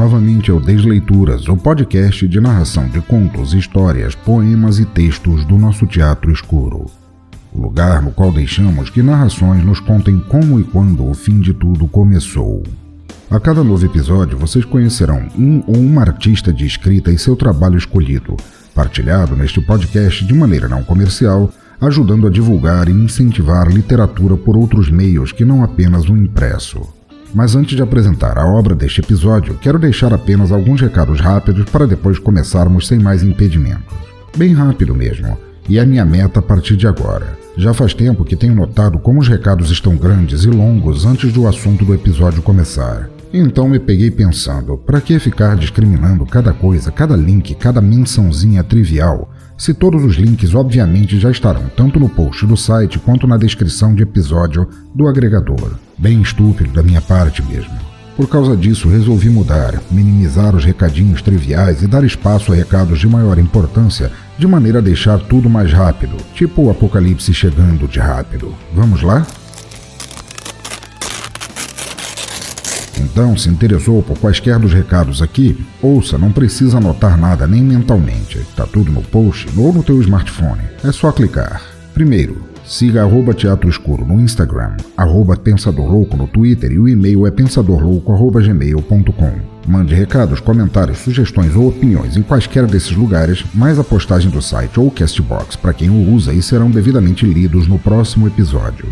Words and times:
Novamente 0.00 0.50
ao 0.50 0.58
Desleituras, 0.58 1.46
o 1.46 1.54
podcast 1.54 2.26
de 2.26 2.40
narração 2.40 2.88
de 2.88 3.02
contos, 3.02 3.52
histórias, 3.52 4.14
poemas 4.14 4.78
e 4.78 4.86
textos 4.86 5.44
do 5.44 5.58
nosso 5.58 5.86
teatro 5.86 6.32
escuro. 6.32 6.86
O 7.52 7.60
lugar 7.60 8.00
no 8.00 8.10
qual 8.10 8.32
deixamos 8.32 8.88
que 8.88 9.02
narrações 9.02 9.62
nos 9.62 9.78
contem 9.78 10.18
como 10.18 10.58
e 10.58 10.64
quando 10.64 11.06
o 11.06 11.12
fim 11.12 11.38
de 11.38 11.52
tudo 11.52 11.86
começou. 11.86 12.62
A 13.30 13.38
cada 13.38 13.62
novo 13.62 13.84
episódio, 13.84 14.38
vocês 14.38 14.64
conhecerão 14.64 15.28
um 15.38 15.62
ou 15.66 15.76
uma 15.76 16.00
artista 16.00 16.50
de 16.50 16.64
escrita 16.64 17.12
e 17.12 17.18
seu 17.18 17.36
trabalho 17.36 17.76
escolhido, 17.76 18.38
partilhado 18.74 19.36
neste 19.36 19.60
podcast 19.60 20.24
de 20.24 20.32
maneira 20.32 20.66
não 20.66 20.82
comercial, 20.82 21.52
ajudando 21.78 22.26
a 22.26 22.30
divulgar 22.30 22.88
e 22.88 22.92
incentivar 22.92 23.68
literatura 23.68 24.34
por 24.34 24.56
outros 24.56 24.90
meios 24.90 25.30
que 25.30 25.44
não 25.44 25.62
apenas 25.62 26.08
o 26.08 26.16
impresso. 26.16 26.99
Mas 27.34 27.54
antes 27.54 27.76
de 27.76 27.82
apresentar 27.82 28.36
a 28.38 28.46
obra 28.46 28.74
deste 28.74 29.00
episódio, 29.00 29.54
quero 29.60 29.78
deixar 29.78 30.12
apenas 30.12 30.50
alguns 30.50 30.80
recados 30.80 31.20
rápidos 31.20 31.64
para 31.70 31.86
depois 31.86 32.18
começarmos 32.18 32.88
sem 32.88 32.98
mais 32.98 33.22
impedimentos. 33.22 33.96
Bem 34.36 34.52
rápido 34.52 34.94
mesmo, 34.94 35.38
e 35.68 35.78
é 35.78 35.86
minha 35.86 36.04
meta 36.04 36.40
a 36.40 36.42
partir 36.42 36.76
de 36.76 36.86
agora. 36.86 37.38
Já 37.56 37.72
faz 37.72 37.94
tempo 37.94 38.24
que 38.24 38.36
tenho 38.36 38.54
notado 38.54 38.98
como 38.98 39.20
os 39.20 39.28
recados 39.28 39.70
estão 39.70 39.96
grandes 39.96 40.44
e 40.44 40.48
longos 40.48 41.04
antes 41.04 41.32
do 41.32 41.46
assunto 41.46 41.84
do 41.84 41.94
episódio 41.94 42.42
começar. 42.42 43.08
Então 43.32 43.68
me 43.68 43.78
peguei 43.78 44.10
pensando, 44.10 44.76
para 44.76 45.00
que 45.00 45.16
ficar 45.20 45.54
discriminando 45.56 46.26
cada 46.26 46.52
coisa, 46.52 46.90
cada 46.90 47.14
link, 47.14 47.54
cada 47.54 47.80
mençãozinha 47.80 48.64
trivial, 48.64 49.30
se 49.56 49.72
todos 49.72 50.02
os 50.02 50.16
links 50.16 50.54
obviamente 50.54 51.18
já 51.18 51.30
estarão 51.30 51.70
tanto 51.76 52.00
no 52.00 52.08
post 52.08 52.44
do 52.44 52.56
site 52.56 52.98
quanto 52.98 53.28
na 53.28 53.36
descrição 53.36 53.94
de 53.94 54.02
episódio 54.02 54.68
do 54.92 55.06
agregador. 55.06 55.74
Bem 56.00 56.22
estúpido 56.22 56.72
da 56.72 56.82
minha 56.82 57.02
parte 57.02 57.42
mesmo. 57.42 57.78
Por 58.16 58.26
causa 58.26 58.56
disso, 58.56 58.88
resolvi 58.88 59.28
mudar, 59.28 59.78
minimizar 59.90 60.56
os 60.56 60.64
recadinhos 60.64 61.20
triviais 61.20 61.82
e 61.82 61.86
dar 61.86 62.02
espaço 62.04 62.52
a 62.52 62.56
recados 62.56 62.98
de 62.98 63.06
maior 63.06 63.38
importância, 63.38 64.10
de 64.38 64.46
maneira 64.46 64.78
a 64.78 64.80
deixar 64.80 65.18
tudo 65.18 65.50
mais 65.50 65.70
rápido, 65.70 66.16
tipo 66.32 66.62
o 66.62 66.70
apocalipse 66.70 67.34
chegando 67.34 67.86
de 67.86 67.98
rápido. 67.98 68.56
Vamos 68.72 69.02
lá? 69.02 69.26
Então, 72.98 73.36
se 73.36 73.50
interessou 73.50 74.02
por 74.02 74.18
quaisquer 74.18 74.58
dos 74.58 74.72
recados 74.72 75.20
aqui, 75.20 75.62
ouça, 75.82 76.16
não 76.16 76.32
precisa 76.32 76.78
anotar 76.78 77.18
nada 77.18 77.46
nem 77.46 77.60
mentalmente. 77.60 78.40
Tá 78.56 78.64
tudo 78.64 78.90
no 78.90 79.02
post 79.02 79.50
ou 79.54 79.70
no 79.70 79.82
teu 79.82 80.00
smartphone. 80.00 80.62
É 80.82 80.92
só 80.92 81.12
clicar. 81.12 81.60
Primeiro, 81.92 82.49
siga 82.70 83.02
arroba 83.02 83.34
Teatro 83.34 83.68
Escuro 83.68 84.06
no 84.06 84.20
Instagram, 84.20 84.76
arroba 84.96 85.36
Pensador 85.36 85.90
Louco 85.90 86.16
no 86.16 86.28
Twitter 86.28 86.70
e 86.70 86.78
o 86.78 86.88
e-mail 86.88 87.26
é 87.26 87.30
pensadorlouco.gmail.com. 87.32 89.32
Mande 89.66 89.92
recados, 89.92 90.38
comentários, 90.38 90.98
sugestões 90.98 91.56
ou 91.56 91.66
opiniões 91.66 92.16
em 92.16 92.22
quaisquer 92.22 92.66
desses 92.66 92.92
lugares, 92.92 93.44
mais 93.52 93.76
a 93.76 93.84
postagem 93.84 94.30
do 94.30 94.40
site 94.40 94.78
ou 94.78 94.88
Castbox 94.88 95.56
para 95.56 95.72
quem 95.72 95.90
o 95.90 96.12
usa 96.12 96.32
e 96.32 96.40
serão 96.40 96.70
devidamente 96.70 97.26
lidos 97.26 97.66
no 97.66 97.76
próximo 97.76 98.28
episódio. 98.28 98.86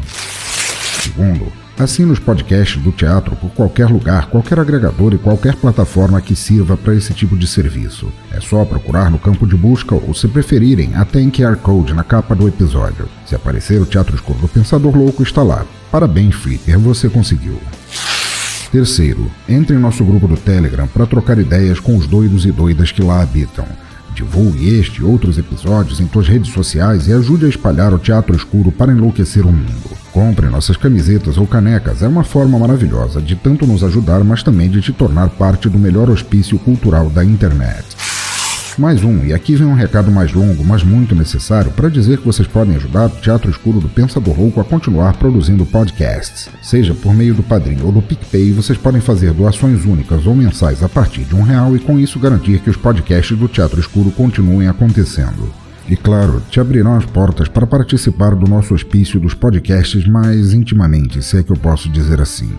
Segundo, 1.00 1.46
Assine 1.78 2.10
os 2.10 2.18
podcasts 2.18 2.82
do 2.82 2.90
teatro 2.90 3.36
por 3.36 3.50
qualquer 3.50 3.86
lugar, 3.88 4.26
qualquer 4.26 4.58
agregador 4.58 5.14
e 5.14 5.18
qualquer 5.18 5.54
plataforma 5.54 6.20
que 6.20 6.34
sirva 6.34 6.76
para 6.76 6.92
esse 6.92 7.14
tipo 7.14 7.36
de 7.36 7.46
serviço. 7.46 8.10
É 8.32 8.40
só 8.40 8.64
procurar 8.64 9.12
no 9.12 9.18
campo 9.18 9.46
de 9.46 9.54
busca 9.56 9.94
ou, 9.94 10.12
se 10.12 10.26
preferirem, 10.26 10.96
até 10.96 11.20
em 11.20 11.30
QR 11.30 11.56
Code 11.56 11.94
na 11.94 12.02
capa 12.02 12.34
do 12.34 12.48
episódio. 12.48 13.08
Se 13.24 13.36
aparecer 13.36 13.80
o 13.80 13.86
Teatro 13.86 14.16
Escuro 14.16 14.40
do 14.40 14.48
Pensador 14.48 14.96
Louco, 14.96 15.22
está 15.22 15.44
lá. 15.44 15.64
Parabéns, 15.92 16.34
Flipper, 16.34 16.80
você 16.80 17.08
conseguiu. 17.08 17.60
Terceiro, 18.72 19.30
entre 19.48 19.76
em 19.76 19.78
nosso 19.78 20.04
grupo 20.04 20.26
do 20.26 20.36
Telegram 20.36 20.88
para 20.88 21.06
trocar 21.06 21.38
ideias 21.38 21.78
com 21.78 21.96
os 21.96 22.08
doidos 22.08 22.44
e 22.44 22.50
doidas 22.50 22.90
que 22.90 23.02
lá 23.02 23.22
habitam. 23.22 23.64
Divulgue 24.16 24.80
este 24.80 25.00
e 25.00 25.04
outros 25.04 25.38
episódios 25.38 26.00
em 26.00 26.08
suas 26.08 26.26
redes 26.26 26.52
sociais 26.52 27.06
e 27.06 27.12
ajude 27.12 27.46
a 27.46 27.48
espalhar 27.48 27.94
o 27.94 28.00
teatro 28.00 28.34
escuro 28.34 28.72
para 28.72 28.90
enlouquecer 28.90 29.46
o 29.46 29.52
mundo. 29.52 30.07
Compre 30.18 30.48
nossas 30.48 30.76
camisetas 30.76 31.38
ou 31.38 31.46
canecas, 31.46 32.02
é 32.02 32.08
uma 32.08 32.24
forma 32.24 32.58
maravilhosa 32.58 33.22
de 33.22 33.36
tanto 33.36 33.64
nos 33.64 33.84
ajudar, 33.84 34.24
mas 34.24 34.42
também 34.42 34.68
de 34.68 34.80
te 34.80 34.92
tornar 34.92 35.28
parte 35.28 35.68
do 35.68 35.78
melhor 35.78 36.10
hospício 36.10 36.58
cultural 36.58 37.08
da 37.08 37.24
internet. 37.24 37.84
Mais 38.76 39.04
um, 39.04 39.24
e 39.24 39.32
aqui 39.32 39.54
vem 39.54 39.68
um 39.68 39.74
recado 39.74 40.10
mais 40.10 40.32
longo, 40.32 40.64
mas 40.64 40.82
muito 40.82 41.14
necessário, 41.14 41.70
para 41.70 41.88
dizer 41.88 42.18
que 42.18 42.26
vocês 42.26 42.48
podem 42.48 42.74
ajudar 42.74 43.06
o 43.06 43.10
Teatro 43.10 43.48
Escuro 43.48 43.78
do 43.78 43.88
Pensador 43.88 44.36
Louco 44.36 44.60
a 44.60 44.64
continuar 44.64 45.16
produzindo 45.18 45.64
podcasts. 45.64 46.48
Seja 46.60 46.94
por 46.94 47.14
meio 47.14 47.34
do 47.34 47.44
Padrim 47.44 47.78
ou 47.84 47.92
do 47.92 48.02
PicPay, 48.02 48.50
vocês 48.50 48.76
podem 48.76 49.00
fazer 49.00 49.32
doações 49.32 49.84
únicas 49.84 50.26
ou 50.26 50.34
mensais 50.34 50.82
a 50.82 50.88
partir 50.88 51.22
de 51.22 51.36
um 51.36 51.42
real 51.42 51.76
e 51.76 51.78
com 51.78 51.96
isso 51.96 52.18
garantir 52.18 52.58
que 52.58 52.70
os 52.70 52.76
podcasts 52.76 53.38
do 53.38 53.46
Teatro 53.46 53.78
Escuro 53.78 54.10
continuem 54.10 54.66
acontecendo. 54.66 55.67
E 55.88 55.96
claro, 55.96 56.42
te 56.50 56.60
abrirão 56.60 56.96
as 56.96 57.06
portas 57.06 57.48
para 57.48 57.66
participar 57.66 58.34
do 58.34 58.46
nosso 58.46 58.74
hospício 58.74 59.18
dos 59.18 59.32
podcasts 59.32 60.06
mais 60.06 60.52
intimamente, 60.52 61.22
se 61.22 61.38
é 61.38 61.42
que 61.42 61.50
eu 61.50 61.56
posso 61.56 61.88
dizer 61.88 62.20
assim. 62.20 62.52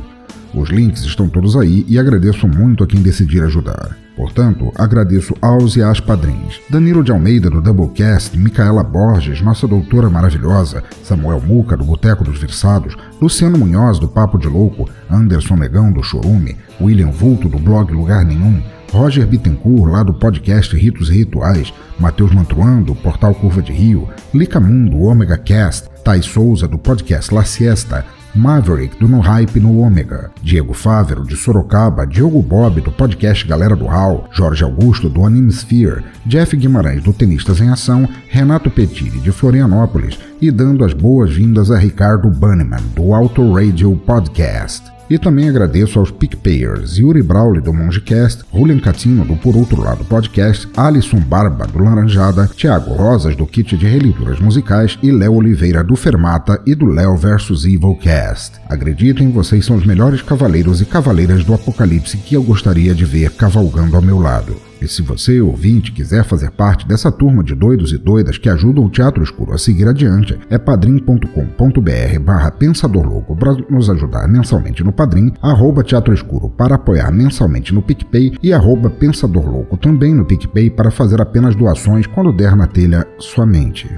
Os 0.53 0.69
links 0.69 1.03
estão 1.03 1.29
todos 1.29 1.55
aí 1.55 1.85
e 1.87 1.99
agradeço 1.99 2.47
muito 2.47 2.83
a 2.83 2.87
quem 2.87 3.01
decidir 3.01 3.43
ajudar. 3.43 3.95
Portanto, 4.19 4.69
agradeço 4.75 5.33
aos 5.41 5.77
e 5.77 5.81
às 5.81 6.01
padrinhos. 6.01 6.59
Danilo 6.69 7.05
de 7.05 7.09
Almeida, 7.09 7.49
do 7.49 7.61
Doublecast, 7.61 8.37
Micaela 8.37 8.83
Borges, 8.83 9.41
nossa 9.41 9.65
doutora 9.65 10.09
maravilhosa, 10.09 10.83
Samuel 11.05 11.39
Muca, 11.39 11.77
do 11.77 11.85
Boteco 11.85 12.25
dos 12.25 12.37
Versados, 12.37 12.97
Luciano 13.21 13.57
Munhoz, 13.57 13.97
do 13.97 14.09
Papo 14.09 14.37
de 14.37 14.49
Louco, 14.49 14.89
Anderson 15.09 15.55
Negão, 15.55 15.89
do 15.89 16.03
Chorume, 16.03 16.57
William 16.81 17.11
Vulto, 17.11 17.47
do 17.47 17.57
blog 17.57 17.93
Lugar 17.93 18.25
Nenhum, 18.25 18.61
Roger 18.91 19.25
Bittencourt, 19.25 19.89
lá 19.89 20.03
do 20.03 20.13
podcast 20.13 20.75
Ritos 20.75 21.09
e 21.09 21.13
Rituais, 21.13 21.73
Matheus 21.97 22.33
Mantruan, 22.33 22.81
do 22.81 22.93
portal 22.95 23.33
Curva 23.33 23.61
de 23.61 23.71
Rio, 23.71 24.09
Lica 24.33 24.59
Mundo, 24.59 25.01
Omega 25.01 25.37
Cast, 25.37 25.87
Thais 26.03 26.25
Souza, 26.25 26.67
do 26.67 26.77
podcast 26.77 27.33
La 27.33 27.45
Siesta, 27.45 28.05
Maverick, 28.35 28.97
do 28.99 29.07
No 29.07 29.19
Hype 29.19 29.59
no 29.59 29.79
Ômega, 29.79 30.31
Diego 30.41 30.73
Fávero, 30.73 31.25
de 31.25 31.35
Sorocaba, 31.35 32.05
Diogo 32.05 32.41
Bob, 32.41 32.81
do 32.81 32.91
podcast 32.91 33.45
Galera 33.45 33.75
do 33.75 33.85
Hall, 33.85 34.27
Jorge 34.31 34.63
Augusto, 34.63 35.09
do 35.09 35.25
Animesphere, 35.25 36.03
Jeff 36.25 36.55
Guimarães, 36.55 37.03
do 37.03 37.11
Tenistas 37.11 37.59
em 37.59 37.69
Ação, 37.69 38.07
Renato 38.27 38.69
Petiri, 38.69 39.19
de 39.19 39.31
Florianópolis, 39.31 40.19
e 40.41 40.51
dando 40.51 40.85
as 40.85 40.93
boas-vindas 40.93 41.71
a 41.71 41.77
Ricardo 41.77 42.29
Banneman, 42.29 42.83
do 42.95 43.13
Auto 43.13 43.53
Radio 43.53 43.95
Podcast. 44.05 44.98
E 45.09 45.17
também 45.17 45.49
agradeço 45.49 45.97
aos 45.97 46.11
PicPayers, 46.11 46.97
Yuri 46.97 47.23
Brawley 47.23 47.61
do 47.61 47.73
Mongecast, 47.73 48.43
Julian 48.53 48.79
Catino 48.79 49.25
do 49.25 49.35
Por 49.35 49.55
Outro 49.55 49.81
Lado 49.81 50.05
Podcast, 50.05 50.67
Alisson 50.77 51.19
Barba 51.19 51.65
do 51.65 51.83
Laranjada, 51.83 52.47
Thiago 52.47 52.93
Rosas 52.93 53.35
do 53.35 53.47
Kit 53.47 53.75
de 53.75 53.87
Releituras 53.87 54.39
Musicais 54.39 54.99
e 55.01 55.11
Léo 55.11 55.33
Oliveira 55.33 55.83
do 55.83 55.95
Fermata 55.95 56.61
e 56.65 56.75
do 56.75 56.85
Léo 56.85 57.17
vs 57.17 57.65
Evil 57.65 57.95
Cast. 57.95 58.59
Acreditem, 58.69 59.31
vocês 59.31 59.65
são 59.65 59.75
os 59.75 59.85
melhores 59.85 60.21
cavaleiros 60.21 60.79
e 60.79 60.85
cavaleiras 60.85 61.43
do 61.43 61.53
apocalipse 61.53 62.17
que 62.17 62.35
eu 62.35 62.43
gostaria 62.43 62.93
de 62.93 63.05
ver 63.05 63.31
cavalgando 63.31 63.95
ao 63.95 64.01
meu 64.01 64.19
lado. 64.19 64.68
E 64.81 64.87
se 64.87 65.01
você, 65.01 65.41
ouvinte, 65.41 65.91
quiser 65.91 66.23
fazer 66.23 66.51
parte 66.51 66.87
dessa 66.87 67.11
turma 67.11 67.43
de 67.43 67.53
doidos 67.53 67.91
e 67.91 67.97
doidas 67.97 68.37
que 68.37 68.49
ajudam 68.49 68.85
o 68.85 68.89
Teatro 68.89 69.21
Escuro 69.21 69.53
a 69.53 69.57
seguir 69.57 69.87
adiante, 69.87 70.39
é 70.49 70.57
padrim.com.br 70.57 72.19
barra 72.21 72.51
Pensador 72.51 73.05
Louco 73.05 73.35
para 73.35 73.53
nos 73.69 73.89
ajudar 73.89 74.27
mensalmente 74.27 74.83
no 74.83 74.91
Padrim, 74.91 75.33
arroba 75.41 75.83
Teatro 75.83 76.13
Escuro 76.13 76.49
para 76.49 76.75
apoiar 76.75 77.11
mensalmente 77.11 77.73
no 77.73 77.81
PicPay 77.81 78.37
e 78.41 78.53
arroba 78.53 78.89
Pensador 78.89 79.45
Louco 79.49 79.77
também 79.77 80.13
no 80.13 80.25
PicPay 80.25 80.69
para 80.69 80.91
fazer 80.91 81.21
apenas 81.21 81.55
doações 81.55 82.07
quando 82.07 82.31
der 82.31 82.55
na 82.55 82.67
telha 82.67 83.05
somente. 83.17 83.89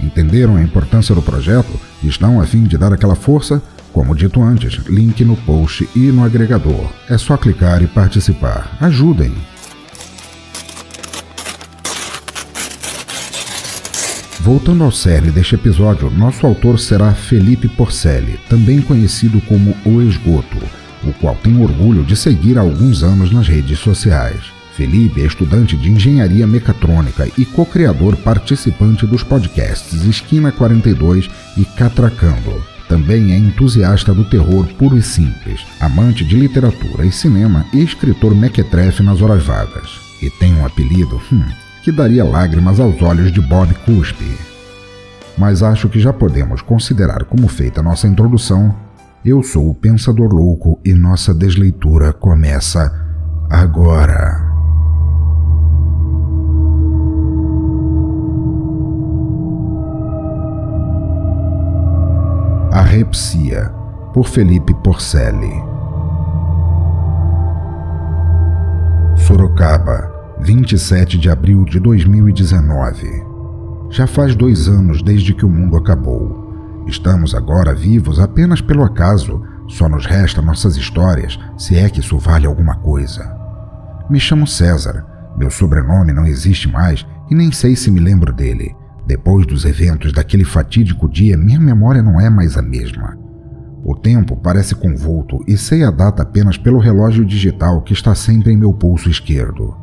Entenderam 0.00 0.56
a 0.56 0.62
importância 0.62 1.14
do 1.14 1.22
projeto 1.22 1.72
e 2.02 2.08
estão 2.08 2.40
a 2.40 2.46
fim 2.46 2.64
de 2.64 2.76
dar 2.76 2.92
aquela 2.92 3.14
força? 3.14 3.62
Como 3.92 4.14
dito 4.14 4.42
antes, 4.42 4.74
link 4.86 5.24
no 5.24 5.36
post 5.36 5.88
e 5.94 6.10
no 6.10 6.24
agregador. 6.24 6.90
É 7.08 7.18
só 7.18 7.36
clicar 7.36 7.82
e 7.82 7.86
participar. 7.86 8.76
Ajudem! 8.80 9.32
Voltando 14.42 14.82
ao 14.82 14.90
cerne 14.90 15.30
deste 15.30 15.54
episódio, 15.54 16.10
nosso 16.10 16.44
autor 16.44 16.76
será 16.76 17.14
Felipe 17.14 17.68
Porcelli, 17.68 18.40
também 18.48 18.82
conhecido 18.82 19.40
como 19.42 19.72
O 19.84 20.02
Esgoto, 20.02 20.58
o 21.04 21.12
qual 21.12 21.36
tem 21.36 21.62
orgulho 21.62 22.02
de 22.02 22.16
seguir 22.16 22.58
há 22.58 22.60
alguns 22.60 23.04
anos 23.04 23.30
nas 23.30 23.46
redes 23.46 23.78
sociais. 23.78 24.40
Felipe 24.74 25.22
é 25.22 25.26
estudante 25.26 25.76
de 25.76 25.92
engenharia 25.92 26.44
mecatrônica 26.44 27.28
e 27.38 27.44
co-criador 27.44 28.16
participante 28.16 29.06
dos 29.06 29.22
podcasts 29.22 30.02
Esquina 30.02 30.50
42 30.50 31.30
e 31.56 31.64
Catracando. 31.64 32.64
Também 32.88 33.32
é 33.32 33.36
entusiasta 33.36 34.12
do 34.12 34.24
terror 34.24 34.66
puro 34.76 34.98
e 34.98 35.02
simples, 35.02 35.60
amante 35.78 36.24
de 36.24 36.34
literatura 36.34 37.06
e 37.06 37.12
cinema 37.12 37.64
e 37.72 37.80
escritor 37.80 38.34
mequetrefe 38.34 39.04
nas 39.04 39.22
horas 39.22 39.44
vagas. 39.44 40.00
E 40.20 40.28
tem 40.28 40.52
um 40.52 40.66
apelido, 40.66 41.22
hum, 41.32 41.44
que 41.82 41.90
daria 41.90 42.24
lágrimas 42.24 42.78
aos 42.78 43.02
olhos 43.02 43.32
de 43.32 43.40
Bob 43.40 43.74
Cuspe. 43.84 44.38
Mas 45.36 45.62
acho 45.62 45.88
que 45.88 45.98
já 45.98 46.12
podemos 46.12 46.62
considerar 46.62 47.24
como 47.24 47.48
feita 47.48 47.82
nossa 47.82 48.06
introdução. 48.06 48.74
Eu 49.24 49.42
sou 49.42 49.68
o 49.68 49.74
Pensador 49.74 50.32
Louco 50.32 50.78
e 50.84 50.94
nossa 50.94 51.34
desleitura 51.34 52.12
começa 52.12 52.92
agora. 53.50 54.50
A 62.70 62.82
Repsia, 62.82 63.70
por 64.14 64.26
Felipe 64.26 64.72
Porcelli. 64.82 65.52
Sorocaba, 69.16 70.11
27 70.42 71.18
de 71.18 71.30
abril 71.30 71.64
de 71.64 71.78
2019. 71.78 73.08
Já 73.90 74.08
faz 74.08 74.34
dois 74.34 74.66
anos 74.66 75.00
desde 75.00 75.32
que 75.32 75.46
o 75.46 75.48
mundo 75.48 75.76
acabou. 75.76 76.82
Estamos 76.88 77.32
agora 77.32 77.72
vivos 77.72 78.18
apenas 78.18 78.60
pelo 78.60 78.82
acaso, 78.82 79.40
só 79.68 79.88
nos 79.88 80.04
resta 80.04 80.42
nossas 80.42 80.76
histórias, 80.76 81.38
se 81.56 81.76
é 81.76 81.88
que 81.88 82.00
isso 82.00 82.18
vale 82.18 82.44
alguma 82.44 82.74
coisa. 82.74 83.32
Me 84.10 84.18
chamo 84.18 84.44
César, 84.44 85.06
meu 85.38 85.48
sobrenome 85.48 86.12
não 86.12 86.26
existe 86.26 86.68
mais 86.68 87.06
e 87.30 87.36
nem 87.36 87.52
sei 87.52 87.76
se 87.76 87.88
me 87.88 88.00
lembro 88.00 88.32
dele. 88.32 88.74
Depois 89.06 89.46
dos 89.46 89.64
eventos 89.64 90.12
daquele 90.12 90.44
fatídico 90.44 91.08
dia, 91.08 91.36
minha 91.36 91.60
memória 91.60 92.02
não 92.02 92.20
é 92.20 92.28
mais 92.28 92.56
a 92.56 92.62
mesma. 92.62 93.16
O 93.84 93.94
tempo 93.94 94.36
parece 94.36 94.74
convolto 94.74 95.38
e 95.46 95.56
sei 95.56 95.84
a 95.84 95.90
data 95.92 96.24
apenas 96.24 96.58
pelo 96.58 96.80
relógio 96.80 97.24
digital 97.24 97.80
que 97.82 97.92
está 97.92 98.12
sempre 98.12 98.52
em 98.52 98.56
meu 98.56 98.72
pulso 98.72 99.08
esquerdo. 99.08 99.81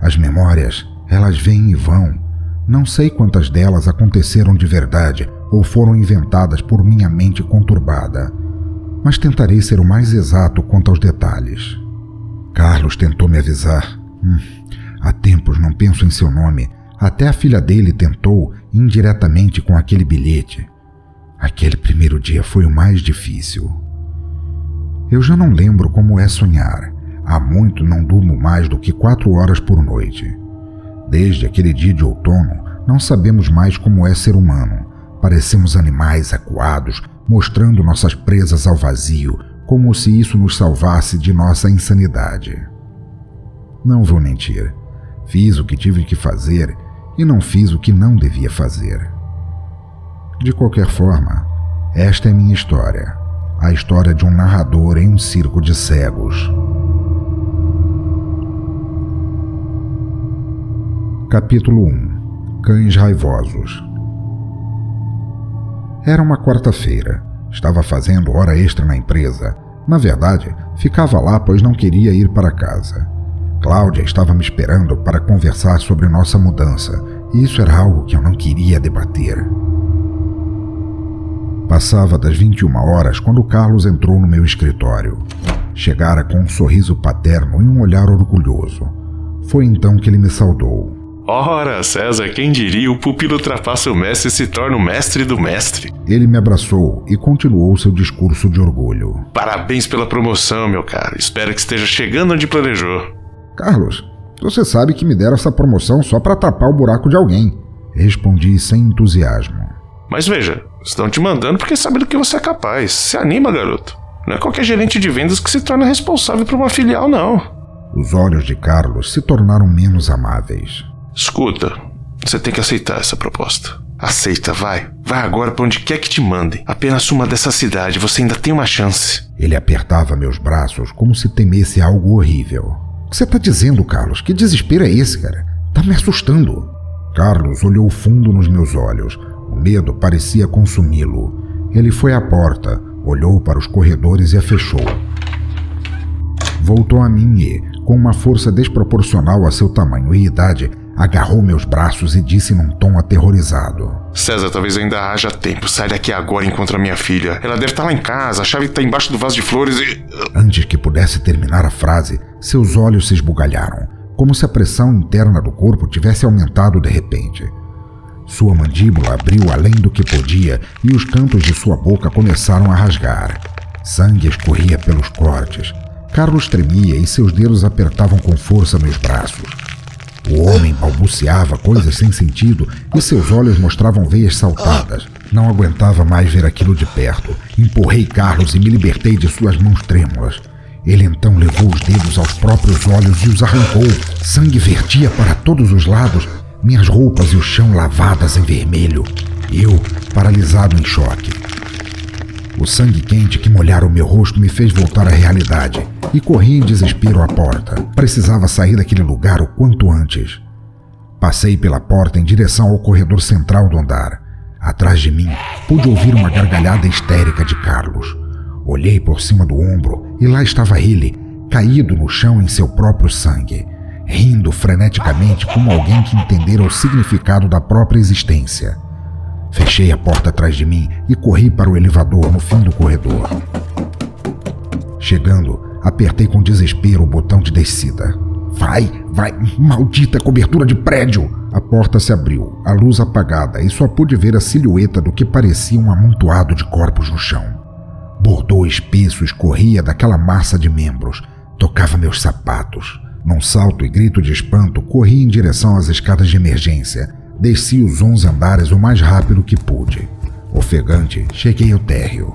As 0.00 0.16
memórias, 0.16 0.86
elas 1.08 1.38
vêm 1.38 1.70
e 1.70 1.74
vão. 1.74 2.18
Não 2.66 2.84
sei 2.84 3.10
quantas 3.10 3.48
delas 3.48 3.86
aconteceram 3.86 4.54
de 4.54 4.66
verdade 4.66 5.28
ou 5.50 5.62
foram 5.62 5.94
inventadas 5.94 6.60
por 6.60 6.82
minha 6.82 7.08
mente 7.08 7.42
conturbada, 7.42 8.32
mas 9.04 9.16
tentarei 9.18 9.62
ser 9.62 9.78
o 9.78 9.84
mais 9.84 10.12
exato 10.12 10.62
quanto 10.62 10.90
aos 10.90 10.98
detalhes. 10.98 11.78
Carlos 12.52 12.96
tentou 12.96 13.28
me 13.28 13.38
avisar. 13.38 13.98
Hum, 14.22 14.38
há 15.00 15.12
tempos 15.12 15.58
não 15.58 15.72
penso 15.72 16.04
em 16.04 16.10
seu 16.10 16.30
nome. 16.30 16.68
Até 16.98 17.28
a 17.28 17.32
filha 17.32 17.60
dele 17.60 17.92
tentou, 17.92 18.54
indiretamente, 18.72 19.60
com 19.60 19.76
aquele 19.76 20.04
bilhete. 20.04 20.66
Aquele 21.38 21.76
primeiro 21.76 22.18
dia 22.18 22.42
foi 22.42 22.64
o 22.64 22.70
mais 22.70 23.00
difícil. 23.00 23.70
Eu 25.10 25.20
já 25.20 25.36
não 25.36 25.50
lembro 25.52 25.90
como 25.90 26.18
é 26.18 26.26
sonhar. 26.26 26.95
Há 27.26 27.40
muito 27.40 27.82
não 27.82 28.04
durmo 28.04 28.38
mais 28.38 28.68
do 28.68 28.78
que 28.78 28.92
quatro 28.92 29.32
horas 29.32 29.58
por 29.58 29.82
noite. 29.82 30.38
Desde 31.10 31.44
aquele 31.44 31.72
dia 31.72 31.92
de 31.92 32.04
outono, 32.04 32.64
não 32.86 33.00
sabemos 33.00 33.48
mais 33.48 33.76
como 33.76 34.06
é 34.06 34.14
ser 34.14 34.36
humano. 34.36 34.86
Parecemos 35.20 35.76
animais 35.76 36.32
acuados, 36.32 37.02
mostrando 37.28 37.82
nossas 37.82 38.14
presas 38.14 38.66
ao 38.66 38.76
vazio, 38.76 39.36
como 39.66 39.92
se 39.92 40.18
isso 40.18 40.38
nos 40.38 40.56
salvasse 40.56 41.18
de 41.18 41.32
nossa 41.32 41.68
insanidade. 41.68 42.56
Não 43.84 44.04
vou 44.04 44.20
mentir. 44.20 44.72
Fiz 45.26 45.58
o 45.58 45.64
que 45.64 45.76
tive 45.76 46.04
que 46.04 46.14
fazer 46.14 46.76
e 47.18 47.24
não 47.24 47.40
fiz 47.40 47.72
o 47.72 47.78
que 47.80 47.92
não 47.92 48.14
devia 48.14 48.50
fazer. 48.50 49.10
De 50.40 50.52
qualquer 50.52 50.86
forma, 50.86 51.44
esta 51.94 52.28
é 52.28 52.32
minha 52.32 52.54
história. 52.54 53.16
A 53.60 53.72
história 53.72 54.14
de 54.14 54.24
um 54.24 54.30
narrador 54.30 54.98
em 54.98 55.12
um 55.12 55.18
circo 55.18 55.60
de 55.60 55.74
cegos. 55.74 56.52
Capítulo 61.38 61.84
1 61.84 62.60
Cães 62.62 62.96
Raivosos 62.96 63.84
Era 66.02 66.22
uma 66.22 66.38
quarta-feira. 66.38 67.22
Estava 67.52 67.82
fazendo 67.82 68.32
hora 68.32 68.56
extra 68.56 68.86
na 68.86 68.96
empresa. 68.96 69.54
Na 69.86 69.98
verdade, 69.98 70.56
ficava 70.76 71.20
lá 71.20 71.38
pois 71.38 71.60
não 71.60 71.74
queria 71.74 72.10
ir 72.10 72.30
para 72.30 72.50
casa. 72.50 73.06
Cláudia 73.62 74.00
estava 74.00 74.32
me 74.32 74.40
esperando 74.40 74.96
para 74.96 75.20
conversar 75.20 75.78
sobre 75.78 76.08
nossa 76.08 76.38
mudança, 76.38 77.04
e 77.34 77.44
isso 77.44 77.60
era 77.60 77.76
algo 77.76 78.06
que 78.06 78.16
eu 78.16 78.22
não 78.22 78.32
queria 78.32 78.80
debater. 78.80 79.36
Passava 81.68 82.16
das 82.16 82.38
21 82.38 82.74
horas 82.76 83.20
quando 83.20 83.44
Carlos 83.44 83.84
entrou 83.84 84.18
no 84.18 84.26
meu 84.26 84.42
escritório. 84.42 85.18
Chegara 85.74 86.24
com 86.24 86.38
um 86.38 86.48
sorriso 86.48 86.96
paterno 86.96 87.60
e 87.60 87.66
um 87.66 87.82
olhar 87.82 88.08
orgulhoso. 88.08 88.88
Foi 89.48 89.66
então 89.66 89.98
que 89.98 90.08
ele 90.08 90.16
me 90.16 90.30
saudou. 90.30 90.95
Ora, 91.28 91.82
César, 91.82 92.28
quem 92.28 92.52
diria 92.52 92.88
o 92.90 93.00
pupilo 93.00 93.34
ultrapassa 93.34 93.90
o 93.90 93.96
mestre 93.96 94.28
e 94.28 94.30
se 94.30 94.46
torna 94.46 94.76
o 94.76 94.80
mestre 94.80 95.24
do 95.24 95.36
mestre? 95.36 95.92
Ele 96.06 96.24
me 96.24 96.38
abraçou 96.38 97.04
e 97.08 97.16
continuou 97.16 97.76
seu 97.76 97.90
discurso 97.90 98.48
de 98.48 98.60
orgulho. 98.60 99.24
Parabéns 99.34 99.88
pela 99.88 100.06
promoção, 100.06 100.68
meu 100.68 100.84
caro. 100.84 101.16
Espero 101.18 101.52
que 101.52 101.58
esteja 101.58 101.84
chegando 101.84 102.32
onde 102.32 102.46
planejou. 102.46 103.12
Carlos, 103.56 104.08
você 104.40 104.64
sabe 104.64 104.94
que 104.94 105.04
me 105.04 105.16
deram 105.16 105.34
essa 105.34 105.50
promoção 105.50 106.00
só 106.00 106.20
para 106.20 106.36
tapar 106.36 106.68
o 106.68 106.76
buraco 106.76 107.08
de 107.08 107.16
alguém. 107.16 107.58
Respondi 107.92 108.56
sem 108.60 108.82
entusiasmo. 108.82 109.58
Mas 110.08 110.28
veja, 110.28 110.62
estão 110.84 111.10
te 111.10 111.18
mandando 111.18 111.58
porque 111.58 111.76
sabem 111.76 111.98
do 111.98 112.06
que 112.06 112.16
você 112.16 112.36
é 112.36 112.40
capaz. 112.40 112.92
Se 112.92 113.16
anima, 113.16 113.50
garoto. 113.50 113.98
Não 114.28 114.36
é 114.36 114.38
qualquer 114.38 114.62
gerente 114.62 115.00
de 115.00 115.10
vendas 115.10 115.40
que 115.40 115.50
se 115.50 115.60
torna 115.60 115.86
responsável 115.86 116.46
por 116.46 116.54
uma 116.54 116.68
filial, 116.68 117.08
não. 117.08 117.42
Os 117.96 118.14
olhos 118.14 118.44
de 118.44 118.54
Carlos 118.54 119.12
se 119.12 119.20
tornaram 119.22 119.66
menos 119.66 120.08
amáveis. 120.08 120.84
Escuta, 121.16 121.72
você 122.22 122.38
tem 122.38 122.52
que 122.52 122.60
aceitar 122.60 123.00
essa 123.00 123.16
proposta. 123.16 123.70
Aceita, 123.98 124.52
vai. 124.52 124.90
Vai 125.02 125.20
agora 125.20 125.50
para 125.50 125.64
onde 125.64 125.80
quer 125.80 125.96
que 125.96 126.10
te 126.10 126.20
mandem. 126.20 126.62
Apenas 126.66 127.04
suma 127.04 127.26
dessa 127.26 127.50
cidade, 127.50 127.98
você 127.98 128.20
ainda 128.20 128.34
tem 128.34 128.52
uma 128.52 128.66
chance. 128.66 129.26
Ele 129.38 129.56
apertava 129.56 130.14
meus 130.14 130.36
braços 130.36 130.92
como 130.92 131.14
se 131.14 131.30
temesse 131.30 131.80
algo 131.80 132.16
horrível. 132.16 132.76
O 133.06 133.08
que 133.08 133.16
você 133.16 133.24
tá 133.24 133.38
dizendo, 133.38 133.82
Carlos? 133.82 134.20
Que 134.20 134.34
desespero 134.34 134.84
é 134.84 134.90
esse, 134.90 135.18
cara? 135.18 135.46
Tá 135.72 135.82
me 135.82 135.94
assustando. 135.94 136.68
Carlos 137.14 137.64
olhou 137.64 137.88
fundo 137.88 138.30
nos 138.30 138.46
meus 138.46 138.74
olhos. 138.74 139.18
O 139.48 139.56
medo 139.56 139.94
parecia 139.94 140.46
consumi-lo. 140.46 141.70
Ele 141.72 141.90
foi 141.90 142.12
à 142.12 142.20
porta, 142.20 142.78
olhou 143.06 143.40
para 143.40 143.58
os 143.58 143.66
corredores 143.66 144.34
e 144.34 144.36
a 144.36 144.42
fechou. 144.42 144.84
Voltou 146.60 147.00
a 147.00 147.08
mim 147.08 147.40
e, 147.40 147.62
com 147.86 147.96
uma 147.96 148.12
força 148.12 148.52
desproporcional 148.52 149.46
a 149.46 149.50
seu 149.50 149.70
tamanho 149.70 150.14
e 150.14 150.26
idade, 150.26 150.70
agarrou 150.96 151.42
meus 151.42 151.64
braços 151.64 152.16
e 152.16 152.22
disse 152.22 152.54
num 152.54 152.70
tom 152.70 152.98
aterrorizado: 152.98 153.94
César, 154.14 154.50
talvez 154.50 154.76
ainda 154.76 155.12
haja 155.12 155.30
tempo. 155.30 155.68
Sai 155.68 155.88
daqui 155.88 156.12
agora 156.12 156.44
e 156.44 156.48
encontra 156.48 156.78
minha 156.78 156.96
filha. 156.96 157.38
Ela 157.42 157.54
deve 157.54 157.72
estar 157.72 157.84
lá 157.84 157.92
em 157.92 158.00
casa, 158.00 158.42
a 158.42 158.44
chave 158.44 158.66
está 158.66 158.82
embaixo 158.82 159.12
do 159.12 159.18
vaso 159.18 159.34
de 159.34 159.42
flores 159.42 159.78
e. 159.78 160.04
Antes 160.34 160.64
que 160.64 160.78
pudesse 160.78 161.20
terminar 161.20 161.64
a 161.64 161.70
frase, 161.70 162.20
seus 162.40 162.76
olhos 162.76 163.08
se 163.08 163.14
esbugalharam, 163.14 163.88
como 164.16 164.34
se 164.34 164.44
a 164.44 164.48
pressão 164.48 164.92
interna 164.94 165.40
do 165.40 165.52
corpo 165.52 165.86
tivesse 165.86 166.24
aumentado 166.24 166.80
de 166.80 166.88
repente. 166.88 167.44
Sua 168.26 168.54
mandíbula 168.54 169.14
abriu 169.14 169.52
além 169.52 169.72
do 169.72 169.90
que 169.90 170.04
podia 170.04 170.60
e 170.82 170.94
os 170.94 171.04
cantos 171.04 171.42
de 171.42 171.54
sua 171.54 171.76
boca 171.76 172.10
começaram 172.10 172.70
a 172.72 172.74
rasgar. 172.74 173.40
Sangue 173.84 174.28
escorria 174.28 174.76
pelos 174.78 175.08
cortes. 175.10 175.72
Carlos 176.12 176.48
tremia 176.48 176.96
e 176.96 177.06
seus 177.06 177.32
dedos 177.32 177.64
apertavam 177.64 178.18
com 178.18 178.36
força 178.36 178.78
meus 178.78 178.96
braços. 178.96 179.75
O 180.28 180.42
homem 180.42 180.74
balbuciava 180.74 181.56
coisas 181.56 181.96
sem 181.96 182.10
sentido 182.10 182.68
e 182.94 183.00
seus 183.00 183.30
olhos 183.30 183.58
mostravam 183.58 184.08
veias 184.08 184.36
saltadas. 184.36 185.06
Não 185.30 185.48
aguentava 185.48 186.04
mais 186.04 186.32
ver 186.32 186.44
aquilo 186.44 186.74
de 186.74 186.84
perto. 186.86 187.34
Empurrei 187.56 188.04
Carlos 188.04 188.54
e 188.54 188.58
me 188.58 188.68
libertei 188.68 189.16
de 189.16 189.28
suas 189.28 189.56
mãos 189.56 189.80
trêmulas. 189.82 190.40
Ele 190.84 191.04
então 191.04 191.36
levou 191.36 191.72
os 191.72 191.80
dedos 191.80 192.18
aos 192.18 192.32
próprios 192.34 192.86
olhos 192.86 193.22
e 193.22 193.28
os 193.28 193.42
arrancou. 193.42 193.86
Sangue 194.22 194.58
vertia 194.58 195.10
para 195.10 195.34
todos 195.34 195.72
os 195.72 195.86
lados, 195.86 196.28
minhas 196.62 196.88
roupas 196.88 197.32
e 197.32 197.36
o 197.36 197.42
chão 197.42 197.74
lavadas 197.74 198.36
em 198.36 198.42
vermelho. 198.42 199.04
Eu, 199.52 199.80
paralisado 200.12 200.76
em 200.80 200.84
choque. 200.84 201.45
O 202.58 202.66
sangue 202.66 203.02
quente 203.02 203.38
que 203.38 203.50
molhara 203.50 203.86
o 203.86 203.90
meu 203.90 204.06
rosto 204.06 204.40
me 204.40 204.48
fez 204.48 204.72
voltar 204.72 205.06
à 205.06 205.10
realidade 205.10 205.86
e 206.14 206.20
corri 206.20 206.56
em 206.56 206.60
desespero 206.60 207.20
à 207.20 207.26
porta. 207.26 207.74
Precisava 207.94 208.48
sair 208.48 208.76
daquele 208.76 209.02
lugar 209.02 209.42
o 209.42 209.46
quanto 209.46 209.90
antes. 209.90 210.40
Passei 211.20 211.54
pela 211.54 211.78
porta 211.78 212.18
em 212.18 212.24
direção 212.24 212.70
ao 212.70 212.78
corredor 212.78 213.20
central 213.20 213.68
do 213.68 213.78
andar. 213.78 214.22
Atrás 214.58 215.00
de 215.00 215.10
mim, 215.10 215.28
pude 215.68 215.86
ouvir 215.86 216.14
uma 216.14 216.30
gargalhada 216.30 216.86
histérica 216.86 217.44
de 217.44 217.54
Carlos. 217.56 218.16
Olhei 218.64 218.98
por 218.98 219.20
cima 219.20 219.44
do 219.44 219.60
ombro 219.60 220.16
e 220.18 220.26
lá 220.26 220.42
estava 220.42 220.80
ele, 220.80 221.14
caído 221.50 221.94
no 221.94 222.08
chão 222.08 222.40
em 222.40 222.48
seu 222.48 222.68
próprio 222.68 223.10
sangue, 223.10 223.66
rindo 224.06 224.50
freneticamente 224.50 225.46
como 225.46 225.70
alguém 225.70 226.02
que 226.04 226.16
entendera 226.16 226.62
o 226.62 226.70
significado 226.70 227.48
da 227.48 227.60
própria 227.60 227.98
existência. 227.98 228.78
Fechei 229.50 229.92
a 229.92 229.96
porta 229.96 230.30
atrás 230.30 230.56
de 230.56 230.64
mim 230.64 230.88
e 231.08 231.14
corri 231.14 231.50
para 231.50 231.70
o 231.70 231.76
elevador 231.76 232.32
no 232.32 232.40
fim 232.40 232.60
do 232.60 232.72
corredor. 232.72 233.28
Chegando, 234.98 235.78
apertei 235.82 236.26
com 236.26 236.42
desespero 236.42 237.02
o 237.02 237.06
botão 237.06 237.40
de 237.40 237.50
descida. 237.50 238.18
Vai, 238.52 238.90
vai, 239.12 239.32
maldita 239.58 240.20
cobertura 240.20 240.64
de 240.64 240.74
prédio! 240.74 241.46
A 241.52 241.60
porta 241.60 241.98
se 241.98 242.12
abriu, 242.12 242.60
a 242.66 242.72
luz 242.72 243.00
apagada, 243.00 243.62
e 243.62 243.70
só 243.70 243.88
pude 243.88 244.14
ver 244.14 244.36
a 244.36 244.40
silhueta 244.40 245.00
do 245.00 245.12
que 245.12 245.24
parecia 245.24 245.78
um 245.78 245.90
amontoado 245.90 246.54
de 246.54 246.64
corpos 246.64 247.08
no 247.10 247.16
chão. 247.16 247.44
Bordô 248.20 248.66
espesso 248.66 249.24
escorria 249.24 249.82
daquela 249.82 250.18
massa 250.18 250.58
de 250.58 250.68
membros, 250.68 251.22
tocava 251.58 251.96
meus 251.96 252.20
sapatos. 252.20 253.00
Num 253.24 253.40
salto 253.40 253.84
e 253.84 253.88
grito 253.88 254.20
de 254.20 254.32
espanto, 254.32 254.82
corri 254.82 255.22
em 255.22 255.28
direção 255.28 255.76
às 255.76 255.88
escadas 255.88 256.28
de 256.28 256.36
emergência, 256.36 257.14
Desci 257.38 257.82
os 257.82 258.00
onze 258.00 258.26
andares 258.26 258.70
o 258.70 258.78
mais 258.78 259.00
rápido 259.00 259.42
que 259.42 259.56
pude. 259.56 260.08
Ofegante, 260.52 261.26
cheguei 261.32 261.72
ao 261.72 261.78
térreo. 261.78 262.32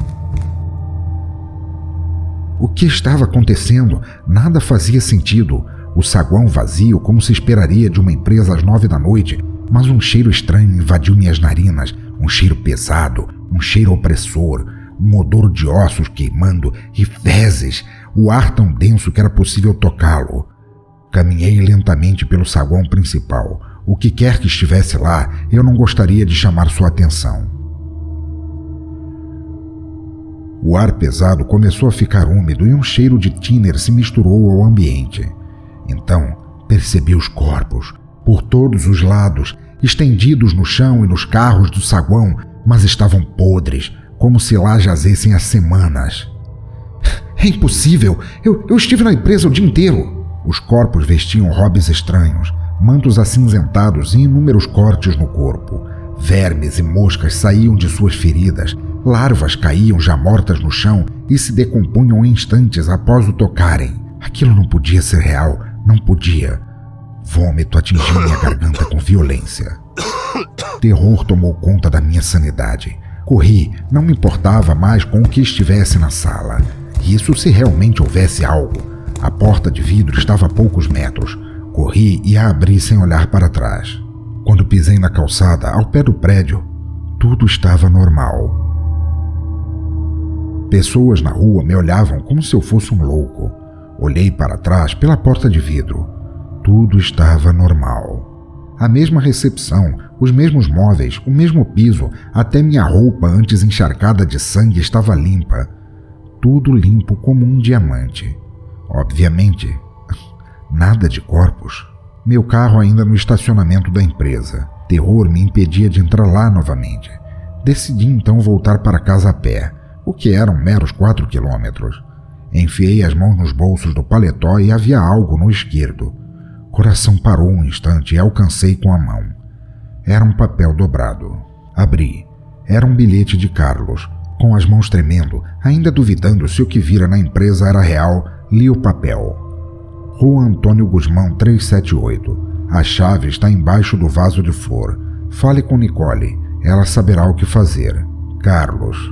O 2.59 2.67
que 2.67 2.85
estava 2.85 3.23
acontecendo? 3.23 3.99
Nada 4.27 4.61
fazia 4.61 5.01
sentido. 5.01 5.65
O 5.95 6.03
saguão 6.03 6.47
vazio, 6.47 6.99
como 6.99 7.19
se 7.19 7.33
esperaria 7.33 7.89
de 7.89 7.99
uma 7.99 8.11
empresa 8.11 8.55
às 8.55 8.61
nove 8.61 8.87
da 8.87 8.99
noite, 8.99 9.43
mas 9.71 9.87
um 9.87 9.99
cheiro 9.99 10.29
estranho 10.29 10.71
invadiu 10.71 11.15
minhas 11.15 11.39
narinas, 11.39 11.95
um 12.19 12.29
cheiro 12.29 12.55
pesado, 12.57 13.27
um 13.51 13.59
cheiro 13.59 13.91
opressor, 13.91 14.65
um 14.99 15.17
odor 15.17 15.51
de 15.51 15.67
ossos 15.67 16.07
queimando 16.07 16.71
e 16.95 17.03
fezes, 17.03 17.83
o 18.15 18.29
ar 18.29 18.53
tão 18.53 18.71
denso 18.71 19.11
que 19.11 19.19
era 19.19 19.29
possível 19.29 19.73
tocá-lo. 19.73 20.47
Caminhei 21.11 21.59
lentamente 21.59 22.25
pelo 22.25 22.45
saguão 22.45 22.83
principal, 22.83 23.59
o 23.85 23.95
que 23.95 24.11
quer 24.11 24.39
que 24.39 24.47
estivesse 24.47 24.97
lá, 24.97 25.29
eu 25.51 25.63
não 25.63 25.75
gostaria 25.75 26.25
de 26.25 26.35
chamar 26.35 26.69
sua 26.69 26.87
atenção. 26.87 27.49
O 30.63 30.77
ar 30.77 30.93
pesado 30.93 31.43
começou 31.43 31.89
a 31.89 31.91
ficar 31.91 32.27
úmido 32.27 32.67
e 32.67 32.73
um 32.73 32.83
cheiro 32.83 33.17
de 33.17 33.31
tiner 33.31 33.79
se 33.79 33.91
misturou 33.91 34.51
ao 34.51 34.63
ambiente. 34.63 35.27
Então, 35.89 36.37
percebi 36.67 37.15
os 37.15 37.27
corpos, 37.27 37.93
por 38.23 38.43
todos 38.43 38.85
os 38.85 39.01
lados, 39.01 39.57
estendidos 39.81 40.53
no 40.53 40.63
chão 40.63 41.03
e 41.03 41.07
nos 41.07 41.25
carros 41.25 41.71
do 41.71 41.81
saguão, 41.81 42.35
mas 42.65 42.83
estavam 42.83 43.23
podres, 43.23 43.91
como 44.19 44.39
se 44.39 44.55
lá 44.55 44.77
jazessem 44.77 45.33
há 45.33 45.39
semanas. 45.39 46.29
É 47.35 47.47
impossível! 47.47 48.19
Eu, 48.45 48.63
eu 48.69 48.77
estive 48.77 49.03
na 49.03 49.13
empresa 49.13 49.47
o 49.47 49.51
dia 49.51 49.65
inteiro! 49.65 50.23
Os 50.45 50.59
corpos 50.59 51.07
vestiam 51.07 51.49
hobbies 51.51 51.89
estranhos, 51.89 52.53
mantos 52.81 53.19
acinzentados 53.19 54.15
e 54.15 54.21
inúmeros 54.21 54.65
cortes 54.65 55.15
no 55.15 55.27
corpo. 55.27 55.87
Vermes 56.17 56.79
e 56.79 56.83
moscas 56.83 57.35
saíam 57.35 57.75
de 57.75 57.87
suas 57.87 58.15
feridas, 58.15 58.75
larvas 59.05 59.55
caíam 59.55 59.99
já 59.99 60.17
mortas 60.17 60.59
no 60.59 60.71
chão 60.71 61.05
e 61.29 61.37
se 61.37 61.53
decompunham 61.53 62.25
instantes 62.25 62.89
após 62.89 63.29
o 63.29 63.33
tocarem. 63.33 63.93
Aquilo 64.19 64.55
não 64.55 64.67
podia 64.67 65.01
ser 65.01 65.19
real, 65.19 65.59
não 65.85 65.97
podia. 65.97 66.59
Vômito 67.23 67.77
atingiu 67.77 68.19
minha 68.19 68.39
garganta 68.39 68.83
com 68.85 68.97
violência. 68.97 69.77
Terror 70.81 71.23
tomou 71.23 71.53
conta 71.53 71.87
da 71.87 72.01
minha 72.01 72.21
sanidade. 72.21 72.97
Corri, 73.25 73.71
não 73.91 74.01
me 74.01 74.13
importava 74.13 74.73
mais 74.73 75.03
com 75.05 75.21
o 75.21 75.29
que 75.29 75.41
estivesse 75.41 75.99
na 75.99 76.09
sala. 76.09 76.59
Isso 77.03 77.35
se 77.35 77.49
realmente 77.51 78.01
houvesse 78.01 78.43
algo. 78.43 78.81
A 79.21 79.29
porta 79.29 79.69
de 79.69 79.83
vidro 79.83 80.17
estava 80.17 80.47
a 80.47 80.49
poucos 80.49 80.87
metros. 80.87 81.37
Corri 81.73 82.21
e 82.25 82.37
a 82.37 82.49
abri 82.49 82.79
sem 82.79 83.01
olhar 83.01 83.27
para 83.27 83.47
trás. 83.47 84.01
Quando 84.45 84.65
pisei 84.65 84.99
na 84.99 85.09
calçada, 85.09 85.69
ao 85.69 85.85
pé 85.85 86.03
do 86.03 86.13
prédio, 86.13 86.63
tudo 87.19 87.45
estava 87.45 87.89
normal. 87.89 88.59
Pessoas 90.69 91.21
na 91.21 91.29
rua 91.29 91.63
me 91.63 91.75
olhavam 91.75 92.19
como 92.19 92.41
se 92.41 92.53
eu 92.53 92.61
fosse 92.61 92.93
um 92.93 93.03
louco. 93.03 93.51
Olhei 93.99 94.31
para 94.31 94.57
trás 94.57 94.93
pela 94.93 95.15
porta 95.15 95.49
de 95.49 95.59
vidro. 95.59 96.07
Tudo 96.63 96.97
estava 96.97 97.53
normal. 97.53 98.75
A 98.79 98.89
mesma 98.89 99.21
recepção, 99.21 99.95
os 100.19 100.31
mesmos 100.31 100.67
móveis, 100.67 101.21
o 101.25 101.29
mesmo 101.29 101.63
piso, 101.63 102.09
até 102.33 102.63
minha 102.63 102.83
roupa 102.83 103.27
antes 103.27 103.63
encharcada 103.63 104.25
de 104.25 104.39
sangue 104.39 104.79
estava 104.79 105.13
limpa. 105.13 105.69
Tudo 106.41 106.73
limpo 106.73 107.15
como 107.15 107.45
um 107.45 107.59
diamante. 107.59 108.35
Obviamente, 108.89 109.73
nada 110.71 111.09
de 111.09 111.19
corpos. 111.19 111.87
Meu 112.25 112.43
carro 112.43 112.79
ainda 112.79 113.03
no 113.03 113.15
estacionamento 113.15 113.91
da 113.91 114.01
empresa. 114.01 114.69
Terror 114.87 115.29
me 115.29 115.41
impedia 115.41 115.89
de 115.89 115.99
entrar 115.99 116.25
lá 116.25 116.49
novamente. 116.49 117.09
Decidi 117.63 118.07
então 118.07 118.39
voltar 118.39 118.79
para 118.79 118.99
casa 118.99 119.29
a 119.29 119.33
pé, 119.33 119.71
o 120.05 120.13
que 120.13 120.33
eram 120.33 120.57
meros 120.57 120.91
quatro 120.91 121.27
quilômetros. 121.27 122.01
Enfiei 122.53 123.03
as 123.03 123.13
mãos 123.13 123.37
nos 123.37 123.51
bolsos 123.51 123.93
do 123.93 124.03
paletó 124.03 124.59
e 124.59 124.71
havia 124.71 124.99
algo 124.99 125.37
no 125.37 125.49
esquerdo. 125.49 126.13
Coração 126.71 127.17
parou 127.17 127.49
um 127.49 127.63
instante 127.65 128.15
e 128.15 128.19
alcancei 128.19 128.75
com 128.75 128.93
a 128.93 128.97
mão. 128.97 129.23
Era 130.05 130.23
um 130.23 130.35
papel 130.35 130.73
dobrado. 130.73 131.37
Abri. 131.75 132.25
Era 132.67 132.85
um 132.85 132.95
bilhete 132.95 133.37
de 133.37 133.49
Carlos. 133.49 134.09
Com 134.39 134.55
as 134.55 134.65
mãos 134.65 134.89
tremendo, 134.89 135.43
ainda 135.63 135.91
duvidando 135.91 136.47
se 136.47 136.61
o 136.61 136.65
que 136.65 136.79
vira 136.79 137.07
na 137.07 137.17
empresa 137.17 137.67
era 137.67 137.81
real, 137.81 138.25
li 138.51 138.69
o 138.69 138.75
papel. 138.75 139.50
Rua 140.21 140.43
Antônio 140.43 140.85
Guzmão 140.85 141.33
378. 141.33 142.67
A 142.69 142.83
chave 142.83 143.27
está 143.27 143.49
embaixo 143.49 143.97
do 143.97 144.07
vaso 144.07 144.43
de 144.43 144.51
flor. 144.51 144.99
Fale 145.31 145.63
com 145.63 145.75
Nicole. 145.75 146.37
Ela 146.63 146.85
saberá 146.85 147.27
o 147.27 147.33
que 147.33 147.43
fazer. 147.43 148.05
Carlos. 148.43 149.11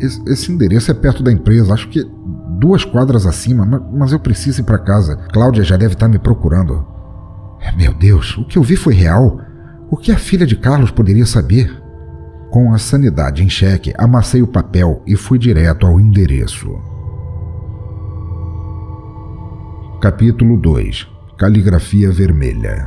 Esse 0.00 0.50
endereço 0.50 0.90
é 0.90 0.94
perto 0.94 1.22
da 1.22 1.30
empresa. 1.30 1.74
Acho 1.74 1.90
que 1.90 2.02
duas 2.58 2.86
quadras 2.86 3.26
acima, 3.26 3.66
mas 3.92 4.12
eu 4.12 4.18
preciso 4.18 4.62
ir 4.62 4.64
para 4.64 4.78
casa. 4.78 5.16
Cláudia 5.30 5.62
já 5.62 5.76
deve 5.76 5.92
estar 5.92 6.08
me 6.08 6.18
procurando. 6.18 6.86
Meu 7.76 7.92
Deus, 7.92 8.38
o 8.38 8.46
que 8.46 8.56
eu 8.56 8.62
vi 8.62 8.76
foi 8.76 8.94
real? 8.94 9.38
O 9.90 9.96
que 9.98 10.10
a 10.10 10.16
filha 10.16 10.46
de 10.46 10.56
Carlos 10.56 10.90
poderia 10.90 11.26
saber? 11.26 11.70
Com 12.48 12.72
a 12.72 12.78
sanidade 12.78 13.44
em 13.44 13.48
xeque, 13.50 13.92
amassei 13.98 14.40
o 14.40 14.48
papel 14.48 15.02
e 15.06 15.16
fui 15.16 15.38
direto 15.38 15.86
ao 15.86 16.00
endereço. 16.00 16.95
Capítulo 19.98 20.58
2 20.58 21.08
Caligrafia 21.38 22.12
Vermelha 22.12 22.86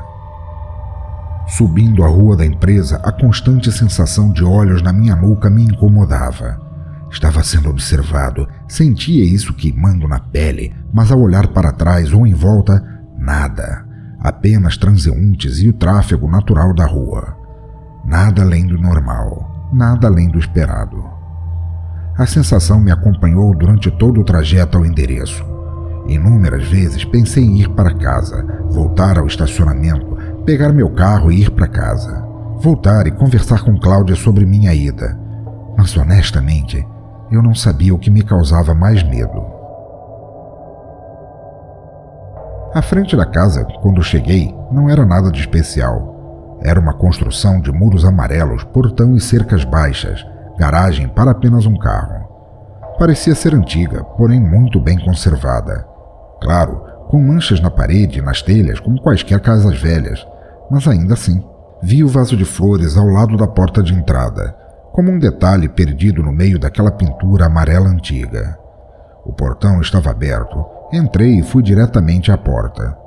Subindo 1.47 2.03
a 2.03 2.07
rua 2.07 2.37
da 2.37 2.45
empresa, 2.45 2.97
a 3.03 3.11
constante 3.11 3.71
sensação 3.71 4.31
de 4.31 4.43
olhos 4.43 4.83
na 4.83 4.93
minha 4.93 5.15
nuca 5.15 5.49
me 5.49 5.63
incomodava. 5.63 6.61
Estava 7.09 7.43
sendo 7.43 7.67
observado, 7.67 8.47
sentia 8.67 9.25
isso 9.25 9.55
queimando 9.55 10.07
na 10.07 10.19
pele, 10.19 10.71
mas 10.93 11.11
ao 11.11 11.19
olhar 11.19 11.47
para 11.47 11.71
trás 11.71 12.13
ou 12.13 12.27
em 12.27 12.33
volta, 12.35 12.79
nada. 13.17 13.83
Apenas 14.19 14.77
transeuntes 14.77 15.57
e 15.63 15.67
o 15.67 15.73
tráfego 15.73 16.29
natural 16.29 16.75
da 16.75 16.85
rua. 16.85 17.35
Nada 18.05 18.43
além 18.43 18.67
do 18.67 18.77
normal, 18.77 19.69
nada 19.73 20.07
além 20.07 20.29
do 20.29 20.37
esperado. 20.37 21.03
A 22.15 22.27
sensação 22.27 22.79
me 22.79 22.91
acompanhou 22.91 23.55
durante 23.55 23.89
todo 23.89 24.21
o 24.21 24.23
trajeto 24.23 24.77
ao 24.77 24.85
endereço. 24.85 25.58
Inúmeras 26.09 26.67
vezes 26.67 27.05
pensei 27.05 27.43
em 27.43 27.59
ir 27.59 27.69
para 27.69 27.93
casa, 27.93 28.43
voltar 28.71 29.19
ao 29.19 29.27
estacionamento, 29.27 30.17
pegar 30.43 30.73
meu 30.73 30.89
carro 30.89 31.31
e 31.31 31.43
ir 31.43 31.51
para 31.51 31.67
casa. 31.67 32.27
Voltar 32.59 33.05
e 33.05 33.11
conversar 33.11 33.63
com 33.63 33.79
Cláudia 33.79 34.15
sobre 34.15 34.43
minha 34.43 34.73
ida. 34.73 35.17
Mas 35.77 35.95
honestamente, 35.95 36.85
eu 37.31 37.43
não 37.43 37.53
sabia 37.53 37.93
o 37.93 37.99
que 37.99 38.09
me 38.09 38.23
causava 38.23 38.73
mais 38.73 39.03
medo. 39.03 39.45
A 42.73 42.81
frente 42.81 43.15
da 43.15 43.25
casa, 43.25 43.63
quando 43.81 44.03
cheguei, 44.03 44.53
não 44.71 44.89
era 44.89 45.05
nada 45.05 45.31
de 45.31 45.39
especial. 45.39 46.57
Era 46.63 46.79
uma 46.79 46.93
construção 46.93 47.61
de 47.61 47.71
muros 47.71 48.03
amarelos, 48.03 48.63
portão 48.63 49.15
e 49.15 49.21
cercas 49.21 49.63
baixas, 49.63 50.25
garagem 50.57 51.07
para 51.07 51.31
apenas 51.31 51.65
um 51.67 51.77
carro. 51.77 52.27
Parecia 52.97 53.35
ser 53.35 53.53
antiga, 53.53 54.03
porém 54.03 54.41
muito 54.41 54.79
bem 54.79 54.99
conservada. 54.99 55.87
Claro, 56.41 56.81
com 57.09 57.21
manchas 57.21 57.59
na 57.59 57.69
parede 57.69 58.19
e 58.19 58.21
nas 58.21 58.41
telhas, 58.41 58.79
como 58.79 59.01
quaisquer 59.01 59.39
casas 59.41 59.79
velhas, 59.79 60.25
mas 60.69 60.87
ainda 60.87 61.13
assim, 61.13 61.43
vi 61.81 62.03
o 62.03 62.07
vaso 62.07 62.37
de 62.37 62.45
flores 62.45 62.97
ao 62.97 63.07
lado 63.07 63.35
da 63.35 63.47
porta 63.47 63.81
de 63.81 63.93
entrada, 63.93 64.55
como 64.91 65.11
um 65.11 65.19
detalhe 65.19 65.67
perdido 65.67 66.21
no 66.21 66.31
meio 66.31 66.59
daquela 66.59 66.91
pintura 66.91 67.45
amarela 67.45 67.89
antiga. 67.89 68.57
O 69.25 69.33
portão 69.33 69.79
estava 69.81 70.09
aberto. 70.09 70.65
Entrei 70.91 71.39
e 71.39 71.43
fui 71.43 71.61
diretamente 71.61 72.31
à 72.31 72.37
porta. 72.37 72.97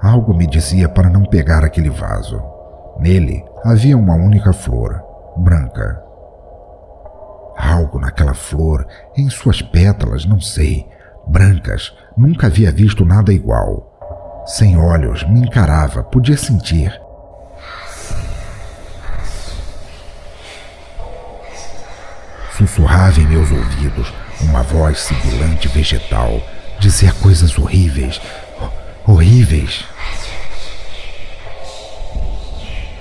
Algo 0.00 0.32
me 0.32 0.46
dizia 0.46 0.88
para 0.88 1.10
não 1.10 1.24
pegar 1.24 1.64
aquele 1.64 1.90
vaso. 1.90 2.40
Nele 3.00 3.44
havia 3.64 3.96
uma 3.96 4.14
única 4.14 4.52
flor, 4.52 5.02
branca. 5.36 6.00
Algo 7.56 7.98
naquela 7.98 8.34
flor, 8.34 8.86
em 9.16 9.28
suas 9.28 9.60
pétalas, 9.60 10.24
não 10.24 10.40
sei, 10.40 10.86
brancas, 11.26 11.92
nunca 12.18 12.48
havia 12.48 12.72
visto 12.72 13.04
nada 13.04 13.32
igual. 13.32 14.44
Sem 14.44 14.76
olhos, 14.76 15.22
me 15.28 15.40
encarava, 15.40 16.02
podia 16.02 16.36
sentir. 16.36 16.92
Sussurrava 22.56 23.20
em 23.20 23.26
meus 23.26 23.50
ouvidos 23.52 24.12
uma 24.40 24.62
voz 24.62 24.98
sibilante 24.98 25.68
vegetal. 25.68 26.40
Dizia 26.80 27.12
coisas 27.22 27.56
horríveis. 27.56 28.20
Horríveis. 29.06 29.84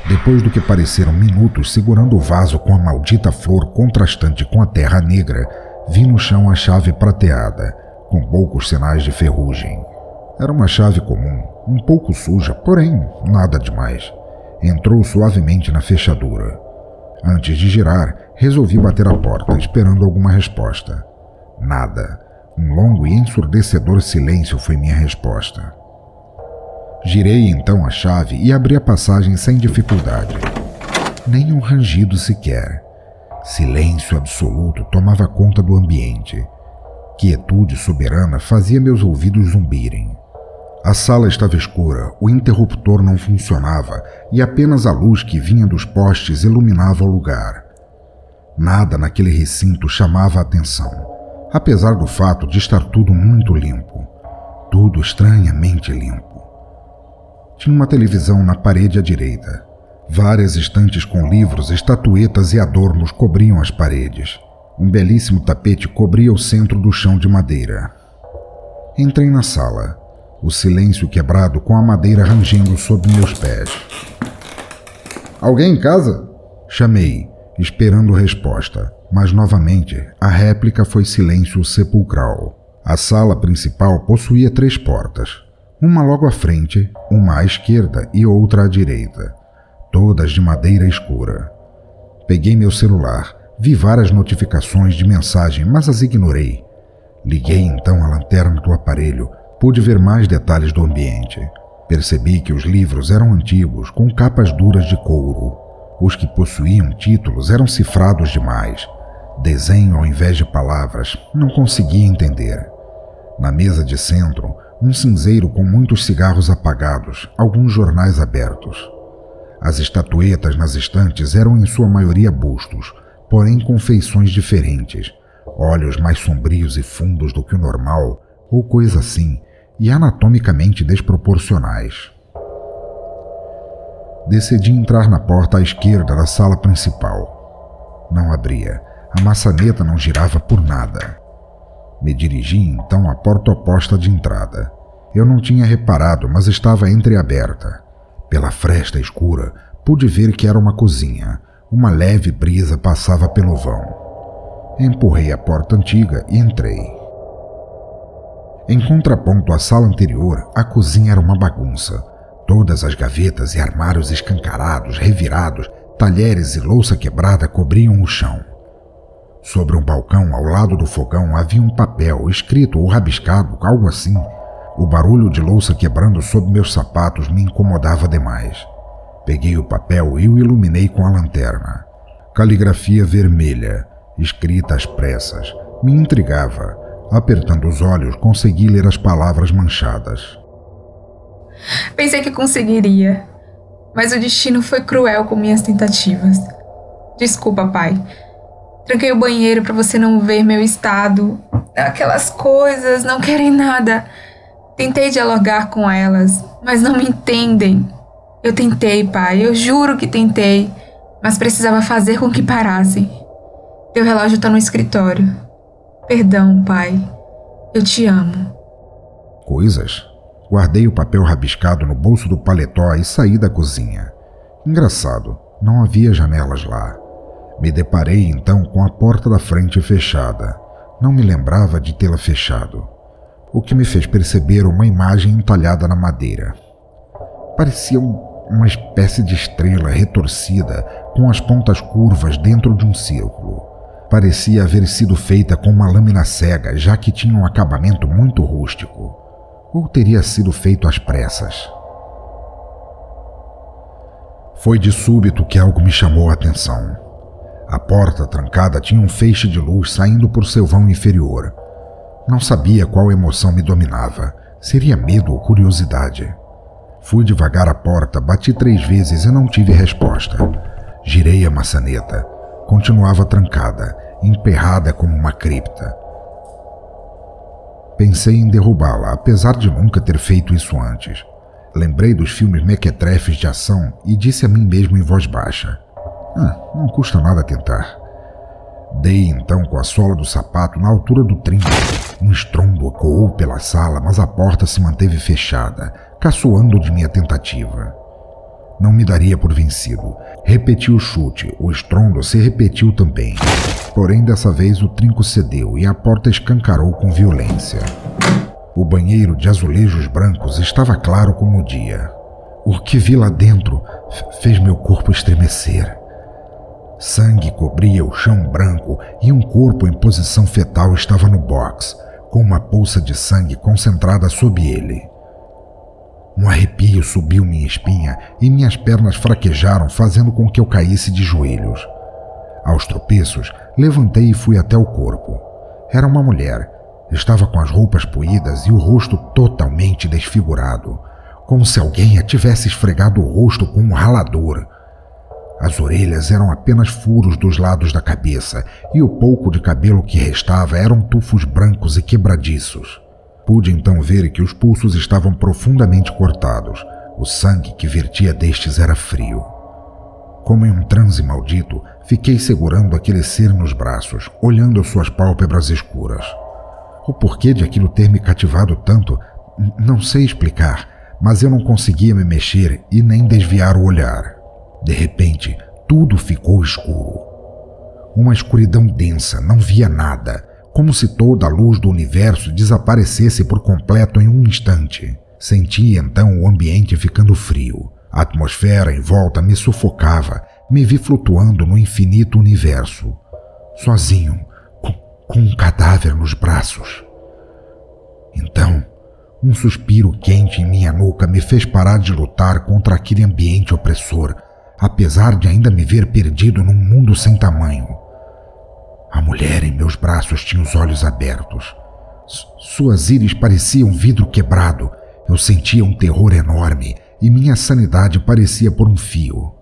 Depois 0.08 0.42
do 0.42 0.50
que 0.50 0.62
pareceram 0.62 1.12
minutos 1.12 1.74
segurando 1.74 2.16
o 2.16 2.20
vaso 2.20 2.60
com 2.60 2.74
a 2.74 2.78
maldita 2.78 3.32
flor 3.32 3.74
contrastante 3.74 4.46
com 4.46 4.62
a 4.62 4.66
terra 4.66 5.02
negra, 5.02 5.46
vi 5.90 6.06
no 6.06 6.18
chão 6.18 6.50
a 6.50 6.56
chave 6.56 6.94
prateada, 6.94 7.76
com 8.10 8.22
poucos 8.22 8.70
sinais 8.70 9.04
de 9.04 9.12
ferrugem. 9.12 9.84
Era 10.40 10.52
uma 10.52 10.68
chave 10.68 11.02
comum, 11.02 11.44
um 11.68 11.78
pouco 11.78 12.14
suja, 12.14 12.54
porém 12.54 12.92
nada 13.26 13.58
demais. 13.58 14.12
Entrou 14.62 15.04
suavemente 15.04 15.72
na 15.72 15.82
fechadura. 15.82 16.60
Antes 17.24 17.58
de 17.58 17.68
girar, 17.70 18.16
resolvi 18.36 18.78
bater 18.78 19.08
a 19.08 19.18
porta, 19.18 19.58
esperando 19.58 20.06
alguma 20.06 20.32
resposta. 20.32 21.04
Nada. 21.60 22.20
Um 22.58 22.74
longo 22.74 23.06
e 23.06 23.14
ensurdecedor 23.14 24.02
silêncio 24.02 24.58
foi 24.58 24.78
minha 24.78 24.96
resposta. 24.96 25.74
Girei 27.06 27.50
então 27.50 27.86
a 27.86 27.90
chave 27.90 28.36
e 28.36 28.52
abri 28.52 28.76
a 28.76 28.82
passagem 28.82 29.38
sem 29.38 29.58
dificuldade. 29.58 30.36
Nem 31.28 31.52
um 31.52 31.60
rangido 31.60 32.18
sequer. 32.18 32.84
Silêncio 33.44 34.18
absoluto 34.18 34.84
tomava 34.86 35.28
conta 35.28 35.62
do 35.62 35.76
ambiente. 35.76 36.46
Quietude 37.18 37.76
soberana 37.76 38.40
fazia 38.40 38.80
meus 38.80 39.02
ouvidos 39.02 39.50
zumbirem. 39.52 40.16
A 40.86 40.94
sala 40.94 41.28
estava 41.28 41.56
escura, 41.56 42.14
o 42.22 42.30
interruptor 42.30 43.02
não 43.02 43.18
funcionava 43.18 44.04
e 44.32 44.40
apenas 44.40 44.86
a 44.86 44.92
luz 44.92 45.24
que 45.24 45.40
vinha 45.40 45.66
dos 45.66 45.84
postes 45.84 46.44
iluminava 46.44 47.04
o 47.04 47.08
lugar. 47.08 47.66
Nada 48.56 49.00
naquele 49.00 49.32
recinto 49.32 49.90
chamava 49.90 50.38
a 50.38 50.44
atenção, 50.44 50.92
apesar 51.52 51.96
do 51.96 52.06
fato 52.06 52.46
de 52.46 52.60
estar 52.60 52.86
tudo 52.86 53.14
muito 53.16 53.56
limpo. 53.56 54.08
Tudo 54.70 55.02
estranhamente 55.02 55.92
limpo. 55.92 56.44
Tinha 57.58 57.76
uma 57.76 57.88
televisão 57.88 58.44
na 58.44 58.54
parede 58.54 59.00
à 59.00 59.02
direita. 59.02 59.66
Várias 60.08 60.56
estantes 60.56 61.04
com 61.04 61.28
livros, 61.28 61.72
estatuetas 61.72 62.54
e 62.54 62.60
adornos 62.60 63.12
cobriam 63.12 63.60
as 63.60 63.72
paredes. 63.72 64.40
Um 64.80 64.92
belíssimo 64.92 65.40
tapete 65.40 65.88
cobria 65.88 66.32
o 66.32 66.38
centro 66.38 66.80
do 66.80 66.92
chão 66.92 67.18
de 67.18 67.28
madeira. 67.28 67.92
Entrei 68.98 69.28
na 69.30 69.42
sala 69.42 69.98
o 70.42 70.52
silêncio 70.52 71.10
quebrado 71.10 71.60
com 71.60 71.76
a 71.76 71.82
madeira 71.82 72.24
rangendo 72.24 72.78
sob 72.78 73.12
meus 73.12 73.34
pés. 73.34 73.70
Alguém 75.42 75.74
em 75.74 75.80
casa? 75.80 76.30
Chamei, 76.70 77.28
esperando 77.58 78.14
resposta, 78.14 78.94
mas 79.12 79.32
novamente 79.32 80.06
a 80.22 80.28
réplica 80.28 80.86
foi 80.86 81.06
silêncio 81.06 81.64
sepulcral. 81.64 82.56
A 82.86 82.96
sala 82.96 83.36
principal 83.36 84.06
possuía 84.06 84.52
três 84.52 84.78
portas, 84.78 85.42
uma 85.82 86.04
logo 86.04 86.28
à 86.28 86.32
frente, 86.32 86.92
uma 87.12 87.40
à 87.40 87.46
esquerda 87.46 88.08
e 88.14 88.26
outra 88.26 88.66
à 88.66 88.68
direita, 88.68 89.34
todas 89.92 90.32
de 90.32 90.42
madeira 90.42 90.88
escura. 90.88 91.52
Peguei 92.28 92.56
meu 92.56 92.72
celular, 92.72 93.37
Vi 93.60 93.74
várias 93.74 94.12
notificações 94.12 94.94
de 94.94 95.08
mensagem, 95.08 95.66
mas 95.66 95.90
as 95.90 96.04
ignorei. 96.04 96.64
Liguei 97.26 97.62
então 97.62 98.04
a 98.04 98.08
lanterna 98.08 98.62
do 98.62 98.72
aparelho. 98.72 99.32
Pude 99.60 99.82
ver 99.82 99.98
mais 99.98 100.28
detalhes 100.28 100.72
do 100.72 100.86
ambiente. 100.86 101.42
Percebi 101.88 102.40
que 102.40 102.54
os 102.54 102.64
livros 102.64 103.10
eram 103.10 103.34
antigos, 103.34 103.90
com 103.90 104.14
capas 104.14 104.52
duras 104.52 104.86
de 104.86 104.96
couro. 105.04 105.58
Os 106.00 106.16
que 106.16 106.28
possuíam 106.28 106.92
títulos 106.92 107.50
eram 107.50 107.66
cifrados 107.66 108.30
demais. 108.30 108.88
Desenho 109.42 109.98
ao 109.98 110.06
invés 110.06 110.38
de 110.38 110.46
palavras, 110.46 111.18
não 111.34 111.50
conseguia 111.50 112.06
entender. 112.06 112.64
Na 113.40 113.52
mesa 113.52 113.84
de 113.84 113.98
centro, 113.98 114.56
um 114.80 114.94
cinzeiro 114.94 115.50
com 115.50 115.64
muitos 115.64 116.06
cigarros 116.06 116.52
apagados, 116.52 117.28
alguns 117.36 117.74
jornais 117.74 118.20
abertos. 118.20 118.78
As 119.60 119.80
estatuetas 119.80 120.56
nas 120.56 120.76
estantes 120.76 121.34
eram 121.34 121.58
em 121.58 121.66
sua 121.66 121.90
maioria 121.90 122.32
bustos, 122.32 122.94
porém 123.30 123.60
com 123.60 123.78
feições 123.78 124.32
diferentes, 124.32 125.14
olhos 125.46 125.98
mais 125.98 126.20
sombrios 126.20 126.78
e 126.78 126.84
fundos 126.84 127.34
do 127.34 127.44
que 127.44 127.56
o 127.56 127.58
normal, 127.58 128.22
ou 128.50 128.64
coisa 128.64 129.00
assim, 129.00 129.42
e 129.80 129.90
anatomicamente 129.90 130.84
desproporcionais. 130.84 132.12
Decidi 134.28 134.72
entrar 134.72 135.10
na 135.10 135.20
porta 135.20 135.58
à 135.58 135.62
esquerda 135.62 136.16
da 136.16 136.26
sala 136.26 136.58
principal. 136.58 138.08
Não 138.12 138.34
abria. 138.34 138.82
A 139.18 139.22
maçaneta 139.22 139.84
não 139.84 139.98
girava 139.98 140.40
por 140.40 140.62
nada. 140.62 141.18
Me 142.02 142.14
dirigi 142.14 142.60
então 142.60 143.10
à 143.10 143.16
porta 143.16 143.52
oposta 143.52 143.98
de 143.98 144.10
entrada. 144.10 144.72
Eu 145.16 145.26
não 145.26 145.42
tinha 145.42 145.66
reparado, 145.66 146.28
mas 146.28 146.48
estava 146.48 146.90
entreaberta. 146.90 147.82
Pela 148.30 148.52
fresta 148.52 149.00
escura, 149.00 149.54
pude 149.86 150.08
ver 150.08 150.36
que 150.36 150.48
era 150.48 150.60
uma 150.60 150.76
cozinha. 150.76 151.40
Uma 151.70 151.90
leve 151.90 152.32
brisa 152.32 152.78
passava 152.78 153.28
pelo 153.28 153.54
vão. 153.58 153.84
Empurrei 154.80 155.34
a 155.34 155.38
porta 155.38 155.76
antiga 155.76 156.26
e 156.30 156.38
entrei. 156.38 156.80
Em 158.70 158.80
contraponto 158.88 159.52
à 159.52 159.60
sala 159.60 159.86
anterior, 159.86 160.50
a 160.56 160.64
cozinha 160.64 161.12
era 161.12 161.20
uma 161.20 161.38
bagunça. 161.38 162.02
Todas 162.48 162.86
as 162.86 162.96
gavetas 162.96 163.54
e 163.54 163.60
armários 163.60 164.12
escancarados, 164.12 164.98
revirados, 164.98 165.70
talheres 166.00 166.56
e 166.56 166.62
louça 166.62 166.96
quebrada 166.96 167.50
cobriam 167.50 168.02
o 168.02 168.08
chão. 168.08 168.40
Sobre 169.44 169.76
um 169.76 169.84
balcão 169.84 170.34
ao 170.34 170.44
lado 170.44 170.78
do 170.78 170.86
fogão 170.86 171.36
havia 171.36 171.62
um 171.62 171.76
papel 171.76 172.30
escrito 172.30 172.80
ou 172.80 172.88
rabiscado, 172.88 173.58
algo 173.60 173.90
assim. 173.90 174.16
O 174.78 174.88
barulho 174.88 175.30
de 175.30 175.42
louça 175.42 175.76
quebrando 175.76 176.22
sob 176.22 176.50
meus 176.50 176.72
sapatos 176.72 177.28
me 177.28 177.42
incomodava 177.42 178.08
demais. 178.08 178.66
Peguei 179.28 179.58
o 179.58 179.64
papel 179.66 180.18
e 180.18 180.30
o 180.30 180.40
iluminei 180.40 180.88
com 180.88 181.06
a 181.06 181.10
lanterna. 181.10 181.86
Caligrafia 182.34 183.04
vermelha, 183.04 183.86
escrita 184.18 184.74
às 184.74 184.86
pressas, 184.86 185.54
me 185.84 185.92
intrigava. 185.92 186.78
Apertando 187.12 187.68
os 187.68 187.82
olhos, 187.82 188.16
consegui 188.16 188.70
ler 188.70 188.88
as 188.88 188.96
palavras 188.96 189.52
manchadas. 189.52 190.40
Pensei 191.94 192.22
que 192.22 192.32
conseguiria, 192.32 193.26
mas 193.94 194.14
o 194.14 194.20
destino 194.20 194.62
foi 194.62 194.80
cruel 194.80 195.26
com 195.26 195.36
minhas 195.36 195.62
tentativas. 195.62 196.38
Desculpa, 197.20 197.68
pai. 197.68 198.02
Tranquei 198.86 199.12
o 199.12 199.20
banheiro 199.20 199.62
para 199.62 199.74
você 199.74 200.00
não 200.00 200.22
ver 200.22 200.42
meu 200.42 200.62
estado. 200.62 201.38
Aquelas 201.76 202.30
coisas 202.30 203.04
não 203.04 203.20
querem 203.20 203.52
nada. 203.52 204.06
Tentei 204.78 205.10
dialogar 205.10 205.70
com 205.70 205.90
elas, 205.92 206.42
mas 206.64 206.82
não 206.82 206.96
me 206.96 207.10
entendem. 207.10 207.97
Eu 208.48 208.54
tentei, 208.54 209.04
pai, 209.04 209.46
eu 209.46 209.54
juro 209.54 209.98
que 209.98 210.08
tentei, 210.08 210.72
mas 211.22 211.38
precisava 211.38 211.82
fazer 211.82 212.18
com 212.18 212.32
que 212.32 212.42
parassem. 212.42 213.12
Teu 213.94 214.06
relógio 214.06 214.40
tá 214.40 214.50
no 214.50 214.58
escritório. 214.58 215.36
Perdão, 216.08 216.64
pai. 216.64 216.98
Eu 217.74 217.84
te 217.84 218.06
amo. 218.06 218.56
Coisas? 219.46 220.06
Guardei 220.50 220.88
o 220.88 220.94
papel 220.94 221.24
rabiscado 221.24 221.86
no 221.86 221.94
bolso 221.94 222.30
do 222.30 222.38
paletó 222.38 222.96
e 222.96 223.04
saí 223.04 223.38
da 223.38 223.50
cozinha. 223.50 224.14
Engraçado, 224.66 225.38
não 225.62 225.84
havia 225.84 226.14
janelas 226.14 226.64
lá. 226.64 226.96
Me 227.60 227.70
deparei 227.70 228.30
então 228.30 228.64
com 228.64 228.82
a 228.82 228.90
porta 228.90 229.30
da 229.30 229.40
frente 229.40 229.82
fechada. 229.82 230.58
Não 231.02 231.12
me 231.12 231.22
lembrava 231.22 231.82
de 231.82 231.94
tê-la 231.94 232.18
fechado, 232.18 232.88
o 233.52 233.62
que 233.62 233.76
me 233.76 233.84
fez 233.84 234.06
perceber 234.08 234.66
uma 234.66 234.88
imagem 234.88 235.34
entalhada 235.34 235.86
na 235.86 235.98
madeira. 235.98 236.56
Parecia 237.58 238.00
uma 238.50 238.68
espécie 238.68 239.24
de 239.24 239.36
estrela 239.36 239.90
retorcida 239.90 240.82
com 241.14 241.30
as 241.30 241.40
pontas 241.40 241.82
curvas 241.82 242.38
dentro 242.38 242.76
de 242.76 242.86
um 242.86 242.94
círculo. 242.94 243.66
Parecia 244.10 244.64
haver 244.64 244.88
sido 244.88 245.16
feita 245.16 245.58
com 245.58 245.70
uma 245.70 245.92
lâmina 245.92 246.24
cega, 246.24 246.78
já 246.78 246.96
que 246.96 247.12
tinha 247.12 247.38
um 247.38 247.46
acabamento 247.46 248.08
muito 248.08 248.44
rústico 248.44 249.28
ou 249.74 249.88
teria 249.88 250.24
sido 250.24 250.52
feito 250.52 250.88
às 250.88 250.98
pressas. 250.98 251.70
Foi 254.56 254.80
de 254.80 254.92
súbito 254.92 255.46
que 255.46 255.60
algo 255.60 255.82
me 255.82 255.92
chamou 255.92 256.30
a 256.30 256.34
atenção. 256.34 256.98
A 257.68 257.78
porta 257.78 258.26
trancada 258.26 258.80
tinha 258.80 259.00
um 259.00 259.10
feixe 259.10 259.48
de 259.48 259.60
luz 259.60 259.92
saindo 259.92 260.30
por 260.30 260.46
seu 260.46 260.66
vão 260.66 260.90
inferior. 260.90 261.54
Não 262.28 262.40
sabia 262.40 262.86
qual 262.86 263.12
emoção 263.12 263.52
me 263.52 263.62
dominava. 263.62 264.34
Seria 264.60 264.98
medo 264.98 265.34
ou 265.34 265.40
curiosidade. 265.40 266.34
Fui 267.10 267.24
devagar 267.24 267.70
à 267.70 267.74
porta, 267.74 268.20
bati 268.20 268.52
três 268.52 268.84
vezes 268.84 269.24
e 269.24 269.32
não 269.32 269.48
tive 269.48 269.72
resposta. 269.72 270.38
Girei 271.06 271.46
a 271.46 271.50
maçaneta. 271.50 272.22
Continuava 272.68 273.24
trancada, 273.24 273.96
emperrada 274.22 274.92
como 274.92 275.16
uma 275.16 275.32
cripta. 275.32 275.96
Pensei 277.98 278.36
em 278.36 278.50
derrubá-la, 278.50 279.14
apesar 279.14 279.56
de 279.56 279.72
nunca 279.72 280.02
ter 280.02 280.18
feito 280.18 280.54
isso 280.54 280.78
antes. 280.78 281.26
Lembrei 281.74 282.14
dos 282.14 282.32
filmes 282.32 282.62
mequetrefes 282.66 283.38
de 283.38 283.48
ação 283.48 283.94
e 284.06 284.18
disse 284.18 284.46
a 284.46 284.50
mim 284.50 284.66
mesmo 284.66 284.98
em 284.98 285.02
voz 285.02 285.26
baixa: 285.26 285.80
Ah, 286.36 286.60
não 286.76 286.88
custa 286.88 287.22
nada 287.22 287.42
tentar. 287.42 287.98
Dei 289.02 289.30
então 289.30 289.64
com 289.64 289.78
a 289.78 289.84
sola 289.84 290.14
do 290.14 290.26
sapato 290.26 290.78
na 290.78 290.90
altura 290.90 291.24
do 291.24 291.38
trinco. 291.38 291.70
Um 292.22 292.32
estrondo 292.32 292.86
ecoou 292.86 293.30
pela 293.30 293.60
sala, 293.60 294.02
mas 294.02 294.20
a 294.20 294.28
porta 294.28 294.66
se 294.66 294.82
manteve 294.82 295.18
fechada, 295.18 295.94
caçoando 296.20 296.80
de 296.80 296.92
minha 296.92 297.08
tentativa. 297.08 297.96
Não 298.80 298.92
me 298.92 299.04
daria 299.04 299.38
por 299.38 299.54
vencido. 299.54 300.16
Repeti 300.44 300.92
o 300.92 301.00
chute, 301.00 301.56
o 301.60 301.72
estrondo 301.72 302.22
se 302.24 302.40
repetiu 302.40 302.94
também. 302.94 303.36
Porém, 303.94 304.24
dessa 304.24 304.52
vez 304.52 304.82
o 304.82 304.90
trinco 304.90 305.24
cedeu 305.24 305.78
e 305.78 305.86
a 305.86 305.94
porta 305.94 306.30
escancarou 306.30 306.92
com 306.94 307.12
violência. 307.12 307.80
O 308.76 308.86
banheiro 308.86 309.36
de 309.36 309.50
azulejos 309.50 310.08
brancos 310.08 310.60
estava 310.60 310.96
claro 310.96 311.34
como 311.34 311.60
o 311.60 311.66
dia. 311.66 312.12
O 312.64 312.80
que 312.80 313.00
vi 313.00 313.16
lá 313.16 313.30
dentro 313.30 313.82
fez 314.42 314.60
meu 314.60 314.76
corpo 314.76 315.12
estremecer. 315.12 315.98
Sangue 317.00 317.52
cobria 317.52 318.04
o 318.04 318.12
chão 318.12 318.50
branco 318.50 319.00
e 319.22 319.32
um 319.32 319.42
corpo 319.42 319.88
em 319.88 319.94
posição 319.94 320.46
fetal 320.46 320.94
estava 320.94 321.28
no 321.28 321.40
box, 321.40 321.96
com 322.30 322.42
uma 322.42 322.60
poça 322.60 323.00
de 323.00 323.16
sangue 323.16 323.56
concentrada 323.56 324.30
sob 324.30 324.62
ele. 324.68 325.17
Um 326.38 326.48
arrepio 326.48 327.02
subiu 327.02 327.44
minha 327.44 327.66
espinha 327.66 328.16
e 328.40 328.48
minhas 328.48 328.78
pernas 328.78 329.16
fraquejaram, 329.16 329.90
fazendo 329.90 330.32
com 330.32 330.48
que 330.48 330.60
eu 330.60 330.68
caísse 330.68 331.10
de 331.12 331.24
joelhos. 331.24 331.84
Aos 332.64 332.86
tropeços, 332.86 333.52
levantei 333.76 334.30
e 334.30 334.34
fui 334.36 334.56
até 334.56 334.78
o 334.78 334.86
corpo. 334.86 335.42
Era 335.92 336.06
uma 336.06 336.22
mulher. 336.22 336.70
Estava 337.12 337.48
com 337.48 337.60
as 337.60 337.72
roupas 337.72 338.06
poídas 338.06 338.68
e 338.68 338.72
o 338.72 338.78
rosto 338.78 339.18
totalmente 339.34 340.08
desfigurado, 340.08 341.00
como 341.48 341.66
se 341.66 341.80
alguém 341.80 342.20
a 342.20 342.24
tivesse 342.24 342.68
esfregado 342.68 343.20
o 343.20 343.34
rosto 343.34 343.66
com 343.66 343.80
um 343.80 343.94
ralador. 343.94 344.68
As 345.60 345.80
orelhas 345.80 346.30
eram 346.30 346.52
apenas 346.52 346.90
furos 346.90 347.36
dos 347.36 347.58
lados 347.58 347.92
da 347.92 348.02
cabeça 348.02 348.64
e 348.94 349.02
o 349.02 349.10
pouco 349.10 349.50
de 349.50 349.60
cabelo 349.60 350.04
que 350.04 350.20
restava 350.20 350.78
eram 350.78 351.02
tufos 351.02 351.46
brancos 351.46 351.98
e 351.98 352.04
quebradiços. 352.04 353.07
Pude 353.48 353.72
então 353.72 354.02
ver 354.02 354.30
que 354.30 354.42
os 354.42 354.52
pulsos 354.52 354.94
estavam 354.94 355.34
profundamente 355.34 356.12
cortados. 356.18 356.86
O 357.18 357.24
sangue 357.24 357.74
que 357.78 357.88
vertia 357.88 358.34
destes 358.34 358.78
era 358.78 358.94
frio. 358.94 359.40
Como 360.44 360.66
em 360.66 360.72
um 360.72 360.84
transe 360.84 361.24
maldito, 361.24 361.82
fiquei 362.06 362.38
segurando 362.40 362.94
aquele 362.94 363.24
ser 363.24 363.54
nos 363.54 363.72
braços, 363.72 364.30
olhando 364.42 364.84
suas 364.84 365.10
pálpebras 365.10 365.70
escuras. 365.70 366.26
O 367.08 367.14
porquê 367.14 367.54
de 367.54 367.64
aquilo 367.64 367.88
ter 367.88 368.10
me 368.10 368.20
cativado 368.20 368.76
tanto, 368.76 369.18
não 369.80 370.02
sei 370.02 370.26
explicar, 370.26 371.16
mas 371.22 371.42
eu 371.42 371.50
não 371.50 371.64
conseguia 371.64 372.14
me 372.14 372.26
mexer 372.26 372.84
e 372.92 373.02
nem 373.02 373.26
desviar 373.26 373.78
o 373.78 373.86
olhar. 373.86 374.36
De 374.84 374.92
repente, 374.92 375.58
tudo 375.88 376.18
ficou 376.18 376.62
escuro. 376.62 377.22
Uma 378.14 378.34
escuridão 378.34 378.86
densa, 378.86 379.40
não 379.40 379.58
via 379.58 379.88
nada, 379.88 380.44
como 380.78 380.94
se 380.94 381.08
toda 381.08 381.48
a 381.48 381.50
luz 381.50 381.80
do 381.80 381.90
universo 381.90 382.52
desaparecesse 382.52 383.44
por 383.46 383.64
completo 383.64 384.22
em 384.22 384.28
um 384.28 384.44
instante. 384.44 385.18
Senti 385.40 385.98
então 385.98 386.40
o 386.40 386.48
ambiente 386.48 386.96
ficando 386.96 387.34
frio. 387.34 387.92
A 388.12 388.22
atmosfera 388.22 388.94
em 388.94 389.02
volta 389.02 389.42
me 389.42 389.56
sufocava. 389.56 390.40
Me 390.70 390.86
vi 390.86 391.00
flutuando 391.00 391.66
no 391.66 391.80
infinito 391.80 392.38
universo. 392.38 393.12
sozinho, 393.78 394.40
com, 394.80 394.94
com 395.28 395.40
um 395.40 395.56
cadáver 395.56 396.14
nos 396.14 396.36
braços. 396.36 397.04
Então, 398.36 398.86
um 399.44 399.56
suspiro 399.56 400.12
quente 400.20 400.62
em 400.62 400.70
minha 400.70 400.94
nuca 400.94 401.26
me 401.26 401.42
fez 401.42 401.66
parar 401.66 401.98
de 401.98 402.12
lutar 402.12 402.66
contra 402.66 402.94
aquele 402.94 403.24
ambiente 403.24 403.74
opressor, 403.74 404.36
apesar 404.80 405.40
de 405.40 405.48
ainda 405.48 405.72
me 405.72 405.84
ver 405.84 406.06
perdido 406.12 406.64
num 406.64 406.76
mundo 406.76 407.16
sem 407.16 407.36
tamanho. 407.36 408.07
A 409.12 409.22
mulher 409.22 409.64
em 409.64 409.72
meus 409.72 409.96
braços 409.96 410.44
tinha 410.44 410.62
os 410.62 410.76
olhos 410.76 411.04
abertos. 411.04 411.76
Suas 412.60 413.10
íris 413.10 413.34
pareciam 413.34 413.92
vidro 413.92 414.28
quebrado. 414.28 414.92
Eu 415.28 415.38
sentia 415.38 415.84
um 415.84 415.94
terror 415.94 416.34
enorme 416.34 416.96
e 417.22 417.30
minha 417.30 417.56
sanidade 417.56 418.20
parecia 418.20 418.72
por 418.72 418.88
um 418.88 418.98
fio. 418.98 419.54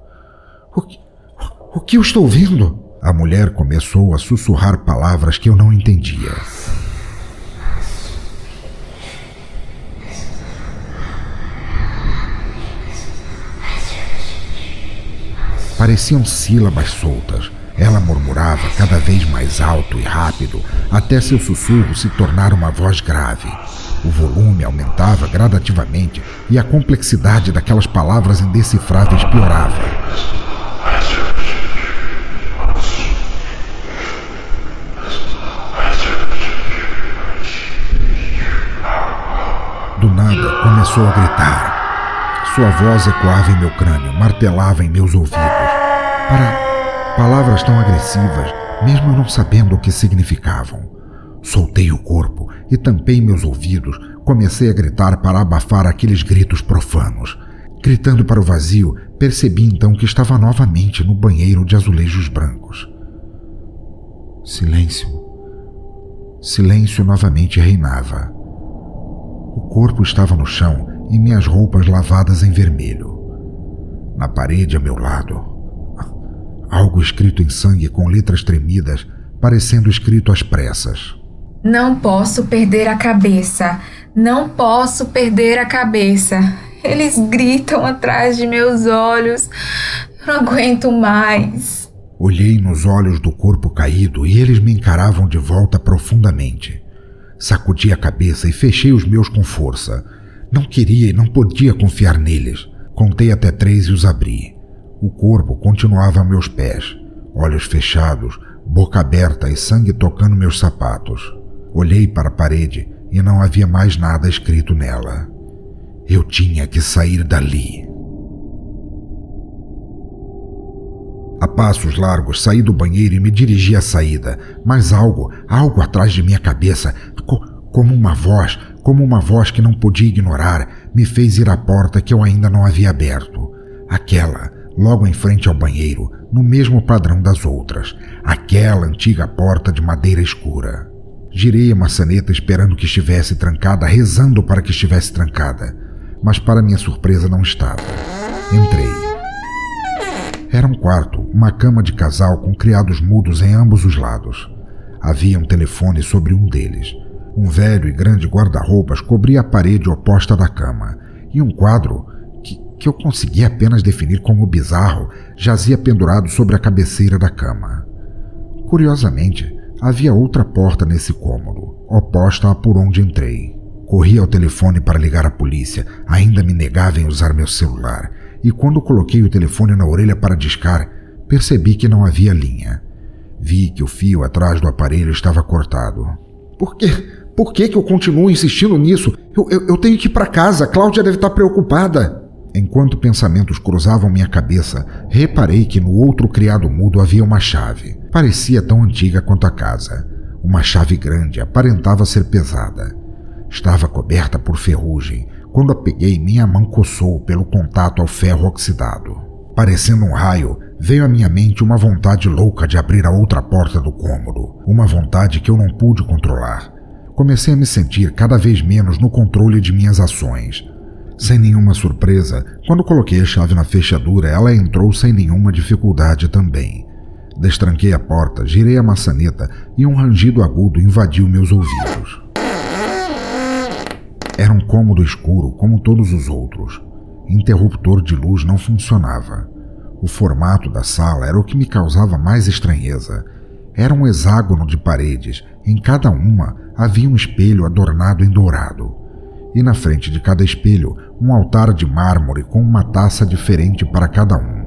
O 0.76 0.82
que, 0.82 1.00
o 1.74 1.80
que 1.80 1.98
eu 1.98 2.02
estou 2.02 2.28
vendo? 2.28 2.84
A 3.02 3.14
mulher 3.14 3.54
começou 3.54 4.16
a 4.16 4.18
sussurrar 4.18 4.84
palavras 4.84 5.38
que 5.38 5.48
eu 5.48 5.56
não 5.56 5.72
entendia. 5.72 6.32
Pareciam 15.78 16.26
sílabas 16.26 16.90
soltas. 16.90 17.52
Ela 17.78 18.00
murmurava 18.00 18.70
cada 18.78 18.98
vez 19.00 19.28
mais 19.30 19.60
alto 19.60 20.00
e 20.00 20.04
rápido, 20.04 20.62
até 20.90 21.20
seu 21.20 21.38
sussurro 21.38 21.94
se 21.94 22.10
tornar 22.10 22.54
uma 22.54 22.72
voz 22.72 23.02
grave. 23.02 23.52
O 24.04 24.10
volume 24.10 24.64
aumentava 24.64 25.28
gradativamente 25.28 26.22
e 26.50 26.58
a 26.58 26.64
complexidade 26.64 27.52
daquelas 27.52 27.86
palavras 27.86 28.40
indecifráveis 28.40 29.24
piorava. 29.26 29.82
Do 40.00 40.10
nada, 40.12 40.62
começou 40.62 41.08
a 41.08 41.12
gritar. 41.12 42.46
Sua 42.54 42.70
voz 42.70 43.08
ecoava 43.08 43.52
em 43.52 43.60
meu 43.60 43.72
crânio, 43.72 44.14
martelava 44.14 44.84
em 44.84 44.90
meus 44.90 45.14
ouvidos. 45.14 45.40
Para 46.30 46.65
palavras 47.16 47.64
tão 47.64 47.80
agressivas, 47.80 48.54
mesmo 48.84 49.14
não 49.14 49.28
sabendo 49.28 49.76
o 49.76 49.80
que 49.80 49.92
significavam. 49.92 50.92
Soltei 51.42 51.92
o 51.92 51.98
corpo 51.98 52.50
e 52.70 52.78
tampei 52.78 53.22
meus 53.22 53.44
ouvidos. 53.44 53.98
Comecei 54.26 54.70
a 54.70 54.74
gritar 54.74 55.18
para 55.22 55.40
abafar 55.40 55.86
aqueles 55.86 56.24
gritos 56.24 56.62
profanos. 56.62 57.38
Gritando 57.82 58.26
para 58.26 58.40
o 58.40 58.44
vazio, 58.44 58.96
percebi 59.20 59.64
então 59.64 59.94
que 59.94 60.06
estava 60.06 60.38
novamente 60.38 61.04
no 61.04 61.14
banheiro 61.14 61.64
de 61.64 61.76
azulejos 61.76 62.28
brancos. 62.28 62.90
Silêncio. 64.44 65.08
Silêncio 66.42 67.04
novamente 67.04 67.60
reinava. 67.60 68.32
O 68.34 69.70
corpo 69.72 70.04
estava 70.04 70.36
no 70.36 70.46
chão 70.46 71.08
e 71.10 71.20
minhas 71.20 71.46
roupas 71.46 71.88
lavadas 71.88 72.44
em 72.44 72.52
vermelho. 72.52 73.16
Na 74.18 74.28
parede 74.28 74.76
a 74.76 74.80
meu 74.80 74.96
lado, 74.96 75.55
algo 76.76 77.02
escrito 77.02 77.42
em 77.42 77.50
sangue 77.50 77.88
com 77.88 78.10
letras 78.10 78.44
tremidas, 78.44 79.08
parecendo 79.40 79.90
escrito 79.90 80.32
às 80.32 80.44
pressas. 80.44 81.16
Não 81.64 81.96
posso 81.96 82.46
perder 82.46 82.88
a 82.88 82.98
cabeça. 82.98 83.80
Não 84.14 84.50
posso 84.50 85.06
perder 85.08 85.58
a 85.58 85.66
cabeça. 85.66 86.38
Eles 86.84 87.18
gritam 87.30 87.86
atrás 87.86 88.38
de 88.38 88.46
meus 88.46 88.86
olhos. 88.86 89.50
Eu 90.20 90.28
não 90.28 90.42
aguento 90.42 90.92
mais. 90.92 91.92
Olhei 92.20 92.60
nos 92.60 92.86
olhos 92.86 93.20
do 93.20 93.32
corpo 93.32 93.70
caído 93.70 94.26
e 94.26 94.40
eles 94.40 94.60
me 94.60 94.74
encaravam 94.74 95.28
de 95.28 95.38
volta 95.38 95.80
profundamente. 95.80 96.82
Sacudi 97.40 97.92
a 97.92 97.98
cabeça 97.98 98.50
e 98.50 98.52
fechei 98.52 98.92
os 98.94 99.06
meus 99.06 99.30
com 99.30 99.44
força. 99.44 100.06
Não 100.52 100.64
queria 100.64 101.10
e 101.10 101.14
não 101.14 101.26
podia 101.26 101.74
confiar 101.74 102.18
neles. 102.18 102.68
Contei 102.94 103.32
até 103.32 103.52
três 103.52 103.86
e 103.86 103.92
os 103.92 104.06
abri. 104.06 104.55
O 105.06 105.12
corpo 105.12 105.56
continuava 105.58 106.22
a 106.22 106.24
meus 106.24 106.48
pés, 106.48 106.98
olhos 107.36 107.66
fechados, 107.66 108.40
boca 108.66 109.02
aberta 109.02 109.48
e 109.48 109.56
sangue 109.56 109.94
tocando 109.94 110.36
meus 110.36 110.58
sapatos. 110.58 111.22
Olhei 111.76 112.08
para 112.08 112.30
a 112.30 112.32
parede 112.32 112.90
e 113.12 113.22
não 113.22 113.40
havia 113.40 113.68
mais 113.68 113.98
nada 113.98 114.28
escrito 114.28 114.74
nela. 114.74 115.30
Eu 116.08 116.24
tinha 116.24 116.66
que 116.66 116.82
sair 116.82 117.24
dali. 117.24 117.88
A 121.40 121.48
passos 121.50 122.00
largos 122.00 122.42
saí 122.42 122.64
do 122.64 122.74
banheiro 122.74 123.14
e 123.14 123.20
me 123.20 123.30
dirigi 123.30 123.76
à 123.76 123.82
saída, 123.82 124.40
mas 124.66 124.92
algo, 124.92 125.32
algo 125.48 125.82
atrás 125.82 126.14
de 126.14 126.24
minha 126.24 126.40
cabeça, 126.40 126.96
co 127.28 127.40
como 127.72 127.94
uma 127.94 128.16
voz, 128.16 128.58
como 128.82 129.04
uma 129.04 129.20
voz 129.20 129.52
que 129.52 129.62
não 129.62 129.74
podia 129.74 130.08
ignorar, 130.08 130.90
me 130.96 131.06
fez 131.06 131.38
ir 131.38 131.48
à 131.48 131.56
porta 131.56 132.02
que 132.02 132.12
eu 132.12 132.24
ainda 132.24 132.50
não 132.50 132.66
havia 132.66 132.90
aberto. 132.90 133.52
Aquela, 133.88 134.55
logo 134.78 135.08
em 135.08 135.14
frente 135.14 135.48
ao 135.48 135.54
banheiro, 135.54 136.10
no 136.32 136.44
mesmo 136.44 136.82
padrão 136.82 137.22
das 137.22 137.46
outras, 137.46 137.96
aquela 138.24 138.86
antiga 138.86 139.28
porta 139.28 139.72
de 139.72 139.82
madeira 139.82 140.22
escura. 140.22 140.90
Girei 141.32 141.72
a 141.72 141.76
maçaneta 141.76 142.32
esperando 142.32 142.76
que 142.76 142.86
estivesse 142.86 143.36
trancada, 143.36 143.86
rezando 143.86 144.44
para 144.44 144.62
que 144.62 144.72
estivesse 144.72 145.12
trancada, 145.12 145.76
mas 146.24 146.40
para 146.40 146.62
minha 146.62 146.78
surpresa 146.78 147.28
não 147.28 147.42
estava. 147.42 147.82
Entrei. 148.54 149.06
Era 150.52 150.68
um 150.68 150.74
quarto, 150.74 151.22
uma 151.22 151.52
cama 151.52 151.84
de 151.84 151.94
casal 151.94 152.40
com 152.40 152.54
criados 152.56 153.02
mudos 153.02 153.42
em 153.42 153.54
ambos 153.54 153.84
os 153.84 153.98
lados. 153.98 154.50
Havia 155.02 155.38
um 155.38 155.46
telefone 155.46 156.02
sobre 156.02 156.34
um 156.34 156.48
deles. 156.48 156.94
Um 157.36 157.50
velho 157.50 157.90
e 157.90 157.92
grande 157.92 158.28
guarda-roupas 158.28 159.02
cobria 159.02 159.42
a 159.42 159.44
parede 159.44 159.90
oposta 159.90 160.38
da 160.38 160.48
cama, 160.48 160.98
e 161.34 161.42
um 161.42 161.52
quadro, 161.52 162.06
que, 162.80 162.88
eu 162.88 162.94
conseguia 162.94 163.48
apenas 163.48 163.82
definir 163.82 164.22
como 164.22 164.46
bizarro, 164.46 165.10
jazia 165.36 165.78
pendurado 165.78 166.30
sobre 166.30 166.56
a 166.56 166.60
cabeceira 166.60 167.18
da 167.18 167.30
cama. 167.30 167.86
Curiosamente, 168.68 169.56
havia 169.82 170.14
outra 170.14 170.44
porta 170.44 170.86
nesse 170.86 171.14
cômodo, 171.14 171.86
oposta 171.90 172.50
à 172.50 172.56
por 172.56 172.78
onde 172.78 173.02
entrei. 173.02 173.56
Corri 173.88 174.18
ao 174.18 174.28
telefone 174.28 174.82
para 174.82 175.00
ligar 175.00 175.26
a 175.26 175.32
polícia, 175.32 175.86
ainda 176.08 176.44
me 176.44 176.54
negava 176.54 177.00
em 177.00 177.08
usar 177.08 177.34
meu 177.34 177.48
celular 177.48 178.12
e 178.46 178.52
quando 178.52 178.80
coloquei 178.80 179.24
o 179.24 179.30
telefone 179.30 179.76
na 179.76 179.88
orelha 179.88 180.16
para 180.16 180.36
discar, 180.36 180.88
percebi 181.28 181.74
que 181.74 181.88
não 181.88 182.06
havia 182.06 182.32
linha. 182.32 182.80
Vi 183.42 183.72
que 183.72 183.82
o 183.82 183.88
fio 183.88 184.24
atrás 184.24 184.62
do 184.62 184.68
aparelho 184.68 185.12
estava 185.12 185.42
cortado. 185.42 186.08
Por 186.60 186.78
quê? 186.78 186.88
Por 187.36 187.52
que, 187.52 187.68
que 187.68 187.76
eu 187.76 187.82
continuo 187.82 188.30
insistindo 188.30 188.78
nisso? 188.78 189.18
Eu, 189.36 189.48
eu, 189.50 189.68
eu 189.70 189.78
tenho 189.78 189.98
que 189.98 190.06
ir 190.06 190.12
para 190.12 190.28
casa, 190.28 190.68
Cláudia 190.68 191.02
deve 191.02 191.16
estar 191.16 191.32
preocupada. 191.32 192.25
Enquanto 192.58 192.98
pensamentos 192.98 193.60
cruzavam 193.60 194.10
minha 194.10 194.30
cabeça, 194.30 194.86
reparei 195.10 195.66
que 195.66 195.82
no 195.82 195.92
outro 195.92 196.30
criado 196.30 196.70
mudo 196.70 197.02
havia 197.02 197.22
uma 197.22 197.38
chave. 197.38 198.00
Parecia 198.14 198.62
tão 198.62 198.82
antiga 198.82 199.22
quanto 199.22 199.46
a 199.46 199.52
casa. 199.52 200.08
Uma 200.42 200.64
chave 200.64 200.96
grande, 200.96 201.42
aparentava 201.42 202.06
ser 202.06 202.24
pesada. 202.30 202.96
Estava 203.50 203.90
coberta 203.90 204.40
por 204.40 204.56
ferrugem, 204.56 205.28
quando 205.52 205.74
a 205.74 205.76
peguei, 205.76 206.18
minha 206.18 206.48
mão 206.48 206.64
coçou 206.64 207.20
pelo 207.26 207.44
contato 207.44 208.02
ao 208.02 208.08
ferro 208.08 208.48
oxidado. 208.48 209.18
Parecendo 209.54 210.06
um 210.06 210.14
raio, 210.14 210.58
veio 210.80 211.04
à 211.04 211.10
minha 211.10 211.28
mente 211.28 211.62
uma 211.62 211.76
vontade 211.76 212.30
louca 212.30 212.66
de 212.66 212.78
abrir 212.78 213.06
a 213.06 213.12
outra 213.12 213.42
porta 213.42 213.82
do 213.82 213.92
cômodo, 213.92 214.62
uma 214.66 214.86
vontade 214.86 215.42
que 215.42 215.52
eu 215.52 215.58
não 215.58 215.68
pude 215.76 216.06
controlar. 216.06 216.72
Comecei 217.16 217.54
a 217.54 217.58
me 217.58 217.66
sentir 217.66 218.14
cada 218.14 218.38
vez 218.38 218.62
menos 218.62 218.98
no 218.98 219.10
controle 219.10 219.60
de 219.60 219.74
minhas 219.74 220.00
ações. 220.00 220.64
Sem 221.18 221.40
nenhuma 221.40 221.74
surpresa, 221.74 222.46
quando 222.68 222.84
coloquei 222.84 223.22
a 223.22 223.26
chave 223.26 223.56
na 223.56 223.64
fechadura, 223.64 224.28
ela 224.28 224.54
entrou 224.54 224.92
sem 224.92 225.14
nenhuma 225.14 225.52
dificuldade 225.52 226.28
também. 226.28 226.86
Destranquei 227.38 227.94
a 227.94 228.00
porta, 228.00 228.46
girei 228.46 228.78
a 228.78 228.84
maçaneta 228.84 229.50
e 229.78 229.86
um 229.86 229.96
rangido 229.96 230.44
agudo 230.44 230.80
invadiu 230.80 231.28
meus 231.28 231.52
ouvidos. 231.52 232.22
Era 234.38 234.52
um 234.52 234.60
cômodo 234.60 235.02
escuro 235.02 235.52
como 235.52 235.80
todos 235.80 236.12
os 236.12 236.28
outros. 236.28 236.82
Interruptor 237.28 238.02
de 238.02 238.16
luz 238.16 238.44
não 238.44 238.58
funcionava. 238.58 239.50
O 240.02 240.08
formato 240.08 240.70
da 240.70 240.84
sala 240.84 241.26
era 241.26 241.40
o 241.40 241.44
que 241.44 241.58
me 241.58 241.66
causava 241.66 242.18
mais 242.18 242.48
estranheza. 242.48 243.24
Era 243.74 243.94
um 243.94 244.06
hexágono 244.06 244.66
de 244.66 244.78
paredes, 244.78 245.44
em 245.66 245.82
cada 245.82 246.10
uma 246.10 246.56
havia 246.76 247.10
um 247.10 247.16
espelho 247.16 247.66
adornado 247.66 248.24
em 248.24 248.30
dourado. 248.30 249.05
E 249.56 249.64
na 249.64 249.74
frente 249.74 250.12
de 250.12 250.20
cada 250.20 250.44
espelho, 250.44 250.98
um 251.20 251.34
altar 251.34 251.74
de 251.74 251.86
mármore 251.86 252.44
com 252.44 252.62
uma 252.62 252.84
taça 252.84 253.26
diferente 253.26 253.86
para 253.86 254.10
cada 254.10 254.36
um. 254.36 254.66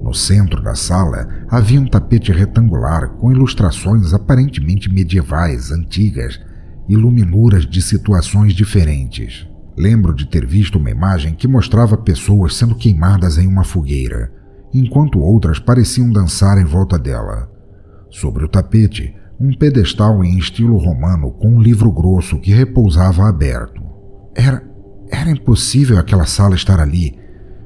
No 0.00 0.14
centro 0.14 0.62
da 0.62 0.76
sala 0.76 1.28
havia 1.48 1.80
um 1.80 1.86
tapete 1.86 2.32
retangular 2.32 3.10
com 3.16 3.30
ilustrações 3.30 4.14
aparentemente 4.14 4.88
medievais, 4.88 5.72
antigas, 5.72 6.40
iluminuras 6.88 7.66
de 7.66 7.82
situações 7.82 8.52
diferentes. 8.52 9.46
Lembro 9.76 10.14
de 10.14 10.26
ter 10.26 10.46
visto 10.46 10.78
uma 10.78 10.90
imagem 10.90 11.34
que 11.34 11.48
mostrava 11.48 11.96
pessoas 11.96 12.54
sendo 12.56 12.74
queimadas 12.74 13.38
em 13.38 13.46
uma 13.46 13.64
fogueira. 13.64 14.32
enquanto 14.72 15.18
outras 15.18 15.58
pareciam 15.58 16.12
dançar 16.12 16.56
em 16.56 16.64
volta 16.64 16.96
dela. 16.96 17.50
Sobre 18.08 18.44
o 18.44 18.48
tapete, 18.48 19.12
um 19.40 19.54
pedestal 19.54 20.22
em 20.22 20.36
estilo 20.36 20.76
romano 20.76 21.30
com 21.30 21.48
um 21.48 21.62
livro 21.62 21.90
grosso 21.90 22.38
que 22.38 22.52
repousava 22.52 23.26
aberto. 23.26 23.80
Era. 24.34 24.62
era 25.10 25.30
impossível 25.30 25.98
aquela 25.98 26.26
sala 26.26 26.54
estar 26.54 26.78
ali. 26.78 27.18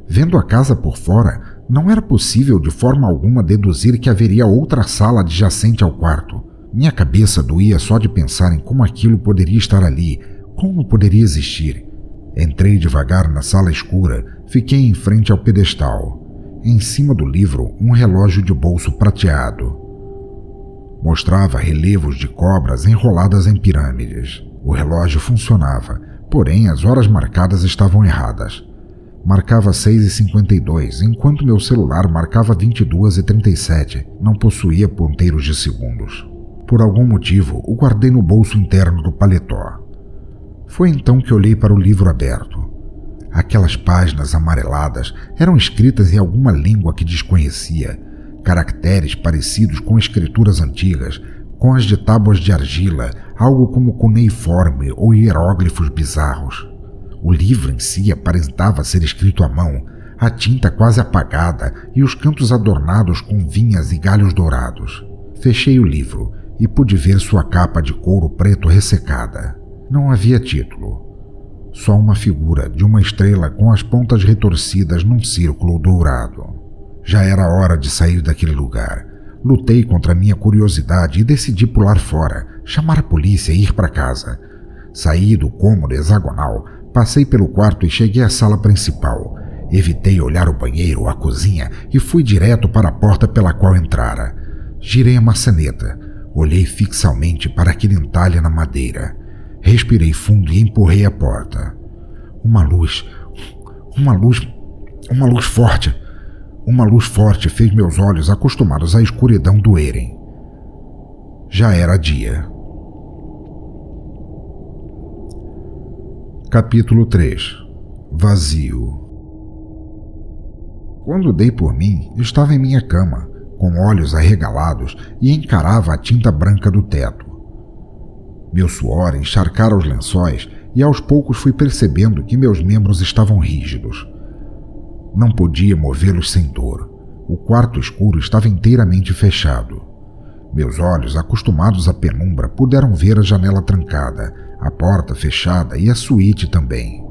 Vendo 0.08 0.38
a 0.38 0.44
casa 0.44 0.76
por 0.76 0.96
fora, 0.96 1.40
não 1.68 1.90
era 1.90 2.00
possível 2.00 2.60
de 2.60 2.70
forma 2.70 3.08
alguma 3.08 3.42
deduzir 3.42 3.98
que 3.98 4.08
haveria 4.08 4.46
outra 4.46 4.84
sala 4.84 5.22
adjacente 5.22 5.82
ao 5.82 5.90
quarto. 5.90 6.44
Minha 6.72 6.92
cabeça 6.92 7.42
doía 7.42 7.80
só 7.80 7.98
de 7.98 8.08
pensar 8.08 8.54
em 8.54 8.60
como 8.60 8.84
aquilo 8.84 9.18
poderia 9.18 9.58
estar 9.58 9.82
ali, 9.82 10.20
como 10.54 10.86
poderia 10.86 11.22
existir. 11.22 11.84
Entrei 12.36 12.78
devagar 12.78 13.28
na 13.28 13.42
sala 13.42 13.70
escura, 13.70 14.24
fiquei 14.46 14.86
em 14.86 14.94
frente 14.94 15.32
ao 15.32 15.38
pedestal. 15.38 16.20
Em 16.62 16.78
cima 16.78 17.14
do 17.14 17.26
livro, 17.26 17.74
um 17.80 17.90
relógio 17.90 18.42
de 18.42 18.54
bolso 18.54 18.92
prateado. 18.92 19.83
Mostrava 21.04 21.58
relevos 21.58 22.16
de 22.16 22.26
cobras 22.26 22.86
enroladas 22.86 23.46
em 23.46 23.54
pirâmides. 23.54 24.42
O 24.64 24.72
relógio 24.72 25.20
funcionava, 25.20 26.00
porém 26.30 26.70
as 26.70 26.82
horas 26.82 27.06
marcadas 27.06 27.62
estavam 27.62 28.02
erradas. 28.02 28.64
Marcava 29.22 29.70
6h52, 29.70 31.02
enquanto 31.02 31.44
meu 31.44 31.60
celular 31.60 32.10
marcava 32.10 32.56
22h37. 32.56 34.06
Não 34.18 34.32
possuía 34.32 34.88
ponteiros 34.88 35.44
de 35.44 35.54
segundos. 35.54 36.26
Por 36.66 36.80
algum 36.80 37.06
motivo, 37.06 37.62
o 37.66 37.76
guardei 37.76 38.10
no 38.10 38.22
bolso 38.22 38.56
interno 38.56 39.02
do 39.02 39.12
paletó. 39.12 39.86
Foi 40.68 40.88
então 40.88 41.20
que 41.20 41.34
olhei 41.34 41.54
para 41.54 41.74
o 41.74 41.78
livro 41.78 42.08
aberto. 42.08 42.64
Aquelas 43.30 43.76
páginas 43.76 44.34
amareladas 44.34 45.12
eram 45.38 45.54
escritas 45.54 46.14
em 46.14 46.18
alguma 46.18 46.50
língua 46.50 46.94
que 46.94 47.04
desconhecia 47.04 48.02
caracteres 48.44 49.14
parecidos 49.14 49.80
com 49.80 49.98
escrituras 49.98 50.60
antigas, 50.60 51.20
com 51.58 51.74
as 51.74 51.84
de 51.84 51.96
tábuas 51.96 52.38
de 52.38 52.52
argila, 52.52 53.10
algo 53.36 53.68
como 53.68 53.94
cuneiforme 53.94 54.92
ou 54.96 55.14
hieróglifos 55.14 55.88
bizarros. 55.88 56.68
O 57.22 57.32
livro 57.32 57.72
em 57.72 57.78
si 57.78 58.12
aparentava 58.12 58.84
ser 58.84 59.02
escrito 59.02 59.42
à 59.42 59.48
mão, 59.48 59.86
a 60.18 60.28
tinta 60.28 60.70
quase 60.70 61.00
apagada 61.00 61.72
e 61.94 62.02
os 62.02 62.14
cantos 62.14 62.52
adornados 62.52 63.20
com 63.22 63.48
vinhas 63.48 63.92
e 63.92 63.98
galhos 63.98 64.34
dourados. 64.34 65.04
Fechei 65.40 65.80
o 65.80 65.84
livro 65.84 66.32
e 66.60 66.68
pude 66.68 66.96
ver 66.96 67.18
sua 67.18 67.42
capa 67.42 67.80
de 67.80 67.94
couro 67.94 68.28
preto 68.28 68.68
ressecada. 68.68 69.58
Não 69.90 70.10
havia 70.10 70.38
título. 70.38 71.02
Só 71.72 71.98
uma 71.98 72.14
figura 72.14 72.68
de 72.68 72.84
uma 72.84 73.00
estrela 73.00 73.50
com 73.50 73.72
as 73.72 73.82
pontas 73.82 74.22
retorcidas 74.22 75.02
num 75.02 75.22
círculo 75.22 75.78
dourado. 75.78 76.63
Já 77.04 77.22
era 77.22 77.46
hora 77.46 77.76
de 77.76 77.90
sair 77.90 78.22
daquele 78.22 78.52
lugar. 78.52 79.06
Lutei 79.44 79.84
contra 79.84 80.14
minha 80.14 80.34
curiosidade 80.34 81.20
e 81.20 81.24
decidi 81.24 81.66
pular 81.66 81.98
fora, 81.98 82.46
chamar 82.64 83.00
a 83.00 83.02
polícia 83.02 83.52
e 83.52 83.62
ir 83.62 83.74
para 83.74 83.90
casa. 83.90 84.40
Saí 84.94 85.36
do 85.36 85.50
cômodo 85.50 85.94
hexagonal, 85.94 86.64
passei 86.94 87.26
pelo 87.26 87.48
quarto 87.48 87.84
e 87.84 87.90
cheguei 87.90 88.22
à 88.22 88.30
sala 88.30 88.56
principal. 88.56 89.36
Evitei 89.70 90.18
olhar 90.18 90.48
o 90.48 90.56
banheiro 90.56 91.02
ou 91.02 91.08
a 91.08 91.14
cozinha 91.14 91.70
e 91.92 91.98
fui 91.98 92.22
direto 92.22 92.70
para 92.70 92.88
a 92.88 92.92
porta 92.92 93.28
pela 93.28 93.52
qual 93.52 93.76
entrara. 93.76 94.34
Girei 94.80 95.18
a 95.18 95.20
maçaneta, 95.20 95.98
olhei 96.34 96.64
fixamente 96.64 97.50
para 97.50 97.70
aquele 97.70 97.96
entalhe 97.96 98.40
na 98.40 98.48
madeira. 98.48 99.14
Respirei 99.60 100.14
fundo 100.14 100.50
e 100.50 100.60
empurrei 100.60 101.04
a 101.04 101.10
porta. 101.10 101.76
Uma 102.42 102.62
luz, 102.62 103.04
uma 103.94 104.14
luz, 104.14 104.40
uma 105.10 105.26
luz 105.26 105.44
forte 105.44 106.03
uma 106.66 106.84
luz 106.84 107.04
forte 107.04 107.48
fez 107.48 107.74
meus 107.74 107.98
olhos, 107.98 108.30
acostumados 108.30 108.96
à 108.96 109.02
escuridão, 109.02 109.58
doerem. 109.58 110.18
Já 111.50 111.74
era 111.74 111.98
dia. 111.98 112.48
Capítulo 116.50 117.04
3 117.06 117.64
Vazio 118.12 119.00
Quando 121.04 121.32
dei 121.32 121.50
por 121.50 121.74
mim, 121.74 122.12
estava 122.16 122.54
em 122.54 122.58
minha 122.58 122.80
cama, 122.80 123.28
com 123.58 123.78
olhos 123.86 124.14
arregalados 124.14 124.96
e 125.20 125.32
encarava 125.32 125.92
a 125.92 125.98
tinta 125.98 126.32
branca 126.32 126.70
do 126.70 126.82
teto. 126.82 127.26
Meu 128.54 128.68
suor 128.68 129.16
encharcara 129.16 129.76
os 129.76 129.84
lençóis 129.84 130.48
e 130.74 130.82
aos 130.82 130.98
poucos 130.98 131.36
fui 131.36 131.52
percebendo 131.52 132.24
que 132.24 132.36
meus 132.36 132.62
membros 132.62 133.00
estavam 133.00 133.38
rígidos. 133.38 134.13
Não 135.14 135.30
podia 135.30 135.76
movê-los 135.76 136.30
sem 136.30 136.48
dor. 136.48 136.90
O 137.28 137.36
quarto 137.36 137.78
escuro 137.78 138.18
estava 138.18 138.48
inteiramente 138.48 139.12
fechado. 139.12 139.82
Meus 140.52 140.78
olhos, 140.78 141.16
acostumados 141.16 141.88
à 141.88 141.94
penumbra, 141.94 142.48
puderam 142.48 142.94
ver 142.94 143.18
a 143.18 143.22
janela 143.22 143.62
trancada, 143.62 144.34
a 144.60 144.70
porta 144.70 145.14
fechada 145.14 145.78
e 145.78 145.90
a 145.90 145.94
suíte 145.94 146.48
também. 146.48 147.04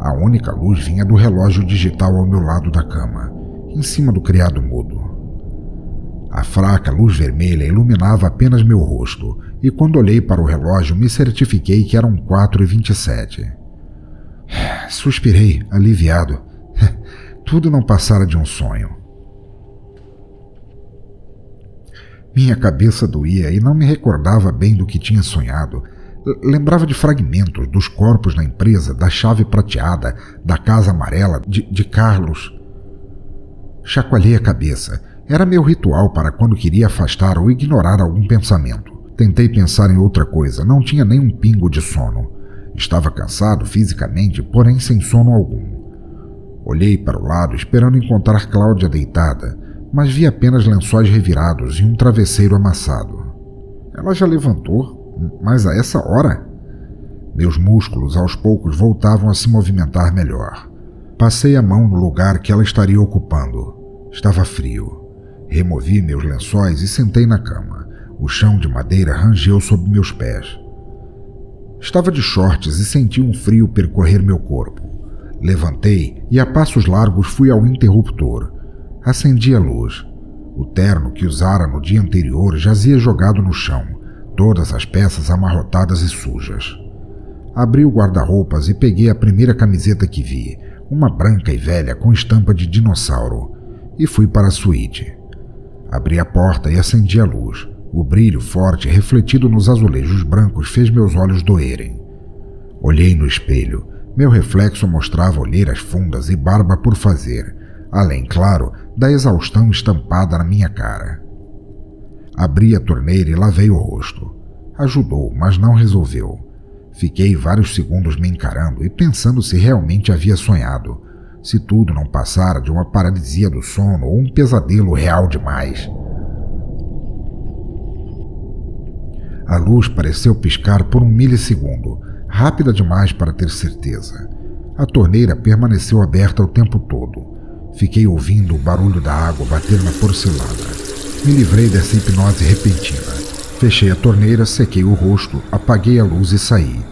A 0.00 0.12
única 0.12 0.52
luz 0.52 0.84
vinha 0.84 1.04
do 1.04 1.14
relógio 1.14 1.64
digital 1.64 2.16
ao 2.16 2.26
meu 2.26 2.40
lado 2.40 2.70
da 2.70 2.82
cama, 2.82 3.32
em 3.68 3.82
cima 3.82 4.12
do 4.12 4.20
criado 4.20 4.60
mudo. 4.62 5.02
A 6.30 6.42
fraca 6.42 6.90
luz 6.90 7.16
vermelha 7.16 7.64
iluminava 7.64 8.26
apenas 8.26 8.62
meu 8.62 8.80
rosto, 8.80 9.38
e 9.62 9.70
quando 9.70 9.98
olhei 9.98 10.20
para 10.20 10.40
o 10.40 10.44
relógio 10.44 10.96
me 10.96 11.08
certifiquei 11.08 11.84
que 11.84 11.96
eram 11.96 12.16
4 12.16 12.62
e 12.62 12.66
27. 12.66 13.52
Suspirei, 14.90 15.62
aliviado. 15.70 16.53
Tudo 17.44 17.70
não 17.70 17.82
passara 17.82 18.26
de 18.26 18.36
um 18.36 18.44
sonho. 18.44 19.04
Minha 22.34 22.56
cabeça 22.56 23.06
doía 23.06 23.50
e 23.50 23.60
não 23.60 23.74
me 23.74 23.84
recordava 23.84 24.50
bem 24.50 24.74
do 24.74 24.86
que 24.86 24.98
tinha 24.98 25.22
sonhado. 25.22 25.82
Lembrava 26.42 26.86
de 26.86 26.94
fragmentos 26.94 27.68
dos 27.68 27.86
corpos 27.86 28.34
na 28.34 28.42
empresa, 28.42 28.94
da 28.94 29.08
chave 29.08 29.44
prateada, 29.44 30.16
da 30.44 30.58
casa 30.58 30.90
amarela, 30.90 31.40
de, 31.46 31.62
de 31.70 31.84
Carlos. 31.84 32.52
Chacoalhei 33.84 34.34
a 34.34 34.40
cabeça. 34.40 35.00
Era 35.28 35.46
meu 35.46 35.62
ritual 35.62 36.12
para 36.12 36.32
quando 36.32 36.56
queria 36.56 36.86
afastar 36.86 37.38
ou 37.38 37.50
ignorar 37.50 38.00
algum 38.00 38.26
pensamento. 38.26 38.92
Tentei 39.16 39.48
pensar 39.48 39.90
em 39.90 39.96
outra 39.96 40.26
coisa, 40.26 40.64
não 40.64 40.80
tinha 40.80 41.04
nem 41.04 41.20
um 41.20 41.30
pingo 41.30 41.70
de 41.70 41.80
sono. 41.80 42.32
Estava 42.74 43.10
cansado 43.10 43.64
fisicamente, 43.64 44.42
porém 44.42 44.80
sem 44.80 45.00
sono 45.00 45.32
algum. 45.32 45.73
Olhei 46.64 46.96
para 46.96 47.20
o 47.20 47.22
lado 47.22 47.54
esperando 47.54 47.98
encontrar 47.98 48.48
Cláudia 48.48 48.88
deitada, 48.88 49.58
mas 49.92 50.12
vi 50.12 50.26
apenas 50.26 50.66
lençóis 50.66 51.08
revirados 51.10 51.78
e 51.78 51.84
um 51.84 51.94
travesseiro 51.94 52.56
amassado. 52.56 53.22
Ela 53.96 54.14
já 54.14 54.26
levantou, 54.26 55.38
mas 55.42 55.66
a 55.66 55.74
essa 55.76 55.98
hora? 55.98 56.44
Meus 57.34 57.58
músculos 57.58 58.16
aos 58.16 58.34
poucos 58.34 58.76
voltavam 58.76 59.28
a 59.28 59.34
se 59.34 59.48
movimentar 59.48 60.14
melhor. 60.14 60.68
Passei 61.18 61.54
a 61.54 61.62
mão 61.62 61.86
no 61.86 61.96
lugar 61.96 62.38
que 62.40 62.50
ela 62.50 62.62
estaria 62.62 63.00
ocupando. 63.00 64.08
Estava 64.12 64.44
frio. 64.44 65.04
Removi 65.48 66.00
meus 66.00 66.24
lençóis 66.24 66.80
e 66.80 66.88
sentei 66.88 67.26
na 67.26 67.38
cama. 67.38 67.86
O 68.18 68.26
chão 68.26 68.58
de 68.58 68.68
madeira 68.68 69.14
rangeu 69.14 69.60
sob 69.60 69.88
meus 69.88 70.10
pés. 70.10 70.58
Estava 71.80 72.10
de 72.10 72.22
shorts 72.22 72.78
e 72.78 72.84
senti 72.84 73.20
um 73.20 73.34
frio 73.34 73.68
percorrer 73.68 74.22
meu 74.22 74.38
corpo. 74.38 74.83
Levantei 75.44 76.24
e 76.30 76.40
a 76.40 76.46
passos 76.46 76.86
largos 76.86 77.26
fui 77.26 77.50
ao 77.50 77.66
interruptor. 77.66 78.50
Acendi 79.04 79.54
a 79.54 79.58
luz. 79.58 80.02
O 80.56 80.64
terno 80.64 81.12
que 81.12 81.26
usara 81.26 81.66
no 81.66 81.82
dia 81.82 82.00
anterior 82.00 82.56
jazia 82.56 82.96
jogado 82.96 83.42
no 83.42 83.52
chão, 83.52 83.84
todas 84.34 84.72
as 84.72 84.86
peças 84.86 85.30
amarrotadas 85.30 86.00
e 86.00 86.08
sujas. 86.08 86.74
Abri 87.54 87.84
o 87.84 87.90
guarda-roupas 87.90 88.70
e 88.70 88.74
peguei 88.74 89.10
a 89.10 89.14
primeira 89.14 89.54
camiseta 89.54 90.06
que 90.06 90.22
vi, 90.22 90.58
uma 90.90 91.14
branca 91.14 91.52
e 91.52 91.58
velha 91.58 91.94
com 91.94 92.10
estampa 92.10 92.54
de 92.54 92.66
dinossauro, 92.66 93.52
e 93.98 94.06
fui 94.06 94.26
para 94.26 94.48
a 94.48 94.50
suíte. 94.50 95.14
Abri 95.92 96.18
a 96.18 96.24
porta 96.24 96.72
e 96.72 96.78
acendi 96.78 97.20
a 97.20 97.24
luz. 97.26 97.68
O 97.92 98.02
brilho 98.02 98.40
forte 98.40 98.88
refletido 98.88 99.46
nos 99.50 99.68
azulejos 99.68 100.22
brancos 100.22 100.70
fez 100.70 100.88
meus 100.88 101.14
olhos 101.14 101.42
doerem. 101.42 102.00
Olhei 102.80 103.14
no 103.14 103.26
espelho 103.26 103.92
meu 104.16 104.30
reflexo 104.30 104.86
mostrava 104.86 105.40
olheiras 105.40 105.78
fundas 105.78 106.28
e 106.28 106.36
barba 106.36 106.76
por 106.76 106.94
fazer, 106.94 107.54
além, 107.90 108.24
claro, 108.24 108.72
da 108.96 109.10
exaustão 109.10 109.70
estampada 109.70 110.38
na 110.38 110.44
minha 110.44 110.68
cara. 110.68 111.20
Abri 112.36 112.74
a 112.74 112.80
torneira 112.80 113.30
e 113.30 113.34
lavei 113.34 113.70
o 113.70 113.76
rosto. 113.76 114.34
Ajudou, 114.78 115.32
mas 115.34 115.56
não 115.56 115.74
resolveu. 115.74 116.38
Fiquei 116.92 117.34
vários 117.34 117.74
segundos 117.74 118.16
me 118.16 118.28
encarando 118.28 118.84
e 118.84 118.90
pensando 118.90 119.42
se 119.42 119.56
realmente 119.56 120.12
havia 120.12 120.36
sonhado, 120.36 121.00
se 121.42 121.58
tudo 121.58 121.92
não 121.92 122.06
passara 122.06 122.60
de 122.60 122.70
uma 122.70 122.84
paralisia 122.84 123.50
do 123.50 123.62
sono 123.62 124.06
ou 124.06 124.18
um 124.18 124.32
pesadelo 124.32 124.92
real 124.94 125.28
demais. 125.28 125.90
A 129.46 129.58
luz 129.58 129.88
pareceu 129.88 130.34
piscar 130.34 130.84
por 130.84 131.02
um 131.02 131.08
milissegundo, 131.08 132.00
rápida 132.34 132.72
demais 132.72 133.12
para 133.12 133.32
ter 133.32 133.48
certeza. 133.48 134.28
A 134.76 134.84
torneira 134.84 135.36
permaneceu 135.36 136.02
aberta 136.02 136.42
o 136.42 136.48
tempo 136.48 136.80
todo. 136.80 137.72
Fiquei 137.78 138.08
ouvindo 138.08 138.56
o 138.56 138.58
barulho 138.58 139.00
da 139.00 139.12
água 139.12 139.46
bater 139.46 139.80
na 139.84 139.92
porcelana. 139.92 140.74
Me 141.24 141.30
livrei 141.32 141.68
dessa 141.68 141.96
hipnose 141.96 142.42
repentina. 142.42 143.12
Fechei 143.60 143.88
a 143.88 143.94
torneira, 143.94 144.44
sequei 144.44 144.82
o 144.82 144.94
rosto, 144.94 145.40
apaguei 145.52 146.00
a 146.00 146.04
luz 146.04 146.32
e 146.32 146.38
saí. 146.40 146.84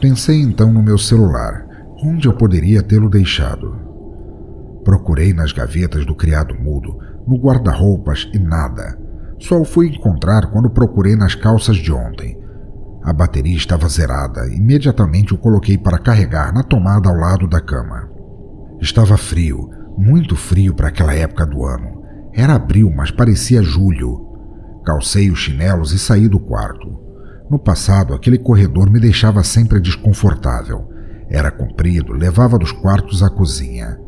Pensei 0.00 0.40
então 0.40 0.72
no 0.72 0.84
meu 0.84 0.96
celular. 0.96 1.66
Onde 2.04 2.28
eu 2.28 2.32
poderia 2.32 2.80
tê-lo 2.80 3.10
deixado? 3.10 3.76
Procurei 4.84 5.32
nas 5.34 5.50
gavetas 5.50 6.06
do 6.06 6.14
criado 6.14 6.54
mudo, 6.54 6.96
no 7.26 7.36
guarda-roupas 7.36 8.30
e 8.32 8.38
nada. 8.38 8.96
Só 9.40 9.60
o 9.60 9.64
fui 9.64 9.88
encontrar 9.88 10.46
quando 10.52 10.70
procurei 10.70 11.16
nas 11.16 11.34
calças 11.34 11.76
de 11.76 11.92
ontem. 11.92 12.38
A 13.02 13.12
bateria 13.12 13.56
estava 13.56 13.88
zerada. 13.88 14.46
Imediatamente 14.52 15.34
o 15.34 15.38
coloquei 15.38 15.78
para 15.78 15.98
carregar 15.98 16.52
na 16.52 16.62
tomada 16.62 17.08
ao 17.08 17.16
lado 17.16 17.48
da 17.48 17.60
cama. 17.60 18.08
Estava 18.80 19.16
frio, 19.16 19.70
muito 19.96 20.36
frio 20.36 20.74
para 20.74 20.88
aquela 20.88 21.14
época 21.14 21.46
do 21.46 21.64
ano. 21.64 22.02
Era 22.32 22.54
abril, 22.54 22.92
mas 22.94 23.10
parecia 23.10 23.62
julho. 23.62 24.26
Calcei 24.84 25.30
os 25.30 25.38
chinelos 25.38 25.92
e 25.92 25.98
saí 25.98 26.28
do 26.28 26.38
quarto. 26.38 26.88
No 27.50 27.58
passado, 27.58 28.14
aquele 28.14 28.38
corredor 28.38 28.90
me 28.90 29.00
deixava 29.00 29.42
sempre 29.42 29.80
desconfortável. 29.80 30.88
Era 31.28 31.50
comprido, 31.50 32.12
levava 32.12 32.58
dos 32.58 32.72
quartos 32.72 33.22
à 33.22 33.30
cozinha. 33.30 33.98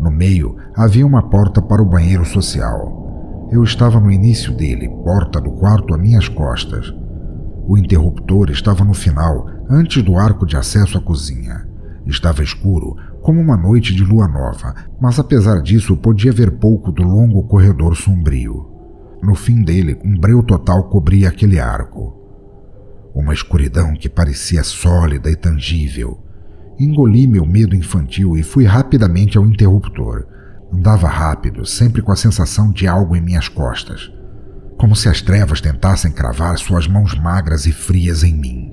No 0.00 0.10
meio 0.10 0.56
havia 0.74 1.06
uma 1.06 1.28
porta 1.28 1.60
para 1.60 1.82
o 1.82 1.88
banheiro 1.88 2.24
social. 2.24 3.48
Eu 3.50 3.62
estava 3.62 3.98
no 3.98 4.10
início 4.10 4.54
dele, 4.54 4.88
porta 5.04 5.40
do 5.40 5.50
quarto 5.52 5.94
a 5.94 5.98
minhas 5.98 6.28
costas. 6.28 6.92
O 7.68 7.76
interruptor 7.76 8.48
estava 8.50 8.82
no 8.82 8.94
final, 8.94 9.46
antes 9.68 10.02
do 10.02 10.16
arco 10.16 10.46
de 10.46 10.56
acesso 10.56 10.96
à 10.96 11.02
cozinha. 11.02 11.68
Estava 12.06 12.42
escuro, 12.42 12.96
como 13.20 13.38
uma 13.42 13.58
noite 13.58 13.94
de 13.94 14.02
lua 14.02 14.26
nova, 14.26 14.74
mas 14.98 15.18
apesar 15.18 15.60
disso 15.60 15.94
podia 15.94 16.32
ver 16.32 16.52
pouco 16.52 16.90
do 16.90 17.02
longo 17.02 17.42
corredor 17.42 17.94
sombrio. 17.94 18.66
No 19.22 19.34
fim 19.34 19.62
dele, 19.62 20.00
um 20.02 20.18
breu 20.18 20.42
total 20.42 20.84
cobria 20.84 21.28
aquele 21.28 21.60
arco. 21.60 22.16
Uma 23.14 23.34
escuridão 23.34 23.92
que 23.92 24.08
parecia 24.08 24.64
sólida 24.64 25.30
e 25.30 25.36
tangível. 25.36 26.18
Engoli 26.80 27.26
meu 27.26 27.44
medo 27.44 27.76
infantil 27.76 28.34
e 28.34 28.42
fui 28.42 28.64
rapidamente 28.64 29.36
ao 29.36 29.44
interruptor. 29.44 30.24
Andava 30.72 31.06
rápido, 31.06 31.66
sempre 31.66 32.00
com 32.00 32.12
a 32.12 32.16
sensação 32.16 32.72
de 32.72 32.86
algo 32.86 33.14
em 33.14 33.20
minhas 33.20 33.46
costas 33.46 34.10
como 34.78 34.94
se 34.94 35.08
as 35.08 35.20
trevas 35.20 35.60
tentassem 35.60 36.12
cravar 36.12 36.56
suas 36.56 36.86
mãos 36.86 37.18
magras 37.18 37.66
e 37.66 37.72
frias 37.72 38.22
em 38.22 38.32
mim. 38.32 38.72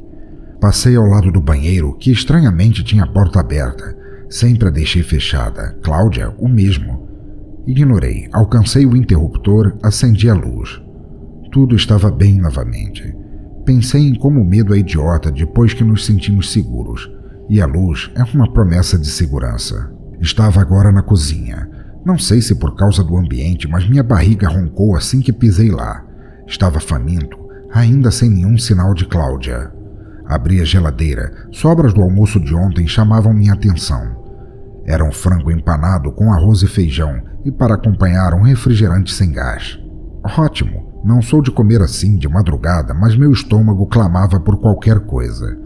Passei 0.61 0.95
ao 0.95 1.05
lado 1.05 1.31
do 1.31 1.41
banheiro, 1.41 1.97
que 1.97 2.11
estranhamente 2.11 2.83
tinha 2.83 3.03
a 3.03 3.11
porta 3.11 3.39
aberta. 3.39 3.95
Sempre 4.29 4.67
a 4.67 4.71
deixei 4.71 5.03
fechada. 5.03 5.77
Cláudia, 5.83 6.33
o 6.39 6.47
mesmo. 6.47 7.07
Ignorei, 7.67 8.29
alcancei 8.31 8.85
o 8.85 8.95
interruptor, 8.95 9.77
acendi 9.83 10.29
a 10.29 10.33
luz. 10.33 10.81
Tudo 11.51 11.75
estava 11.75 12.11
bem 12.11 12.39
novamente. 12.39 13.15
Pensei 13.65 14.01
em 14.01 14.15
como 14.15 14.41
o 14.41 14.45
medo 14.45 14.75
é 14.75 14.77
idiota 14.77 15.31
depois 15.31 15.73
que 15.73 15.83
nos 15.83 16.05
sentimos 16.05 16.51
seguros, 16.51 17.09
e 17.49 17.59
a 17.59 17.65
luz 17.65 18.11
é 18.15 18.23
uma 18.35 18.51
promessa 18.51 18.97
de 18.97 19.07
segurança. 19.07 19.91
Estava 20.21 20.61
agora 20.61 20.91
na 20.91 21.01
cozinha, 21.01 21.67
não 22.05 22.19
sei 22.19 22.39
se 22.39 22.53
por 22.53 22.75
causa 22.75 23.03
do 23.03 23.17
ambiente, 23.17 23.67
mas 23.67 23.89
minha 23.89 24.03
barriga 24.03 24.47
roncou 24.47 24.95
assim 24.95 25.21
que 25.21 25.33
pisei 25.33 25.71
lá. 25.71 26.05
Estava 26.45 26.79
faminto, 26.79 27.35
ainda 27.73 28.11
sem 28.11 28.29
nenhum 28.29 28.57
sinal 28.59 28.93
de 28.93 29.05
Cláudia. 29.05 29.71
Abri 30.27 30.61
a 30.61 30.63
geladeira. 30.63 31.31
Sobras 31.51 31.93
do 31.93 32.01
almoço 32.01 32.39
de 32.39 32.53
ontem 32.53 32.87
chamavam 32.87 33.33
minha 33.33 33.53
atenção. 33.53 34.23
Era 34.85 35.03
um 35.03 35.11
frango 35.11 35.51
empanado 35.51 36.11
com 36.11 36.31
arroz 36.31 36.61
e 36.61 36.67
feijão 36.67 37.19
e 37.43 37.51
para 37.51 37.73
acompanhar 37.73 38.35
um 38.35 38.43
refrigerante 38.43 39.11
sem 39.11 39.31
gás. 39.31 39.79
Ótimo, 40.37 41.01
não 41.03 41.21
sou 41.21 41.41
de 41.41 41.51
comer 41.51 41.81
assim 41.81 42.17
de 42.17 42.27
madrugada, 42.27 42.93
mas 42.93 43.15
meu 43.15 43.31
estômago 43.31 43.87
clamava 43.87 44.39
por 44.39 44.59
qualquer 44.59 44.99
coisa. 45.01 45.57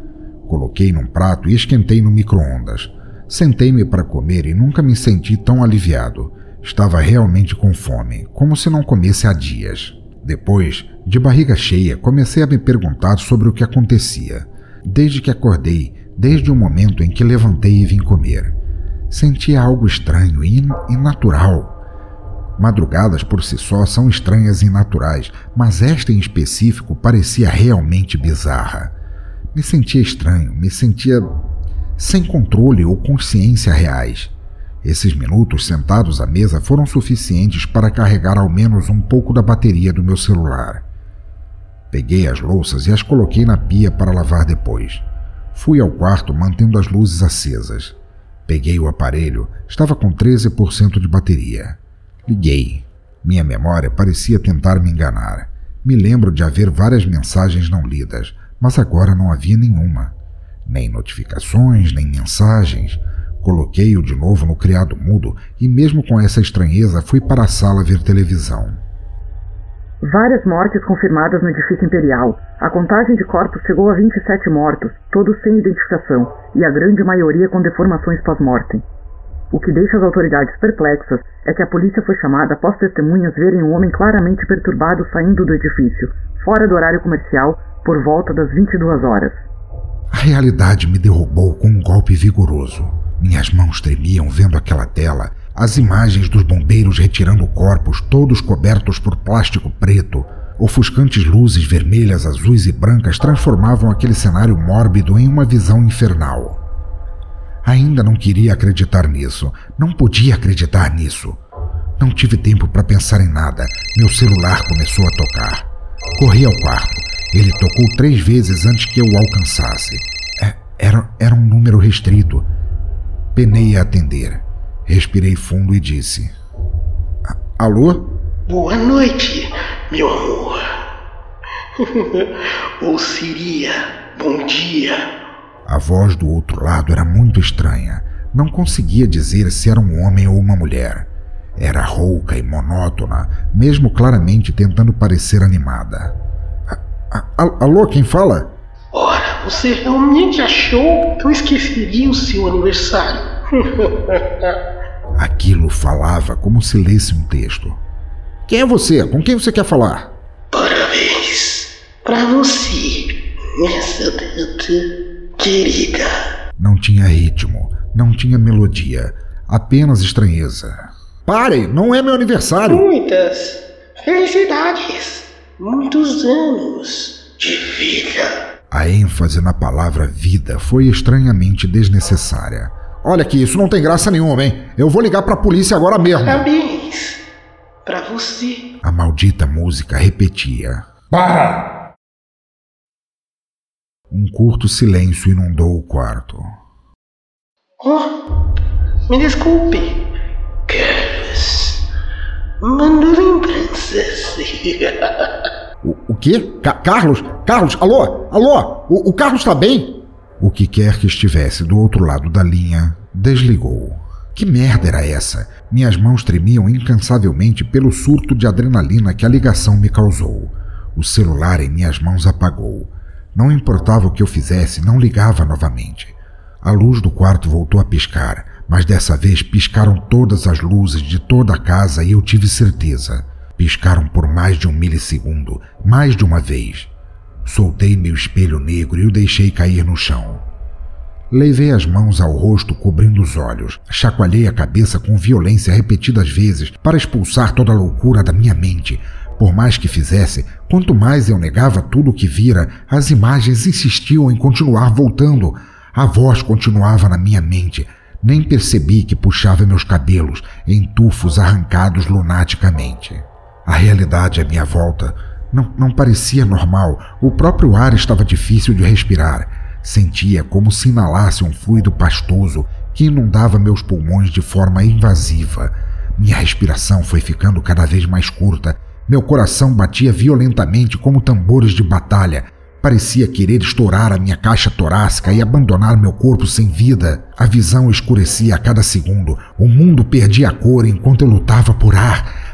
Coloquei 0.47 0.91
num 0.93 1.05
prato 1.05 1.49
e 1.49 1.53
esquentei 1.53 2.01
no 2.01 2.11
micro-ondas. 2.11 2.89
Sentei-me 3.30 3.86
para 3.86 4.03
comer 4.03 4.47
e 4.47 4.55
nunca 4.55 4.82
me 4.82 4.95
senti 4.95 5.38
tão 5.38 5.63
aliviado. 5.63 6.34
Estava 6.63 6.99
realmente 6.99 7.55
com 7.55 7.71
fome, 7.75 8.27
como 8.34 8.57
se 8.57 8.71
não 8.71 8.82
comesse 8.82 9.27
há 9.27 9.34
dias. 9.34 9.93
Depois, 10.25 10.84
de 11.05 11.19
barriga 11.19 11.55
cheia, 11.55 11.95
comecei 11.95 12.41
a 12.41 12.47
me 12.47 12.57
perguntar 12.57 13.19
sobre 13.19 13.47
o 13.47 13.53
que 13.53 13.63
acontecia. 13.63 14.47
Desde 14.84 15.21
que 15.21 15.30
acordei, 15.30 15.93
desde 16.17 16.49
o 16.49 16.55
momento 16.55 17.03
em 17.03 17.09
que 17.11 17.23
levantei 17.23 17.84
e 17.84 17.86
vim 17.86 17.99
comer. 17.99 18.51
Sentia 19.11 19.61
algo 19.61 19.86
estranho 19.86 20.43
e 20.43 20.57
inatural. 20.89 21.77
Madrugadas 22.59 23.23
por 23.23 23.43
si 23.43 23.59
só 23.59 23.86
são 23.86 24.09
estranhas 24.09 24.63
e 24.63 24.65
inaturais, 24.65 25.32
mas 25.55 25.84
esta 25.84 26.11
em 26.11 26.17
específico 26.17 26.95
parecia 26.95 27.47
realmente 27.47 28.17
bizarra. 28.17 28.91
Me 29.55 29.61
sentia 29.61 30.01
estranho, 30.01 30.53
me 30.53 30.69
sentia 30.69 31.21
sem 31.99 32.23
controle 32.23 32.85
ou 32.85 32.95
consciência 32.95 33.73
reais. 33.73 34.31
Esses 34.85 35.13
minutos 35.13 35.67
sentados 35.67 36.21
à 36.21 36.25
mesa 36.25 36.61
foram 36.61 36.85
suficientes 36.85 37.65
para 37.65 37.91
carregar 37.91 38.37
ao 38.37 38.47
menos 38.47 38.87
um 38.87 39.01
pouco 39.01 39.33
da 39.33 39.41
bateria 39.41 39.91
do 39.91 40.01
meu 40.01 40.15
celular. 40.15 40.85
Peguei 41.91 42.25
as 42.25 42.39
louças 42.39 42.87
e 42.87 42.93
as 42.93 43.03
coloquei 43.03 43.43
na 43.43 43.57
pia 43.57 43.91
para 43.91 44.13
lavar 44.13 44.45
depois. 44.45 45.01
Fui 45.53 45.81
ao 45.81 45.91
quarto 45.91 46.33
mantendo 46.33 46.79
as 46.79 46.87
luzes 46.87 47.21
acesas. 47.21 47.93
Peguei 48.47 48.79
o 48.79 48.87
aparelho, 48.87 49.49
estava 49.67 49.93
com 49.93 50.09
13% 50.09 51.01
de 51.01 51.07
bateria. 51.07 51.77
Liguei. 52.25 52.85
Minha 53.21 53.43
memória 53.43 53.91
parecia 53.91 54.39
tentar 54.39 54.79
me 54.79 54.89
enganar. 54.89 55.49
Me 55.83 55.97
lembro 55.97 56.31
de 56.31 56.43
haver 56.43 56.69
várias 56.69 57.05
mensagens 57.05 57.69
não 57.69 57.85
lidas, 57.85 58.33
mas 58.57 58.79
agora 58.79 59.13
não 59.13 59.33
havia 59.33 59.57
nenhuma 59.57 60.17
nem 60.70 60.88
notificações, 60.88 61.91
nem 61.93 62.05
mensagens. 62.05 62.99
Coloquei-o 63.41 64.03
de 64.03 64.15
novo 64.15 64.45
no 64.45 64.55
criado 64.55 64.95
mudo 64.95 65.36
e, 65.59 65.67
mesmo 65.67 66.05
com 66.05 66.20
essa 66.20 66.39
estranheza, 66.39 67.01
fui 67.01 67.20
para 67.20 67.43
a 67.43 67.47
sala 67.47 67.84
ver 67.84 68.03
televisão. 68.03 68.70
Várias 70.01 70.45
mortes 70.45 70.84
confirmadas 70.86 71.41
no 71.41 71.49
edifício 71.49 71.86
imperial. 71.86 72.39
A 72.61 72.70
contagem 72.70 73.15
de 73.15 73.26
corpos 73.26 73.61
chegou 73.63 73.89
a 73.89 73.95
27 73.95 74.49
mortos, 74.49 74.91
todos 75.11 75.41
sem 75.41 75.57
identificação, 75.57 76.32
e 76.55 76.63
a 76.63 76.70
grande 76.70 77.03
maioria 77.03 77.49
com 77.49 77.61
deformações 77.61 78.22
pós-mortem. 78.22 78.82
O 79.51 79.59
que 79.59 79.74
deixa 79.74 79.97
as 79.97 80.03
autoridades 80.03 80.55
perplexas 80.59 81.20
é 81.45 81.53
que 81.53 81.63
a 81.63 81.67
polícia 81.67 82.03
foi 82.03 82.15
chamada 82.17 82.53
após 82.53 82.78
testemunhas 82.78 83.34
verem 83.34 83.63
um 83.63 83.74
homem 83.74 83.89
claramente 83.89 84.45
perturbado 84.45 85.05
saindo 85.11 85.43
do 85.43 85.55
edifício, 85.55 86.13
fora 86.45 86.67
do 86.67 86.76
horário 86.76 87.01
comercial, 87.01 87.59
por 87.84 88.01
volta 88.03 88.34
das 88.34 88.49
22 88.51 89.03
horas. 89.03 89.48
A 90.12 90.18
realidade 90.18 90.88
me 90.88 90.97
derrubou 90.97 91.53
com 91.55 91.68
um 91.68 91.82
golpe 91.82 92.16
vigoroso. 92.16 92.86
Minhas 93.22 93.49
mãos 93.51 93.82
tremiam 93.82 94.30
vendo 94.30 94.57
aquela 94.57 94.86
tela, 94.86 95.32
as 95.53 95.78
imagens 95.78 96.30
dos 96.30 96.43
bombeiros 96.43 96.97
retirando 96.97 97.45
corpos, 97.47 98.01
todos 98.01 98.41
cobertos 98.41 98.97
por 98.97 99.16
plástico 99.18 99.70
preto. 99.70 100.26
Ofuscantes 100.57 101.26
luzes 101.26 101.64
vermelhas, 101.64 102.26
azuis 102.26 102.66
e 102.66 102.72
brancas 102.72 103.18
transformavam 103.18 103.89
aquele 103.91 104.14
cenário 104.14 104.57
mórbido 104.57 105.20
em 105.20 105.28
uma 105.28 105.45
visão 105.45 105.84
infernal. 105.84 106.60
Ainda 107.66 108.03
não 108.03 108.16
queria 108.16 108.53
acreditar 108.53 109.07
nisso, 109.07 109.51
não 109.78 109.91
podia 109.91 110.36
acreditar 110.36 110.93
nisso. 110.93 111.38
Não 111.99 112.10
tive 112.10 112.38
tempo 112.38 112.68
para 112.68 112.84
pensar 112.84 113.20
em 113.20 113.28
nada. 113.28 113.66
Meu 113.97 114.10
celular 114.10 114.62
começou 114.68 115.05
a 115.05 115.12
tocar. 115.12 115.70
Corri 116.18 116.45
ao 116.45 116.55
quarto. 116.62 117.18
Ele 117.32 117.51
tocou 117.51 117.86
três 117.95 118.19
vezes 118.19 118.65
antes 118.65 118.86
que 118.86 118.99
eu 118.99 119.05
o 119.05 119.17
alcançasse. 119.17 119.95
É, 120.41 120.55
era, 120.80 121.09
era 121.19 121.36
um 121.36 121.45
número 121.45 121.77
restrito. 121.77 122.43
Penei 123.36 123.77
a 123.77 123.84
atender. 123.84 124.41
Respirei 124.84 125.36
fundo 125.36 125.75
e 125.75 125.80
disse: 125.80 126.32
Alô? 127.59 128.17
Boa 128.47 128.75
noite, 128.75 129.47
meu 129.91 130.09
amor. 130.09 130.59
Ou 132.82 132.97
seria 132.97 133.71
bom 134.17 134.43
dia. 134.47 134.95
A 135.67 135.77
voz 135.77 136.15
do 136.15 136.27
outro 136.27 136.63
lado 136.63 136.91
era 136.91 137.05
muito 137.05 137.39
estranha. 137.39 138.03
Não 138.34 138.49
conseguia 138.49 139.07
dizer 139.07 139.51
se 139.51 139.69
era 139.69 139.80
um 139.80 140.01
homem 140.01 140.27
ou 140.27 140.36
uma 140.36 140.55
mulher. 140.55 141.07
Era 141.55 141.84
rouca 141.84 142.38
e 142.38 142.43
monótona, 142.43 143.30
mesmo 143.53 143.91
claramente 143.91 144.51
tentando 144.51 144.91
parecer 144.91 145.43
animada. 145.43 146.28
Alô, 147.38 147.88
quem 147.88 148.03
fala? 148.03 148.53
Ora, 148.91 149.43
você 149.43 149.74
realmente 149.74 150.41
achou 150.41 151.16
que 151.18 151.26
eu 151.26 151.32
esqueceria 151.32 152.10
o 152.10 152.14
seu 152.14 152.47
aniversário? 152.47 153.22
Aquilo 155.18 155.70
falava 155.70 156.36
como 156.36 156.62
se 156.62 156.78
lesse 156.78 157.14
um 157.14 157.24
texto. 157.24 157.76
Quem 158.47 158.62
é 158.62 158.66
você? 158.66 159.05
Com 159.05 159.22
quem 159.22 159.36
você 159.36 159.51
quer 159.51 159.64
falar? 159.64 160.12
Parabéns 160.51 161.80
para 162.03 162.26
você 162.26 163.34
nessa 163.60 164.12
data 164.12 164.74
querida. 165.38 166.05
Não 166.60 166.76
tinha 166.76 167.05
ritmo, 167.05 167.72
não 167.95 168.12
tinha 168.12 168.38
melodia, 168.38 169.14
apenas 169.47 170.01
estranheza. 170.01 170.89
Pare, 171.26 171.68
não 171.68 171.93
é 171.93 172.01
meu 172.01 172.14
aniversário. 172.14 172.76
Muitas 172.76 173.64
felicidades. 174.03 175.28
Muitos 175.60 176.24
anos 176.24 177.36
de 177.38 177.53
vida. 177.76 178.62
A 178.72 178.88
ênfase 178.88 179.41
na 179.41 179.53
palavra 179.53 180.07
vida 180.07 180.57
foi 180.57 180.86
estranhamente 180.86 181.68
desnecessária. 181.68 182.72
Olha 183.03 183.24
aqui, 183.24 183.43
isso 183.43 183.57
não 183.57 183.68
tem 183.68 183.82
graça 183.82 184.10
nenhuma, 184.10 184.41
hein? 184.41 184.70
Eu 184.78 184.89
vou 184.89 185.01
ligar 185.01 185.22
pra 185.22 185.36
polícia 185.36 185.76
agora 185.76 185.99
mesmo. 185.99 186.24
Parabéns 186.24 187.20
pra 187.84 188.07
você. 188.10 188.80
A 188.82 188.89
maldita 188.89 189.45
música 189.45 189.97
repetia. 189.97 190.86
Para! 191.12 191.93
Um 194.10 194.32
curto 194.32 194.70
silêncio 194.70 195.32
inundou 195.32 195.76
o 195.76 195.84
quarto. 195.84 196.38
Oh, 197.84 198.53
me 199.10 199.20
desculpe. 199.20 200.09
Mando 202.62 203.12
lembranças. 203.12 204.38
O, 205.84 205.95
o 206.10 206.16
quê? 206.16 206.53
Ca 206.62 206.74
Carlos? 206.74 207.24
Carlos? 207.45 207.78
Alô? 207.80 208.28
Alô? 208.32 208.86
O, 208.89 209.10
o 209.10 209.14
Carlos 209.14 209.45
tá 209.45 209.55
bem? 209.55 210.03
O 210.41 210.51
que 210.51 210.68
quer 210.68 210.99
que 210.99 211.07
estivesse 211.07 211.64
do 211.64 211.78
outro 211.78 212.03
lado 212.03 212.30
da 212.30 212.43
linha 212.43 212.97
desligou. 213.14 213.95
Que 214.36 214.45
merda 214.45 214.89
era 214.89 215.05
essa? 215.05 215.47
Minhas 215.72 215.95
mãos 215.95 216.24
tremiam 216.24 216.70
incansavelmente 216.70 217.64
pelo 217.64 217.93
surto 217.93 218.36
de 218.36 218.45
adrenalina 218.45 219.14
que 219.14 219.26
a 219.26 219.30
ligação 219.30 219.78
me 219.78 219.88
causou. 219.88 220.51
O 220.97 221.03
celular 221.03 221.62
em 221.62 221.70
minhas 221.70 221.99
mãos 221.99 222.28
apagou. 222.28 222.91
Não 223.34 223.49
importava 223.49 224.07
o 224.07 224.12
que 224.12 224.22
eu 224.22 224.28
fizesse, 224.28 224.86
não 224.86 224.99
ligava 224.99 225.45
novamente. 225.45 226.14
A 226.62 226.72
luz 226.72 227.01
do 227.01 227.10
quarto 227.10 227.49
voltou 227.49 227.80
a 227.80 227.86
piscar, 227.86 228.59
mas 228.70 228.86
dessa 228.86 229.17
vez 229.17 229.41
piscaram 229.41 229.95
todas 230.09 230.45
as 230.45 230.61
luzes 230.61 231.01
de 231.01 231.17
toda 231.17 231.55
a 231.55 231.59
casa 231.59 232.03
e 232.03 232.11
eu 232.11 232.22
tive 232.22 232.47
certeza. 232.47 233.26
Piscaram 233.57 234.07
por 234.07 234.28
mais 234.28 234.57
de 234.57 234.67
um 234.67 234.72
milissegundo, 234.72 235.59
mais 235.84 236.15
de 236.15 236.24
uma 236.24 236.39
vez. 236.39 236.88
Soltei 237.43 237.97
meu 237.97 238.13
espelho 238.13 238.59
negro 238.59 238.99
e 238.99 239.07
o 239.07 239.11
deixei 239.11 239.49
cair 239.49 239.84
no 239.84 239.97
chão. 239.97 240.39
Levei 241.32 241.72
as 241.72 241.86
mãos 241.86 242.22
ao 242.22 242.32
rosto 242.32 242.74
cobrindo 242.76 243.22
os 243.22 243.36
olhos, 243.38 243.80
chacoalhei 243.89 244.47
a 244.47 244.53
cabeça 244.53 244.99
com 244.99 245.17
violência 245.17 245.74
repetidas 245.74 246.30
vezes 246.30 246.72
para 246.82 246.97
expulsar 246.97 247.53
toda 247.53 247.72
a 247.72 247.76
loucura 247.76 248.24
da 248.24 248.32
minha 248.32 248.53
mente. 248.53 248.99
Por 249.38 249.53
mais 249.53 249.78
que 249.78 249.88
fizesse, 249.88 250.45
quanto 250.70 250.93
mais 250.93 251.30
eu 251.30 251.38
negava 251.38 251.82
tudo 251.82 252.11
o 252.11 252.13
que 252.13 252.28
vira, 252.28 252.70
as 252.89 253.09
imagens 253.09 253.65
insistiam 253.65 254.30
em 254.32 254.36
continuar 254.36 254.93
voltando. 254.93 255.53
A 255.93 256.05
voz 256.05 256.41
continuava 256.41 257.09
na 257.09 257.17
minha 257.17 257.41
mente. 257.41 257.88
Nem 258.22 258.43
percebi 258.43 259.03
que 259.03 259.15
puxava 259.15 259.65
meus 259.65 259.84
cabelos 259.84 260.43
em 260.67 260.86
tufos 260.93 261.39
arrancados 261.39 262.07
lunaticamente. 262.07 263.15
A 263.65 263.74
realidade 263.74 264.41
à 264.41 264.45
minha 264.45 264.65
volta 264.65 265.15
não, 265.51 265.72
não 265.78 265.91
parecia 265.91 266.45
normal. 266.45 266.99
O 267.22 267.32
próprio 267.32 267.76
ar 267.76 267.93
estava 267.93 268.26
difícil 268.26 268.74
de 268.74 268.84
respirar. 268.84 269.80
Sentia 269.82 270.43
como 270.43 270.72
se 270.72 270.89
inalasse 270.89 271.43
um 271.43 271.53
fluido 271.53 271.91
pastoso 271.91 272.65
que 272.93 273.05
inundava 273.05 273.57
meus 273.57 273.82
pulmões 273.82 274.30
de 274.30 274.41
forma 274.41 274.84
invasiva. 274.84 275.72
Minha 276.17 276.36
respiração 276.36 277.01
foi 277.01 277.22
ficando 277.22 277.61
cada 277.61 277.86
vez 277.86 278.05
mais 278.05 278.30
curta. 278.30 278.76
Meu 279.07 279.22
coração 279.22 279.74
batia 279.74 280.11
violentamente 280.11 280.97
como 280.97 281.22
tambores 281.22 281.72
de 281.72 281.82
batalha. 281.82 282.45
Parecia 282.82 283.27
querer 283.27 283.61
estourar 283.61 284.13
a 284.13 284.17
minha 284.17 284.38
caixa 284.38 284.69
torácica 284.69 285.34
e 285.34 285.41
abandonar 285.41 285.97
meu 285.97 286.13
corpo 286.13 286.47
sem 286.47 286.69
vida. 286.69 287.21
A 287.38 287.45
visão 287.45 287.89
escurecia 287.89 288.55
a 288.55 288.57
cada 288.57 288.82
segundo. 288.82 289.38
O 289.57 289.67
mundo 289.67 290.05
perdia 290.05 290.47
a 290.47 290.53
cor 290.53 290.86
enquanto 290.86 291.25
eu 291.25 291.27
lutava 291.27 291.73
por 291.73 291.93
ar. 291.93 292.49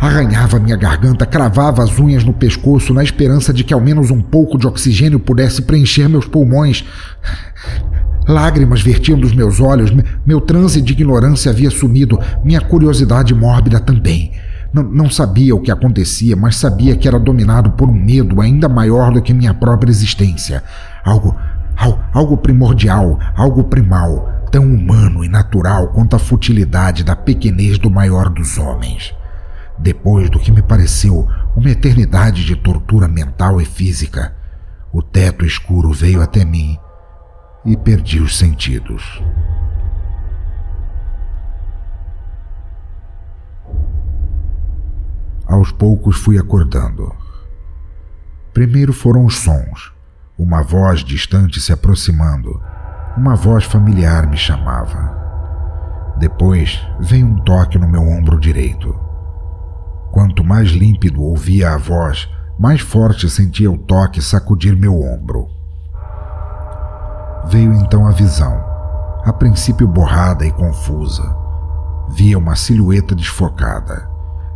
Arranhava 0.00 0.60
minha 0.60 0.76
garganta, 0.76 1.26
cravava 1.26 1.82
as 1.82 1.98
unhas 1.98 2.24
no 2.24 2.32
pescoço 2.32 2.94
na 2.94 3.02
esperança 3.02 3.52
de 3.52 3.64
que 3.64 3.74
ao 3.74 3.80
menos 3.80 4.10
um 4.10 4.22
pouco 4.22 4.56
de 4.56 4.66
oxigênio 4.66 5.18
pudesse 5.18 5.62
preencher 5.62 6.08
meus 6.08 6.26
pulmões. 6.26 6.84
Lágrimas 8.26 8.80
vertiam 8.80 9.18
dos 9.18 9.34
meus 9.34 9.60
olhos, 9.60 9.90
meu 10.24 10.40
transe 10.40 10.80
de 10.80 10.92
ignorância 10.92 11.50
havia 11.50 11.70
sumido, 11.70 12.20
minha 12.44 12.60
curiosidade 12.60 13.34
mórbida 13.34 13.80
também. 13.80 14.32
Não, 14.72 15.10
sabia 15.10 15.54
o 15.54 15.60
que 15.60 15.70
acontecia, 15.70 16.36
mas 16.36 16.56
sabia 16.56 16.96
que 16.96 17.08
era 17.08 17.18
dominado 17.18 17.72
por 17.72 17.88
um 17.88 17.92
medo 17.92 18.40
ainda 18.40 18.68
maior 18.68 19.12
do 19.12 19.20
que 19.20 19.34
minha 19.34 19.52
própria 19.52 19.90
existência. 19.90 20.62
Algo, 21.04 21.36
algo, 21.76 22.00
algo 22.12 22.36
primordial, 22.36 23.18
algo 23.34 23.64
primal, 23.64 24.46
tão 24.52 24.62
humano 24.64 25.24
e 25.24 25.28
natural 25.28 25.88
quanto 25.88 26.14
a 26.14 26.20
futilidade 26.20 27.02
da 27.02 27.16
pequenez 27.16 27.78
do 27.78 27.90
maior 27.90 28.28
dos 28.28 28.58
homens. 28.58 29.12
Depois 29.76 30.30
do 30.30 30.38
que 30.38 30.52
me 30.52 30.62
pareceu 30.62 31.26
uma 31.56 31.70
eternidade 31.70 32.44
de 32.44 32.54
tortura 32.54 33.08
mental 33.08 33.60
e 33.60 33.64
física, 33.64 34.34
o 34.92 35.02
teto 35.02 35.44
escuro 35.44 35.92
veio 35.92 36.22
até 36.22 36.44
mim 36.44 36.78
e 37.64 37.76
perdi 37.76 38.20
os 38.20 38.36
sentidos. 38.36 39.22
Aos 45.50 45.72
poucos 45.72 46.16
fui 46.16 46.38
acordando. 46.38 47.12
Primeiro 48.54 48.92
foram 48.92 49.26
os 49.26 49.38
sons, 49.38 49.92
uma 50.38 50.62
voz 50.62 51.00
distante 51.00 51.60
se 51.60 51.72
aproximando, 51.72 52.62
uma 53.16 53.34
voz 53.34 53.64
familiar 53.64 54.28
me 54.28 54.36
chamava. 54.36 56.14
Depois 56.18 56.80
veio 57.00 57.26
um 57.26 57.34
toque 57.40 57.80
no 57.80 57.88
meu 57.88 58.00
ombro 58.00 58.38
direito. 58.38 58.96
Quanto 60.12 60.44
mais 60.44 60.70
límpido 60.70 61.20
ouvia 61.20 61.74
a 61.74 61.76
voz, 61.76 62.28
mais 62.56 62.80
forte 62.80 63.28
sentia 63.28 63.72
o 63.72 63.76
toque 63.76 64.22
sacudir 64.22 64.76
meu 64.76 65.02
ombro. 65.02 65.48
Veio 67.46 67.74
então 67.74 68.06
a 68.06 68.12
visão, 68.12 68.54
a 69.24 69.32
princípio 69.32 69.88
borrada 69.88 70.46
e 70.46 70.52
confusa. 70.52 71.24
Via 72.10 72.38
uma 72.38 72.54
silhueta 72.54 73.16
desfocada. 73.16 74.09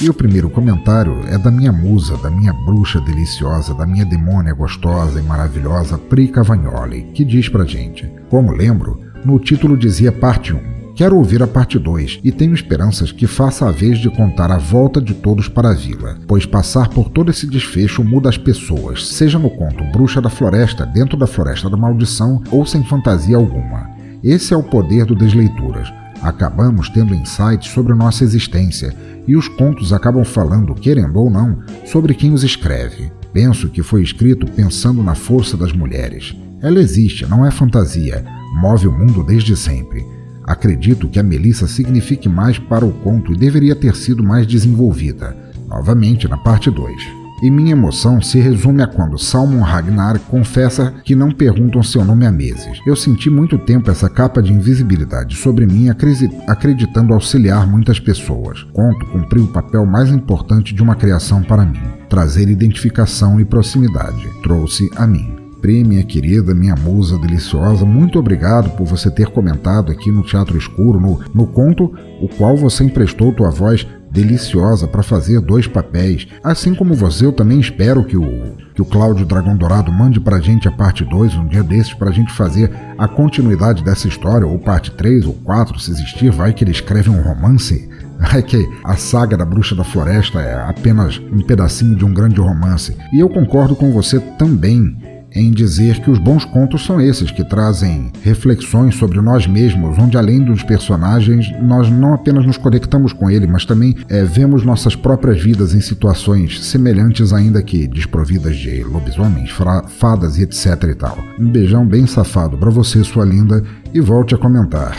E 0.00 0.10
o 0.10 0.14
primeiro 0.14 0.50
comentário 0.50 1.24
é 1.26 1.38
da 1.38 1.50
minha 1.50 1.72
musa, 1.72 2.18
da 2.18 2.30
minha 2.30 2.52
bruxa 2.52 3.00
deliciosa, 3.00 3.72
da 3.72 3.86
minha 3.86 4.04
demônia 4.04 4.52
gostosa 4.52 5.18
e 5.18 5.22
maravilhosa 5.22 5.96
Pri 5.96 6.28
Cavagnoli, 6.28 7.10
que 7.14 7.24
diz 7.24 7.48
pra 7.48 7.64
gente: 7.64 8.10
Como 8.28 8.52
lembro, 8.52 9.00
no 9.24 9.38
título 9.38 9.76
dizia 9.76 10.12
parte 10.12 10.52
1. 10.52 10.75
Quero 10.96 11.18
ouvir 11.18 11.42
a 11.42 11.46
parte 11.46 11.78
2 11.78 12.20
e 12.24 12.32
tenho 12.32 12.54
esperanças 12.54 13.12
que 13.12 13.26
faça 13.26 13.68
a 13.68 13.70
vez 13.70 13.98
de 13.98 14.08
contar 14.08 14.50
a 14.50 14.56
volta 14.56 14.98
de 14.98 15.12
todos 15.12 15.46
para 15.46 15.68
a 15.68 15.74
vila, 15.74 16.16
pois 16.26 16.46
passar 16.46 16.88
por 16.88 17.10
todo 17.10 17.30
esse 17.30 17.46
desfecho 17.46 18.02
muda 18.02 18.30
as 18.30 18.38
pessoas, 18.38 19.06
seja 19.06 19.38
no 19.38 19.50
conto 19.50 19.84
Bruxa 19.92 20.22
da 20.22 20.30
Floresta, 20.30 20.86
dentro 20.86 21.14
da 21.18 21.26
Floresta 21.26 21.68
da 21.68 21.76
Maldição 21.76 22.42
ou 22.50 22.64
sem 22.64 22.82
fantasia 22.82 23.36
alguma. 23.36 23.90
Esse 24.24 24.54
é 24.54 24.56
o 24.56 24.62
poder 24.62 25.04
do 25.04 25.14
Desleituras. 25.14 25.92
Acabamos 26.22 26.88
tendo 26.88 27.14
insights 27.14 27.70
sobre 27.70 27.92
nossa 27.92 28.24
existência 28.24 28.96
e 29.26 29.36
os 29.36 29.48
contos 29.48 29.92
acabam 29.92 30.24
falando, 30.24 30.74
querendo 30.74 31.20
ou 31.20 31.28
não, 31.28 31.58
sobre 31.84 32.14
quem 32.14 32.32
os 32.32 32.42
escreve. 32.42 33.12
Penso 33.34 33.68
que 33.68 33.82
foi 33.82 34.02
escrito 34.02 34.50
pensando 34.50 35.02
na 35.02 35.14
força 35.14 35.58
das 35.58 35.74
mulheres. 35.74 36.34
Ela 36.62 36.80
existe, 36.80 37.26
não 37.26 37.44
é 37.44 37.50
fantasia, 37.50 38.24
move 38.54 38.88
o 38.88 38.92
mundo 38.92 39.22
desde 39.22 39.54
sempre. 39.54 40.15
Acredito 40.46 41.08
que 41.08 41.18
a 41.18 41.22
Melissa 41.22 41.66
signifique 41.66 42.28
mais 42.28 42.58
para 42.58 42.84
o 42.84 42.92
conto 42.92 43.32
e 43.32 43.36
deveria 43.36 43.74
ter 43.74 43.94
sido 43.96 44.22
mais 44.22 44.46
desenvolvida, 44.46 45.36
novamente 45.68 46.28
na 46.28 46.36
parte 46.36 46.70
2. 46.70 47.26
E 47.42 47.50
minha 47.50 47.72
emoção 47.72 48.22
se 48.22 48.38
resume 48.38 48.80
a 48.82 48.86
quando 48.86 49.18
Salmon 49.18 49.60
Ragnar 49.60 50.18
confessa 50.20 50.94
que 51.04 51.14
não 51.14 51.30
perguntam 51.30 51.82
seu 51.82 52.02
nome 52.02 52.24
há 52.24 52.32
meses. 52.32 52.80
Eu 52.86 52.96
senti 52.96 53.28
muito 53.28 53.58
tempo 53.58 53.90
essa 53.90 54.08
capa 54.08 54.42
de 54.42 54.52
invisibilidade 54.54 55.36
sobre 55.36 55.66
mim, 55.66 55.90
acredi- 55.90 56.30
acreditando 56.46 57.12
auxiliar 57.12 57.66
muitas 57.66 58.00
pessoas. 58.00 58.62
Conto 58.72 59.04
cumpriu 59.06 59.44
o 59.44 59.48
papel 59.48 59.84
mais 59.84 60.10
importante 60.10 60.74
de 60.74 60.82
uma 60.82 60.94
criação 60.94 61.42
para 61.42 61.66
mim: 61.66 61.82
trazer 62.08 62.48
identificação 62.48 63.38
e 63.38 63.44
proximidade. 63.44 64.26
Trouxe 64.42 64.88
a 64.96 65.06
mim. 65.06 65.45
Pri, 65.66 65.82
minha 65.82 66.04
querida, 66.04 66.54
minha 66.54 66.76
musa 66.76 67.18
deliciosa, 67.18 67.84
muito 67.84 68.20
obrigado 68.20 68.70
por 68.76 68.86
você 68.86 69.10
ter 69.10 69.26
comentado 69.26 69.90
aqui 69.90 70.12
no 70.12 70.22
Teatro 70.22 70.56
Escuro, 70.56 71.00
no, 71.00 71.20
no 71.34 71.44
conto, 71.44 71.92
o 72.22 72.28
qual 72.28 72.56
você 72.56 72.84
emprestou 72.84 73.32
tua 73.32 73.50
voz 73.50 73.84
deliciosa 74.08 74.86
para 74.86 75.02
fazer 75.02 75.40
dois 75.40 75.66
papéis. 75.66 76.28
Assim 76.40 76.72
como 76.72 76.94
você, 76.94 77.26
eu 77.26 77.32
também 77.32 77.58
espero 77.58 78.04
que 78.04 78.16
o, 78.16 78.54
que 78.76 78.80
o 78.80 78.84
Cláudio 78.84 79.26
Dragão 79.26 79.56
Dourado 79.56 79.90
mande 79.90 80.20
pra 80.20 80.38
gente 80.38 80.68
a 80.68 80.70
parte 80.70 81.04
2 81.04 81.34
um 81.34 81.48
dia 81.48 81.64
desses 81.64 81.92
pra 81.94 82.12
gente 82.12 82.32
fazer 82.32 82.70
a 82.96 83.08
continuidade 83.08 83.82
dessa 83.82 84.06
história, 84.06 84.46
ou 84.46 84.60
parte 84.60 84.92
3 84.92 85.26
ou 85.26 85.32
4, 85.32 85.80
se 85.80 85.90
existir, 85.90 86.30
vai 86.30 86.52
que 86.52 86.62
ele 86.62 86.70
escreve 86.70 87.10
um 87.10 87.22
romance. 87.22 87.90
É 88.34 88.40
que 88.40 88.66
a 88.82 88.96
saga 88.96 89.36
da 89.36 89.44
Bruxa 89.44 89.74
da 89.74 89.84
Floresta 89.84 90.40
é 90.40 90.54
apenas 90.70 91.18
um 91.18 91.42
pedacinho 91.42 91.94
de 91.94 92.04
um 92.04 92.14
grande 92.14 92.40
romance. 92.40 92.96
E 93.12 93.18
eu 93.18 93.28
concordo 93.28 93.76
com 93.76 93.92
você 93.92 94.18
também 94.38 94.96
em 95.36 95.50
dizer 95.50 96.00
que 96.00 96.10
os 96.10 96.18
bons 96.18 96.44
contos 96.44 96.84
são 96.84 97.00
esses 97.00 97.30
que 97.30 97.44
trazem 97.44 98.10
reflexões 98.22 98.94
sobre 98.94 99.20
nós 99.20 99.46
mesmos, 99.46 99.98
onde 99.98 100.16
além 100.16 100.42
dos 100.42 100.62
personagens 100.62 101.52
nós 101.62 101.90
não 101.90 102.14
apenas 102.14 102.46
nos 102.46 102.56
conectamos 102.56 103.12
com 103.12 103.30
ele, 103.30 103.46
mas 103.46 103.64
também 103.64 103.94
é, 104.08 104.24
vemos 104.24 104.64
nossas 104.64 104.96
próprias 104.96 105.42
vidas 105.42 105.74
em 105.74 105.80
situações 105.80 106.64
semelhantes, 106.64 107.32
ainda 107.32 107.62
que 107.62 107.86
desprovidas 107.86 108.56
de 108.56 108.82
lobisomens, 108.82 109.50
fadas 109.88 110.38
e 110.38 110.42
etc 110.42 110.82
e 110.84 110.94
tal. 110.94 111.18
Um 111.38 111.50
beijão 111.50 111.86
bem 111.86 112.06
safado 112.06 112.56
para 112.56 112.70
você, 112.70 113.04
sua 113.04 113.24
linda, 113.24 113.62
e 113.92 114.00
volte 114.00 114.34
a 114.34 114.38
comentar. 114.38 114.96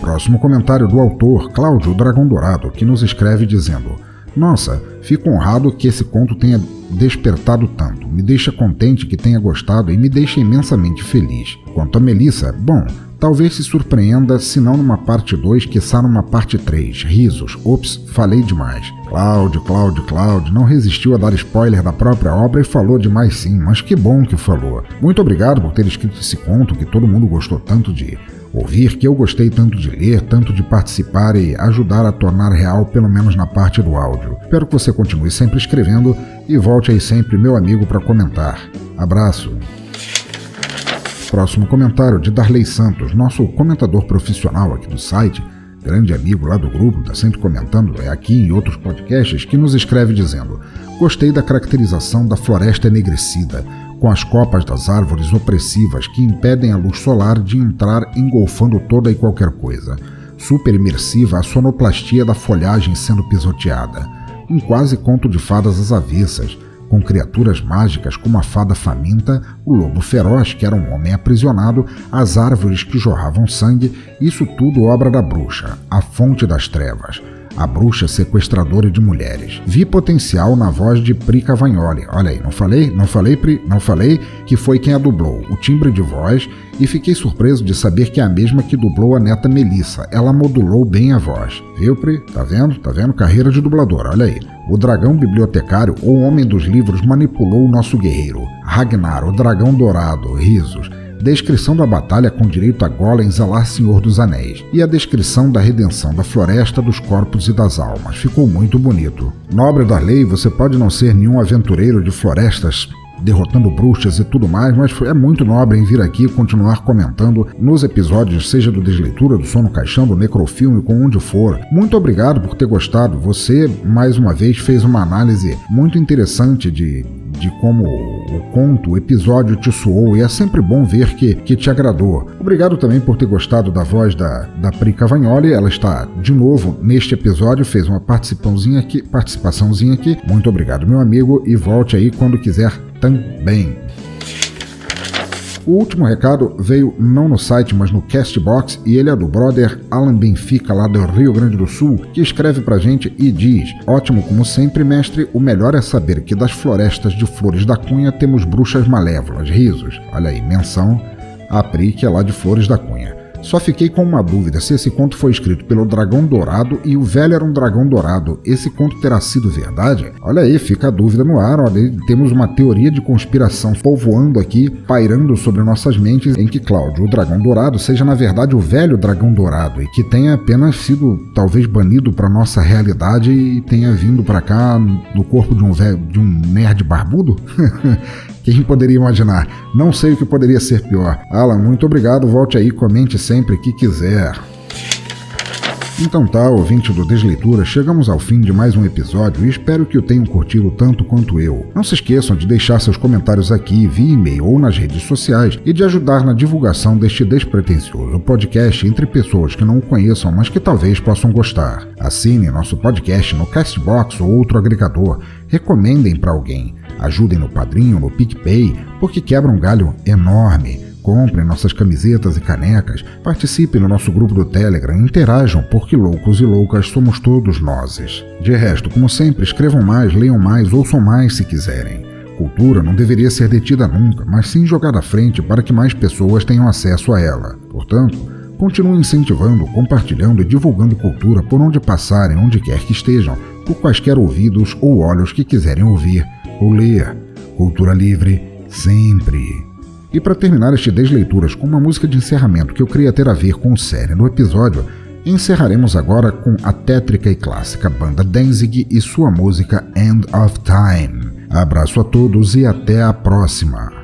Próximo 0.00 0.38
comentário 0.38 0.88
do 0.88 0.98
autor 0.98 1.52
Cláudio 1.52 1.94
Dragão 1.94 2.26
Dourado, 2.26 2.70
que 2.70 2.84
nos 2.84 3.02
escreve 3.02 3.46
dizendo: 3.46 3.96
Nossa, 4.36 4.82
fico 5.02 5.28
honrado 5.28 5.72
que 5.72 5.88
esse 5.88 6.04
conto 6.04 6.34
tenha 6.34 6.60
despertado 6.90 7.68
tanto. 7.68 8.06
Me 8.06 8.22
deixa 8.22 8.52
contente 8.52 9.06
que 9.06 9.16
tenha 9.16 9.38
gostado 9.38 9.92
e 9.92 9.96
me 9.96 10.08
deixa 10.08 10.40
imensamente 10.40 11.02
feliz. 11.02 11.58
Quanto 11.74 11.98
a 11.98 12.00
Melissa, 12.00 12.52
bom, 12.52 12.86
talvez 13.18 13.54
se 13.54 13.62
surpreenda 13.62 14.38
se 14.38 14.60
não 14.60 14.76
numa 14.76 14.98
parte 14.98 15.36
2, 15.36 15.66
que 15.66 15.78
está 15.78 16.02
numa 16.02 16.22
parte 16.22 16.58
3. 16.58 17.04
Risos. 17.04 17.58
Ops, 17.64 18.00
falei 18.08 18.42
demais. 18.42 18.92
Cláudio, 19.08 19.60
Cláudio, 19.62 20.02
Cláudio 20.04 20.52
não 20.52 20.64
resistiu 20.64 21.14
a 21.14 21.18
dar 21.18 21.32
spoiler 21.34 21.82
da 21.82 21.92
própria 21.92 22.34
obra 22.34 22.60
e 22.60 22.64
falou 22.64 22.98
demais 22.98 23.36
sim, 23.36 23.58
mas 23.58 23.80
que 23.80 23.94
bom 23.94 24.24
que 24.24 24.36
falou. 24.36 24.82
Muito 25.00 25.20
obrigado 25.20 25.60
por 25.60 25.72
ter 25.72 25.86
escrito 25.86 26.18
esse 26.20 26.36
conto 26.36 26.74
que 26.74 26.84
todo 26.84 27.08
mundo 27.08 27.26
gostou 27.26 27.58
tanto 27.58 27.92
de 27.92 28.18
ouvir, 28.52 28.96
que 28.98 29.06
eu 29.06 29.14
gostei 29.14 29.48
tanto 29.48 29.78
de 29.78 29.90
ler, 29.90 30.20
tanto 30.22 30.52
de 30.52 30.62
participar 30.62 31.36
e 31.36 31.56
ajudar 31.56 32.04
a 32.04 32.12
tornar 32.12 32.50
real, 32.52 32.86
pelo 32.86 33.08
menos 33.08 33.34
na 33.34 33.46
parte 33.46 33.80
do 33.80 33.96
áudio. 33.96 34.36
Espero 34.42 34.66
que 34.66 34.72
você 34.72 34.92
continue 34.92 35.30
sempre 35.30 35.56
escrevendo 35.56 36.16
e 36.48 36.58
volte 36.58 36.90
aí 36.90 37.00
sempre, 37.00 37.38
meu 37.38 37.56
amigo, 37.56 37.86
para 37.86 38.00
comentar. 38.00 38.60
Abraço. 38.98 39.56
Próximo 41.30 41.66
comentário 41.66 42.20
de 42.20 42.30
Darley 42.30 42.66
Santos, 42.66 43.14
nosso 43.14 43.46
comentador 43.48 44.04
profissional 44.04 44.74
aqui 44.74 44.86
do 44.86 44.98
site, 44.98 45.42
grande 45.82 46.12
amigo 46.12 46.46
lá 46.46 46.58
do 46.58 46.68
grupo, 46.68 47.00
está 47.00 47.14
sempre 47.14 47.40
comentando, 47.40 48.00
é 48.02 48.08
aqui 48.08 48.34
em 48.34 48.52
outros 48.52 48.76
podcasts, 48.76 49.46
que 49.46 49.56
nos 49.56 49.74
escreve 49.74 50.12
dizendo: 50.12 50.60
Gostei 50.98 51.32
da 51.32 51.42
caracterização 51.42 52.28
da 52.28 52.36
floresta 52.36 52.88
enegrecida 52.88 53.64
com 54.02 54.10
as 54.10 54.24
copas 54.24 54.64
das 54.64 54.88
árvores 54.88 55.32
opressivas 55.32 56.08
que 56.08 56.24
impedem 56.24 56.72
a 56.72 56.76
luz 56.76 56.98
solar 56.98 57.38
de 57.38 57.56
entrar 57.56 58.02
engolfando 58.16 58.80
toda 58.80 59.12
e 59.12 59.14
qualquer 59.14 59.52
coisa. 59.52 59.96
Super 60.36 60.74
imersiva 60.74 61.38
a 61.38 61.42
sonoplastia 61.44 62.24
da 62.24 62.34
folhagem 62.34 62.96
sendo 62.96 63.22
pisoteada. 63.28 64.04
Um 64.50 64.58
quase 64.58 64.96
conto 64.96 65.28
de 65.28 65.38
fadas 65.38 65.78
às 65.78 65.92
avessas, 65.92 66.58
com 66.88 67.00
criaturas 67.00 67.60
mágicas 67.60 68.16
como 68.16 68.36
a 68.36 68.42
fada 68.42 68.74
faminta, 68.74 69.40
o 69.64 69.72
lobo 69.72 70.00
feroz, 70.00 70.52
que 70.52 70.66
era 70.66 70.74
um 70.74 70.92
homem 70.92 71.12
aprisionado, 71.12 71.86
as 72.10 72.36
árvores 72.36 72.82
que 72.82 72.98
jorravam 72.98 73.46
sangue, 73.46 73.96
isso 74.20 74.44
tudo 74.58 74.82
obra 74.82 75.12
da 75.12 75.22
bruxa, 75.22 75.78
a 75.88 76.02
fonte 76.02 76.44
das 76.44 76.66
trevas 76.66 77.22
a 77.56 77.66
bruxa 77.66 78.08
sequestradora 78.08 78.90
de 78.90 79.00
mulheres. 79.00 79.62
Vi 79.66 79.84
potencial 79.84 80.56
na 80.56 80.70
voz 80.70 81.02
de 81.02 81.14
Pri 81.14 81.42
Cavagnoli. 81.42 82.06
Olha 82.10 82.30
aí, 82.30 82.40
não 82.42 82.50
falei? 82.50 82.90
Não 82.90 83.06
falei, 83.06 83.36
Pri? 83.36 83.62
Não 83.66 83.80
falei 83.80 84.20
que 84.46 84.56
foi 84.56 84.78
quem 84.78 84.94
a 84.94 84.98
dublou. 84.98 85.42
O 85.50 85.56
timbre 85.56 85.90
de 85.90 86.02
voz 86.02 86.48
e 86.80 86.86
fiquei 86.86 87.14
surpreso 87.14 87.62
de 87.62 87.74
saber 87.74 88.10
que 88.10 88.20
é 88.20 88.24
a 88.24 88.28
mesma 88.28 88.62
que 88.62 88.76
dublou 88.76 89.14
a 89.14 89.20
neta 89.20 89.48
Melissa. 89.48 90.08
Ela 90.10 90.32
modulou 90.32 90.84
bem 90.84 91.12
a 91.12 91.18
voz. 91.18 91.62
Viu, 91.78 91.94
Pri? 91.96 92.20
Tá 92.32 92.42
vendo? 92.42 92.78
Tá 92.80 92.90
vendo? 92.90 93.12
Carreira 93.12 93.50
de 93.50 93.60
dubladora, 93.60 94.10
olha 94.10 94.26
aí. 94.26 94.40
O 94.68 94.78
dragão 94.78 95.16
bibliotecário, 95.16 95.94
ou 96.02 96.20
homem 96.20 96.46
dos 96.46 96.64
livros, 96.64 97.02
manipulou 97.02 97.64
o 97.64 97.68
nosso 97.68 97.98
guerreiro. 97.98 98.42
Ragnar, 98.64 99.24
o 99.24 99.32
dragão 99.32 99.74
dourado, 99.74 100.34
risos 100.34 100.88
descrição 101.22 101.76
da 101.76 101.86
batalha 101.86 102.30
com 102.30 102.48
direito 102.48 102.84
a 102.84 102.88
Gollum 102.88 103.30
zelar 103.30 103.64
Senhor 103.64 104.00
dos 104.00 104.18
Anéis, 104.18 104.64
e 104.72 104.82
a 104.82 104.86
descrição 104.86 105.50
da 105.50 105.60
redenção 105.60 106.12
da 106.12 106.24
floresta, 106.24 106.82
dos 106.82 106.98
corpos 106.98 107.46
e 107.46 107.52
das 107.52 107.78
almas. 107.78 108.16
Ficou 108.16 108.46
muito 108.48 108.78
bonito. 108.78 109.32
Nobre 109.52 109.84
da 109.84 109.98
lei, 109.98 110.24
você 110.24 110.50
pode 110.50 110.76
não 110.76 110.90
ser 110.90 111.14
nenhum 111.14 111.38
aventureiro 111.38 112.02
de 112.02 112.10
florestas 112.10 112.88
derrotando 113.22 113.70
bruxas 113.70 114.18
e 114.18 114.24
tudo 114.24 114.48
mais, 114.48 114.76
mas 114.76 114.92
é 115.02 115.14
muito 115.14 115.44
nobre 115.44 115.78
em 115.78 115.84
vir 115.84 116.00
aqui 116.00 116.26
continuar 116.28 116.82
comentando 116.82 117.46
nos 117.56 117.84
episódios, 117.84 118.50
seja 118.50 118.72
do 118.72 118.82
Desleitura, 118.82 119.38
do 119.38 119.46
Sono 119.46 119.70
Caixão, 119.70 120.08
do 120.08 120.16
Necrofilme, 120.16 120.82
com 120.82 121.04
onde 121.04 121.20
for. 121.20 121.60
Muito 121.70 121.96
obrigado 121.96 122.40
por 122.40 122.56
ter 122.56 122.66
gostado. 122.66 123.16
Você, 123.20 123.70
mais 123.84 124.18
uma 124.18 124.34
vez, 124.34 124.58
fez 124.58 124.82
uma 124.82 125.02
análise 125.02 125.56
muito 125.70 125.96
interessante 125.96 126.68
de 126.68 127.06
de 127.42 127.50
como 127.60 127.84
o 127.84 128.40
conto, 128.52 128.90
o 128.92 128.96
episódio 128.96 129.56
te 129.56 129.72
soou 129.72 130.16
e 130.16 130.20
é 130.20 130.28
sempre 130.28 130.62
bom 130.62 130.84
ver 130.84 131.14
que, 131.16 131.34
que 131.34 131.56
te 131.56 131.68
agradou. 131.68 132.30
Obrigado 132.38 132.76
também 132.76 133.00
por 133.00 133.16
ter 133.16 133.26
gostado 133.26 133.72
da 133.72 133.82
voz 133.82 134.14
da, 134.14 134.48
da 134.60 134.70
Pri 134.70 134.92
Cavagnoli. 134.92 135.52
Ela 135.52 135.68
está 135.68 136.06
de 136.22 136.32
novo 136.32 136.78
neste 136.80 137.14
episódio, 137.14 137.64
fez 137.64 137.88
uma 137.88 137.98
participaçãozinha 137.98 138.78
aqui, 138.78 139.02
participaçãozinha 139.02 139.94
aqui. 139.94 140.16
Muito 140.28 140.48
obrigado, 140.48 140.86
meu 140.86 141.00
amigo, 141.00 141.42
e 141.44 141.56
volte 141.56 141.96
aí 141.96 142.12
quando 142.12 142.38
quiser 142.38 142.72
também. 143.00 143.81
O 145.64 145.72
último 145.72 146.04
recado 146.04 146.56
veio 146.58 146.92
não 146.98 147.28
no 147.28 147.38
site, 147.38 147.74
mas 147.74 147.92
no 147.92 148.02
Castbox 148.02 148.80
e 148.84 148.96
ele 148.96 149.10
é 149.10 149.14
do 149.14 149.28
brother 149.28 149.80
Alan 149.90 150.14
Benfica, 150.14 150.74
lá 150.74 150.88
do 150.88 151.04
Rio 151.06 151.32
Grande 151.32 151.56
do 151.56 151.68
Sul, 151.68 151.98
que 152.12 152.20
escreve 152.20 152.60
pra 152.62 152.78
gente 152.78 153.14
e 153.16 153.30
diz: 153.30 153.72
Ótimo 153.86 154.22
como 154.24 154.44
sempre, 154.44 154.82
mestre, 154.82 155.28
o 155.32 155.38
melhor 155.38 155.76
é 155.76 155.80
saber 155.80 156.22
que 156.22 156.34
das 156.34 156.50
florestas 156.50 157.12
de 157.12 157.26
Flores 157.26 157.64
da 157.64 157.76
Cunha 157.76 158.10
temos 158.10 158.44
bruxas 158.44 158.88
malévolas, 158.88 159.48
risos. 159.48 160.00
Olha 160.12 160.30
aí, 160.30 160.40
menção 160.40 161.00
a 161.48 161.62
Pri, 161.62 161.92
que 161.92 162.04
é 162.04 162.08
lá 162.08 162.22
de 162.22 162.32
Flores 162.32 162.66
da 162.66 162.78
Cunha. 162.78 163.21
Só 163.42 163.58
fiquei 163.58 163.88
com 163.88 164.02
uma 164.02 164.22
dúvida 164.22 164.60
se 164.60 164.74
esse 164.74 164.90
conto 164.90 165.16
foi 165.16 165.32
escrito 165.32 165.64
pelo 165.64 165.84
Dragão 165.84 166.24
Dourado 166.24 166.80
e 166.84 166.96
o 166.96 167.02
velho 167.02 167.34
era 167.34 167.44
um 167.44 167.52
dragão 167.52 167.86
dourado. 167.86 168.38
Esse 168.44 168.70
conto 168.70 169.00
terá 169.00 169.20
sido 169.20 169.50
verdade? 169.50 170.12
Olha 170.22 170.42
aí, 170.42 170.58
fica 170.58 170.88
a 170.88 170.90
dúvida 170.90 171.24
no 171.24 171.38
ar. 171.38 171.60
Olha, 171.60 171.92
temos 172.06 172.30
uma 172.30 172.48
teoria 172.48 172.90
de 172.90 173.00
conspiração 173.00 173.72
povoando 173.72 174.38
aqui, 174.38 174.70
pairando 174.70 175.36
sobre 175.36 175.62
nossas 175.62 175.98
mentes, 175.98 176.36
em 176.36 176.46
que 176.46 176.60
Cláudio, 176.60 177.04
o 177.04 177.10
dragão 177.10 177.40
dourado, 177.40 177.78
seja 177.78 178.04
na 178.04 178.14
verdade 178.14 178.54
o 178.54 178.60
velho 178.60 178.96
dragão 178.96 179.32
dourado 179.32 179.82
e 179.82 179.88
que 179.88 180.04
tenha 180.04 180.34
apenas 180.34 180.76
sido 180.76 181.18
talvez 181.34 181.66
banido 181.66 182.12
para 182.12 182.28
nossa 182.28 182.60
realidade 182.60 183.32
e 183.32 183.60
tenha 183.62 183.92
vindo 183.92 184.22
para 184.22 184.40
cá 184.40 184.78
no 184.78 185.24
corpo 185.24 185.54
de 185.54 185.64
um, 185.64 185.72
velho, 185.72 185.98
de 185.98 186.18
um 186.18 186.42
nerd 186.46 186.84
barbudo? 186.84 187.36
Quem 188.42 188.62
poderia 188.62 188.96
imaginar? 188.96 189.46
Não 189.74 189.92
sei 189.92 190.12
o 190.12 190.16
que 190.16 190.24
poderia 190.24 190.58
ser 190.58 190.82
pior. 190.82 191.18
Alan, 191.30 191.58
muito 191.58 191.86
obrigado. 191.86 192.26
Volte 192.26 192.58
aí, 192.58 192.70
comente 192.70 193.18
sempre 193.18 193.56
que 193.58 193.72
quiser. 193.72 194.51
Então 196.00 196.26
tá, 196.26 196.48
ouvinte 196.48 196.92
do 196.92 197.04
Desleitura, 197.04 197.64
chegamos 197.64 198.08
ao 198.08 198.18
fim 198.18 198.40
de 198.40 198.52
mais 198.52 198.74
um 198.74 198.84
episódio 198.84 199.44
e 199.44 199.48
espero 199.48 199.84
que 199.84 199.98
o 199.98 200.02
tenham 200.02 200.24
curtido 200.24 200.70
tanto 200.70 201.04
quanto 201.04 201.38
eu. 201.38 201.70
Não 201.74 201.84
se 201.84 201.94
esqueçam 201.94 202.34
de 202.34 202.46
deixar 202.46 202.80
seus 202.80 202.96
comentários 202.96 203.52
aqui 203.52 203.86
via 203.86 204.14
e-mail 204.14 204.46
ou 204.46 204.58
nas 204.58 204.76
redes 204.76 205.02
sociais 205.02 205.58
e 205.64 205.72
de 205.72 205.84
ajudar 205.84 206.24
na 206.24 206.32
divulgação 206.32 206.96
deste 206.96 207.24
despretensioso 207.24 208.18
podcast 208.20 208.86
entre 208.86 209.06
pessoas 209.06 209.54
que 209.54 209.64
não 209.64 209.78
o 209.78 209.82
conheçam, 209.82 210.32
mas 210.32 210.48
que 210.48 210.58
talvez 210.58 210.98
possam 210.98 211.30
gostar. 211.30 211.86
Assine 212.00 212.50
nosso 212.50 212.76
podcast 212.76 213.34
no 213.34 213.46
Castbox 213.46 214.20
ou 214.20 214.30
outro 214.30 214.58
agregador. 214.58 215.20
Recomendem 215.46 216.16
para 216.16 216.32
alguém. 216.32 216.74
Ajudem 216.98 217.38
no 217.38 217.48
Padrinho, 217.48 218.00
no 218.00 218.10
PicPay, 218.10 218.74
porque 218.98 219.20
quebra 219.20 219.50
um 219.50 219.58
galho 219.58 219.94
enorme. 220.06 220.91
Comprem 221.02 221.44
nossas 221.44 221.72
camisetas 221.72 222.36
e 222.36 222.40
canecas, 222.40 223.04
participem 223.24 223.80
no 223.80 223.88
nosso 223.88 224.12
grupo 224.12 224.32
do 224.32 224.44
Telegram, 224.44 224.96
interajam, 224.96 225.62
porque 225.64 225.96
loucos 225.96 226.40
e 226.40 226.44
loucas 226.44 226.86
somos 226.88 227.18
todos 227.18 227.60
nós. 227.60 228.24
De 228.40 228.52
resto, 228.52 228.88
como 228.88 229.08
sempre, 229.08 229.42
escrevam 229.42 229.82
mais, 229.82 230.14
leiam 230.14 230.38
mais, 230.38 230.72
ouçam 230.72 231.00
mais 231.00 231.36
se 231.36 231.44
quiserem. 231.44 232.06
Cultura 232.38 232.82
não 232.82 232.94
deveria 232.94 233.30
ser 233.30 233.48
detida 233.48 233.88
nunca, 233.88 234.24
mas 234.24 234.48
sim 234.48 234.64
jogada 234.64 235.00
à 235.00 235.02
frente 235.02 235.42
para 235.42 235.62
que 235.62 235.72
mais 235.72 235.92
pessoas 235.92 236.44
tenham 236.44 236.68
acesso 236.68 237.12
a 237.12 237.20
ela. 237.20 237.58
Portanto, 237.68 238.16
continue 238.56 238.98
incentivando, 238.98 239.66
compartilhando 239.66 240.40
e 240.40 240.44
divulgando 240.44 240.94
cultura 240.94 241.42
por 241.42 241.60
onde 241.60 241.80
passarem, 241.80 242.36
onde 242.36 242.60
quer 242.60 242.78
que 242.78 242.92
estejam, 242.92 243.36
por 243.66 243.74
quaisquer 243.76 244.16
ouvidos 244.18 244.76
ou 244.80 245.00
olhos 245.00 245.32
que 245.32 245.44
quiserem 245.44 245.82
ouvir 245.82 246.24
ou 246.60 246.72
ler. 246.72 247.16
Cultura 247.56 247.92
livre 247.92 248.40
sempre. 248.68 249.71
E 250.12 250.20
para 250.20 250.34
terminar 250.34 250.74
este 250.74 250.90
Desleituras 250.90 251.54
com 251.54 251.66
uma 251.66 251.80
música 251.80 252.06
de 252.06 252.18
encerramento 252.18 252.74
que 252.74 252.82
eu 252.82 252.86
queria 252.86 253.12
ter 253.12 253.28
a 253.28 253.32
ver 253.32 253.54
com 253.54 253.72
o 253.72 253.78
série 253.78 254.14
no 254.14 254.26
episódio, 254.26 254.84
Encerraremos 255.24 255.94
agora 255.94 256.32
com 256.32 256.56
a 256.64 256.72
tétrica 256.72 257.30
e 257.30 257.36
clássica 257.36 257.88
banda 257.88 258.24
Danzig 258.24 258.88
e 258.90 259.00
sua 259.00 259.30
música 259.30 259.84
End 259.94 260.26
of 260.34 260.58
Time. 260.60 261.46
Abraço 261.48 262.00
a 262.00 262.04
todos 262.04 262.56
e 262.56 262.66
até 262.66 263.02
a 263.02 263.12
próxima. 263.12 264.01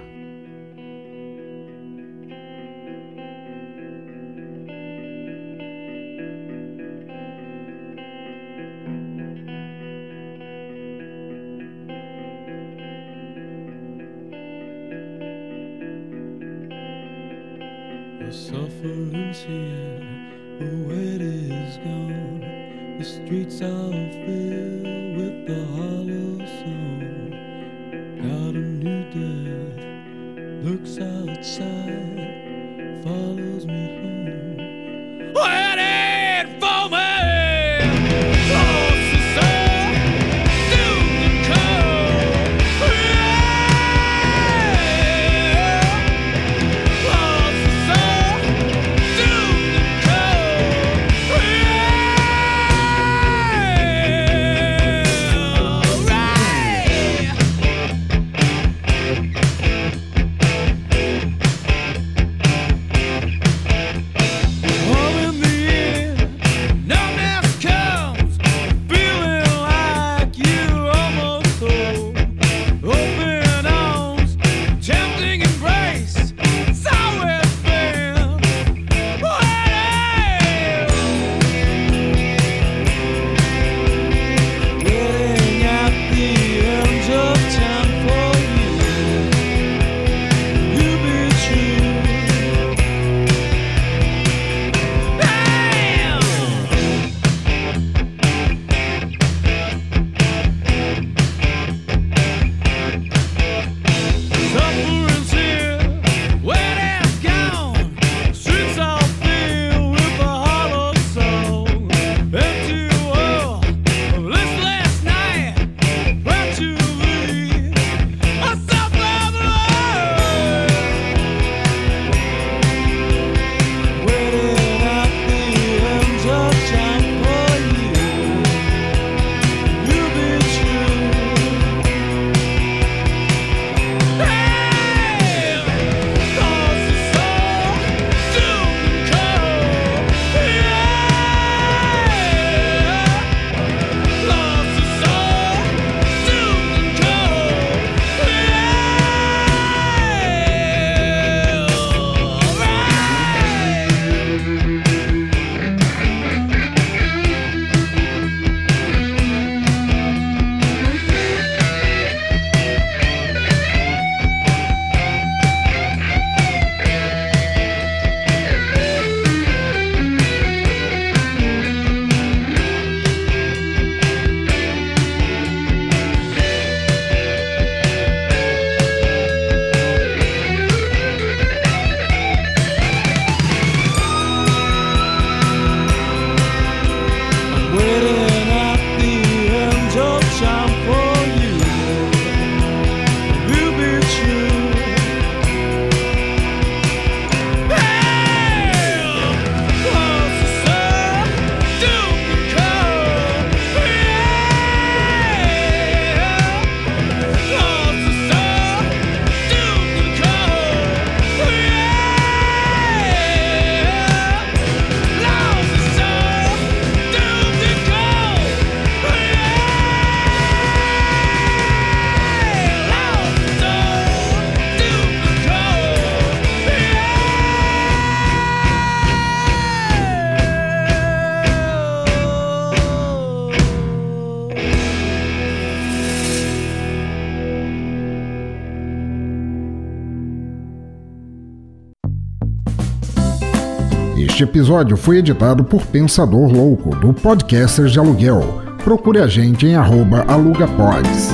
Episódio 244.59 244.97
foi 244.97 245.19
editado 245.19 245.63
por 245.63 245.87
Pensador 245.87 246.51
Louco, 246.53 246.91
do 246.97 247.13
Podcasters 247.13 247.93
de 247.93 248.01
Aluguel. 248.01 248.61
Procure 248.83 249.21
a 249.21 249.27
gente 249.29 249.65
em 249.69 249.77
arroba 249.77 250.25
alugapods. 250.27 251.31